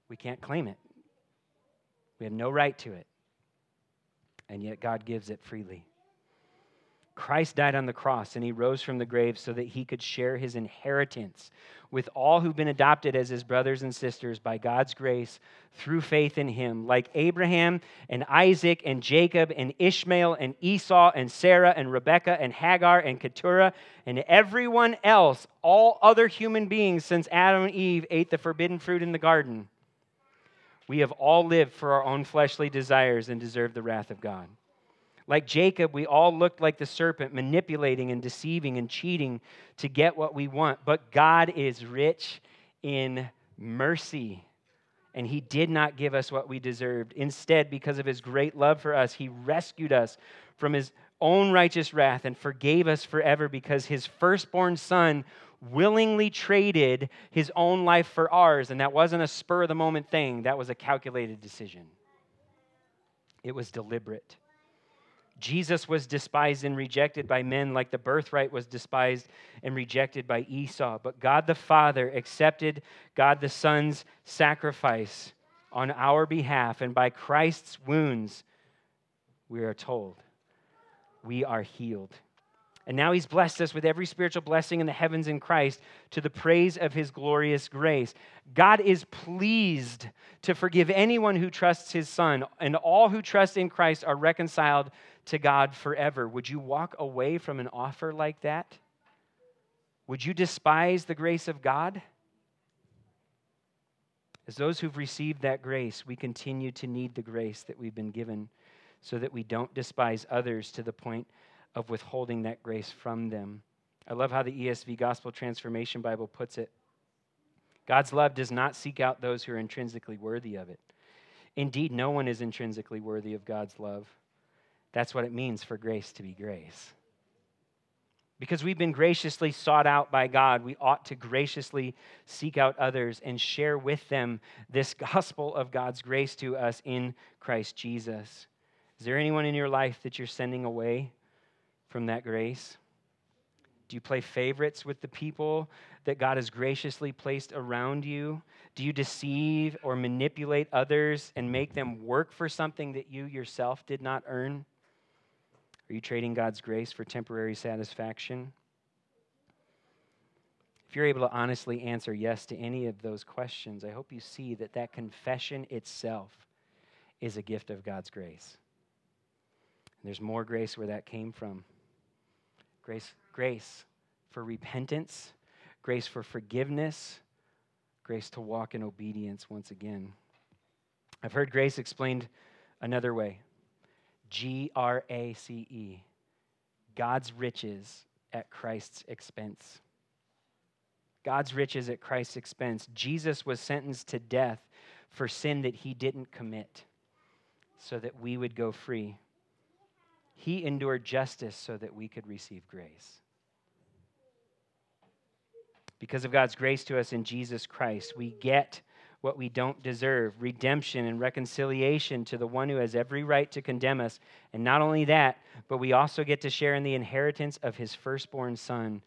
We 0.08 0.16
can't 0.16 0.42
claim 0.42 0.68
it, 0.68 0.78
we 2.20 2.26
have 2.26 2.34
no 2.34 2.50
right 2.50 2.78
to 2.80 2.94
it, 2.94 3.06
and 4.48 4.64
yet 4.64 4.80
God 4.80 5.06
gives 5.06 5.30
it 5.30 5.40
freely. 5.42 5.84
Christ 7.20 7.58
died 7.58 7.76
on 7.76 7.86
the 7.86 7.92
cross 7.92 8.38
and 8.38 8.46
he 8.46 8.54
rose 8.54 8.82
from 8.82 8.98
the 8.98 9.06
grave 9.06 9.38
so 9.38 9.52
that 9.52 9.68
he 9.68 9.84
could 9.84 10.02
share 10.02 10.38
his 10.38 10.56
inheritance 10.56 11.52
with 11.92 12.08
all 12.16 12.40
who've 12.40 12.56
been 12.56 12.70
adopted 12.70 13.14
as 13.14 13.28
his 13.28 13.44
brothers 13.44 13.84
and 13.84 13.94
sisters 13.94 14.40
by 14.40 14.58
God's 14.58 14.94
grace 14.94 15.42
through 15.74 16.00
faith 16.00 16.38
in 16.38 16.48
him. 16.48 16.88
Like 16.88 17.10
Abraham 17.16 17.82
and 18.08 18.24
Isaac 18.30 18.84
and 18.86 19.04
Jacob 19.04 19.52
and 19.54 19.74
Ishmael 19.80 20.36
and 20.40 20.56
Esau 20.62 21.12
and 21.14 21.30
Sarah 21.30 21.74
and 21.76 21.92
Rebekah 21.92 22.40
and 22.40 22.54
Hagar 22.54 23.00
and 23.00 23.20
Keturah 23.20 23.74
and 24.06 24.20
everyone 24.20 24.96
else, 25.04 25.46
all 25.62 26.00
other 26.02 26.28
human 26.28 26.68
beings 26.68 27.04
since 27.04 27.28
Adam 27.34 27.64
and 27.64 27.76
Eve 27.76 28.06
ate 28.10 28.30
the 28.30 28.38
forbidden 28.38 28.80
fruit 28.80 29.04
in 29.04 29.12
the 29.12 29.18
garden, 29.18 29.68
we 30.88 31.00
have 31.00 31.12
all 31.12 31.46
lived 31.46 31.74
for 31.74 31.92
our 31.92 32.04
own 32.06 32.24
fleshly 32.24 32.70
desires 32.70 33.28
and 33.28 33.42
deserve 33.42 33.74
the 33.74 33.84
wrath 33.84 34.10
of 34.10 34.22
God. 34.22 34.48
Like 35.30 35.46
Jacob, 35.46 35.94
we 35.94 36.08
all 36.08 36.36
looked 36.36 36.60
like 36.60 36.80
the 36.80 36.88
serpent, 36.88 37.36
manipulating 37.36 38.10
and 38.10 38.20
deceiving 38.20 38.80
and 38.80 38.90
cheating 38.90 39.42
to 39.78 39.88
get 39.88 40.18
what 40.18 40.34
we 40.34 40.48
want. 40.48 40.80
But 40.84 41.12
God 41.12 41.54
is 41.56 41.86
rich 41.86 42.42
in 42.82 43.30
mercy, 43.56 44.44
and 45.14 45.28
He 45.28 45.40
did 45.40 45.70
not 45.70 45.98
give 45.98 46.16
us 46.16 46.32
what 46.32 46.50
we 46.50 46.58
deserved. 46.58 47.14
Instead, 47.14 47.70
because 47.70 48.00
of 48.00 48.08
His 48.08 48.22
great 48.22 48.58
love 48.58 48.82
for 48.82 48.96
us, 48.96 49.14
He 49.14 49.30
rescued 49.30 49.94
us 49.94 50.18
from 50.58 50.74
His 50.74 50.92
own 51.22 51.52
righteous 51.52 51.94
wrath 51.94 52.26
and 52.26 52.36
forgave 52.36 52.88
us 52.88 53.06
forever 53.06 53.48
because 53.48 53.86
His 53.86 54.08
firstborn 54.08 54.78
Son 54.78 55.24
willingly 55.62 56.32
traded 56.32 57.08
His 57.30 57.52
own 57.56 57.86
life 57.86 58.08
for 58.08 58.34
ours. 58.34 58.72
And 58.72 58.82
that 58.82 58.94
wasn't 58.94 59.22
a 59.22 59.28
spur 59.28 59.62
of 59.62 59.68
the 59.68 59.76
moment 59.76 60.10
thing, 60.10 60.42
that 60.42 60.58
was 60.58 60.72
a 60.72 60.76
calculated 60.76 61.40
decision. 61.40 61.86
It 63.44 63.54
was 63.54 63.70
deliberate. 63.70 64.36
Jesus 65.40 65.88
was 65.88 66.08
despised 66.08 66.64
and 66.64 66.76
rejected 66.76 67.28
by 67.28 67.44
men 67.44 67.74
like 67.74 67.92
the 67.92 67.98
birthright 67.98 68.52
was 68.52 68.66
despised 68.66 69.28
and 69.64 69.76
rejected 69.76 70.28
by 70.28 70.46
Esau. 70.50 71.00
But 71.02 71.20
God 71.20 71.48
the 71.48 71.56
Father 71.56 72.10
accepted 72.10 72.82
God 73.16 73.42
the 73.42 73.50
Son's 73.50 74.06
sacrifice 74.26 75.34
on 75.72 75.92
our 75.92 76.26
behalf, 76.26 76.82
and 76.82 76.96
by 76.96 77.10
Christ's 77.10 77.78
wounds, 77.86 78.44
we 79.50 79.62
are 79.62 79.74
told, 79.74 80.18
we 81.24 81.46
are 81.46 81.62
healed. 81.62 82.14
And 82.90 82.98
now 82.98 83.12
he's 83.12 83.28
blessed 83.28 83.62
us 83.62 83.76
with 83.76 83.86
every 83.86 84.08
spiritual 84.08 84.42
blessing 84.42 84.80
in 84.80 84.88
the 84.88 84.92
heavens 84.92 85.28
in 85.28 85.40
Christ 85.40 85.80
to 86.10 86.22
the 86.22 86.30
praise 86.32 86.76
of 86.76 86.92
his 86.92 87.12
glorious 87.12 87.68
grace. 87.68 88.16
God 88.56 88.82
is 88.82 89.04
pleased 89.04 90.08
to 90.42 90.56
forgive 90.56 90.90
anyone 90.90 91.36
who 91.36 91.52
trusts 91.52 91.92
his 91.92 92.10
son, 92.10 92.46
and 92.60 92.76
all 92.76 93.08
who 93.08 93.22
trust 93.22 93.58
in 93.58 93.70
Christ 93.70 94.04
are 94.04 94.16
reconciled 94.16 94.90
to 95.26 95.38
God 95.38 95.76
forever. 95.76 96.28
Would 96.28 96.50
you 96.50 96.58
walk 96.58 96.96
away 96.98 97.38
from 97.38 97.60
an 97.60 97.70
offer 97.72 98.12
like 98.12 98.42
that? 98.42 98.76
Would 100.08 100.26
you 100.26 100.34
despise 100.34 101.06
the 101.06 101.14
grace 101.14 101.48
of 101.48 101.62
God? 101.62 102.02
As 104.48 104.56
those 104.56 104.80
who've 104.80 104.98
received 104.98 105.44
that 105.44 105.62
grace, 105.62 106.08
we 106.08 106.16
continue 106.16 106.72
to 106.72 106.88
need 106.88 107.14
the 107.14 107.22
grace 107.22 107.62
that 107.68 107.78
we've 107.78 107.94
been 107.94 108.10
given 108.10 108.50
so 109.00 109.20
that 109.20 109.32
we 109.32 109.44
don't 109.44 109.72
despise 109.76 110.26
others 110.32 110.72
to 110.72 110.82
the 110.82 110.92
point 110.92 111.28
of 111.76 111.90
withholding 111.90 112.44
that 112.44 112.64
grace 112.64 112.92
from 112.92 113.30
them. 113.30 113.62
I 114.08 114.14
love 114.14 114.32
how 114.32 114.44
the 114.44 114.52
ESV 114.52 114.98
Gospel 114.98 115.32
Transformation 115.32 116.02
Bible 116.02 116.28
puts 116.28 116.58
it. 116.58 116.72
God's 117.88 118.14
love 118.14 118.34
does 118.36 118.52
not 118.52 118.76
seek 118.76 119.00
out 119.00 119.22
those 119.22 119.44
who 119.44 119.54
are 119.54 119.58
intrinsically 119.58 120.18
worthy 120.18 120.56
of 120.56 120.70
it. 120.70 120.80
Indeed, 121.56 121.92
no 121.92 122.12
one 122.12 122.28
is 122.28 122.42
intrinsically 122.42 123.02
worthy 123.02 123.34
of 123.34 123.46
God's 123.46 123.80
love. 123.80 124.08
That's 124.94 125.14
what 125.14 125.26
it 125.26 125.34
means 125.34 125.64
for 125.64 125.78
grace 125.78 126.12
to 126.14 126.24
be 126.24 126.34
grace. 126.34 126.94
Because 128.40 128.64
we've 128.64 128.78
been 128.78 128.94
graciously 128.94 129.52
sought 129.52 129.86
out 129.86 130.12
by 130.12 130.28
God, 130.28 130.64
we 130.64 130.78
ought 130.80 131.06
to 131.06 131.16
graciously 131.16 131.94
seek 132.26 132.58
out 132.58 132.80
others 132.80 133.20
and 133.24 133.40
share 133.40 133.78
with 133.78 134.08
them 134.08 134.40
this 134.70 134.94
gospel 134.94 135.54
of 135.54 135.72
God's 135.72 136.02
grace 136.02 136.36
to 136.38 136.56
us 136.56 136.82
in 136.86 137.14
Christ 137.40 137.76
Jesus. 137.76 138.48
Is 139.00 139.06
there 139.06 139.18
anyone 139.18 139.46
in 139.46 139.56
your 139.56 139.70
life 139.70 140.00
that 140.04 140.18
you're 140.18 140.28
sending 140.28 140.64
away 140.64 141.12
from 141.90 142.06
that 142.08 142.24
grace? 142.24 142.78
Do 143.90 143.96
you 143.96 144.02
play 144.02 144.22
favorites 144.22 144.86
with 144.86 145.02
the 145.02 145.08
people 145.08 145.68
that 146.06 146.20
God 146.20 146.38
has 146.38 146.50
graciously 146.50 147.12
placed 147.12 147.52
around 147.54 148.06
you? 148.06 148.42
Do 148.76 148.84
you 148.84 148.94
deceive 148.94 149.76
or 149.82 149.96
manipulate 149.96 150.68
others 150.72 151.34
and 151.36 151.52
make 151.52 151.74
them 151.74 152.06
work 152.06 152.32
for 152.32 152.48
something 152.48 152.94
that 152.94 153.12
you 153.12 153.26
yourself 153.26 153.84
did 153.88 154.02
not 154.02 154.24
earn? 154.28 154.64
Are 155.90 155.94
you 155.94 156.02
trading 156.02 156.36
God's 156.36 156.62
grace 156.62 156.92
for 156.92 157.04
temporary 157.04 157.56
satisfaction? 157.56 158.54
If 160.88 160.96
you're 160.96 161.06
able 161.06 161.28
to 161.28 161.32
honestly 161.32 161.82
answer 161.82 162.14
yes 162.14 162.46
to 162.48 162.58
any 162.58 162.86
of 162.86 163.02
those 163.02 163.24
questions, 163.24 163.84
I 163.84 163.90
hope 163.90 164.12
you 164.12 164.20
see 164.20 164.54
that 164.56 164.74
that 164.74 164.92
confession 164.92 165.66
itself 165.72 166.32
is 167.22 167.38
a 167.38 167.42
gift 167.42 167.72
of 167.72 167.84
God's 167.84 168.10
grace. 168.12 168.58
And 170.02 170.08
there's 170.08 170.22
more 170.22 170.44
grace 170.44 170.78
where 170.78 170.88
that 170.88 171.06
came 171.06 171.32
from. 171.32 171.64
Grace, 172.90 173.14
grace 173.34 173.86
for 174.32 174.44
repentance, 174.44 175.34
grace 175.84 176.08
for 176.08 176.24
forgiveness, 176.24 177.20
grace 178.02 178.32
to 178.32 178.42
walk 178.42 178.74
in 178.74 178.82
obedience 178.82 179.48
once 179.48 179.70
again. 179.70 180.12
I've 181.22 181.34
heard 181.34 181.52
grace 181.52 181.78
explained 181.78 182.28
another 182.82 183.14
way 183.14 183.42
G 184.32 184.72
R 184.76 185.04
A 185.08 185.34
C 185.34 185.68
E. 185.70 186.02
God's 186.96 187.32
riches 187.32 188.06
at 188.34 188.50
Christ's 188.50 189.04
expense. 189.08 189.82
God's 191.24 191.54
riches 191.54 191.90
at 191.90 192.02
Christ's 192.02 192.38
expense. 192.38 192.88
Jesus 192.96 193.46
was 193.46 193.60
sentenced 193.60 194.08
to 194.08 194.18
death 194.18 194.68
for 195.12 195.28
sin 195.28 195.62
that 195.62 195.76
he 195.76 195.94
didn't 195.94 196.32
commit 196.32 196.86
so 197.78 198.00
that 198.00 198.20
we 198.20 198.36
would 198.36 198.56
go 198.56 198.72
free. 198.72 199.16
He 200.40 200.64
endured 200.64 201.04
justice 201.04 201.54
so 201.54 201.76
that 201.76 201.94
we 201.94 202.08
could 202.08 202.26
receive 202.26 202.66
grace. 202.66 203.18
Because 206.00 206.24
of 206.24 206.32
God's 206.32 206.56
grace 206.56 206.86
to 206.86 206.98
us 206.98 207.12
in 207.12 207.26
Jesus 207.26 207.68
Christ, 207.68 208.16
we 208.16 208.32
get 208.40 208.80
what 209.20 209.38
we 209.38 209.50
don't 209.50 209.84
deserve 209.84 210.42
redemption 210.42 211.08
and 211.08 211.20
reconciliation 211.20 212.24
to 212.24 212.38
the 212.38 212.48
one 212.48 212.70
who 212.70 212.78
has 212.78 212.96
every 212.96 213.26
right 213.26 213.52
to 213.52 213.62
condemn 213.62 214.00
us. 214.00 214.22
And 214.54 214.64
not 214.64 214.82
only 214.82 215.04
that, 215.06 215.40
but 215.68 215.80
we 215.80 215.92
also 215.92 216.24
get 216.24 216.40
to 216.42 216.50
share 216.50 216.74
in 216.74 216.84
the 216.84 216.96
inheritance 216.96 217.60
of 217.62 217.76
his 217.76 217.94
firstborn 217.94 218.56
son. 218.56 219.02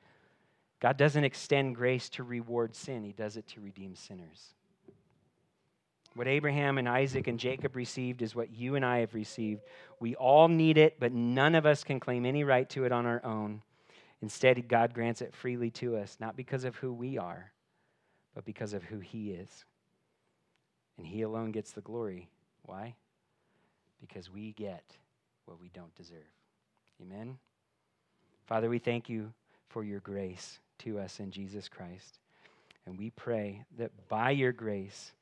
God 0.81 0.99
doesn't 0.99 1.25
extend 1.25 1.77
grace 1.77 2.11
to 2.11 2.25
reward 2.25 2.77
sin, 2.77 3.05
he 3.05 3.13
does 3.13 3.39
it 3.39 3.49
to 3.49 3.63
redeem 3.63 3.95
sinners. 3.95 4.53
What 6.15 6.29
Abraham 6.29 6.79
and 6.79 6.89
Isaac 6.89 7.27
and 7.27 7.39
Jacob 7.39 7.75
received 7.75 8.21
is 8.21 8.35
what 8.35 8.53
you 8.53 8.75
and 8.77 8.85
I 8.85 8.99
have 8.99 9.15
received. 9.15 9.63
We 9.99 10.15
all 10.15 10.49
need 10.49 10.77
it, 10.77 11.01
but 11.01 11.13
none 11.13 11.55
of 11.55 11.65
us 11.65 11.85
can 11.85 12.01
claim 12.01 12.27
any 12.27 12.45
right 12.45 12.69
to 12.71 12.85
it 12.85 12.93
on 12.93 13.07
our 13.07 13.25
own. 13.25 13.63
Instead, 14.21 14.69
God 14.69 14.95
grants 14.95 15.23
it 15.23 15.35
freely 15.35 15.71
to 15.71 15.97
us, 15.97 16.17
not 16.21 16.37
because 16.37 16.65
of 16.65 16.77
who 16.77 16.93
we 16.93 17.19
are, 17.19 17.51
but 18.35 18.45
because 18.45 18.73
of 18.73 18.85
who 18.85 19.01
He 19.01 19.31
is. 19.31 19.65
And 20.99 21.07
He 21.07 21.23
alone 21.23 21.51
gets 21.51 21.73
the 21.73 21.81
glory. 21.81 22.29
Why? 22.63 22.95
Because 24.01 24.31
we 24.31 24.53
get 24.53 24.85
what 25.47 25.61
we 25.61 25.71
don't 25.71 25.95
deserve. 25.95 26.19
Amen? 27.01 27.39
Father, 28.47 28.69
we 28.69 28.79
thank 28.79 29.09
you 29.09 29.33
for 29.69 29.83
your 29.83 30.01
grace 30.01 30.61
to 30.81 30.99
us 30.99 31.21
in 31.21 31.31
Jesus 31.31 31.69
Christ. 31.69 32.19
And 32.87 32.99
we 32.99 33.11
pray 33.11 33.65
that 33.79 33.91
by 34.09 34.33
your 34.33 34.53
grace, 34.53 35.13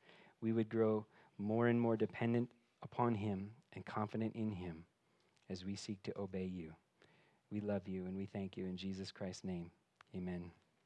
we 0.41 0.51
would 0.51 0.69
grow 0.69 1.05
more 1.37 1.67
and 1.67 1.79
more 1.79 1.97
dependent 1.97 2.49
upon 2.83 3.15
Him 3.15 3.51
and 3.73 3.85
confident 3.85 4.35
in 4.35 4.51
Him 4.51 4.85
as 5.49 5.65
we 5.65 5.75
seek 5.75 6.01
to 6.03 6.17
obey 6.17 6.45
you. 6.45 6.73
We 7.51 7.59
love 7.59 7.87
you 7.87 8.05
and 8.05 8.15
we 8.15 8.25
thank 8.25 8.57
you 8.57 8.65
in 8.65 8.77
Jesus 8.77 9.11
Christ's 9.11 9.43
name. 9.43 9.71
Amen. 10.15 10.51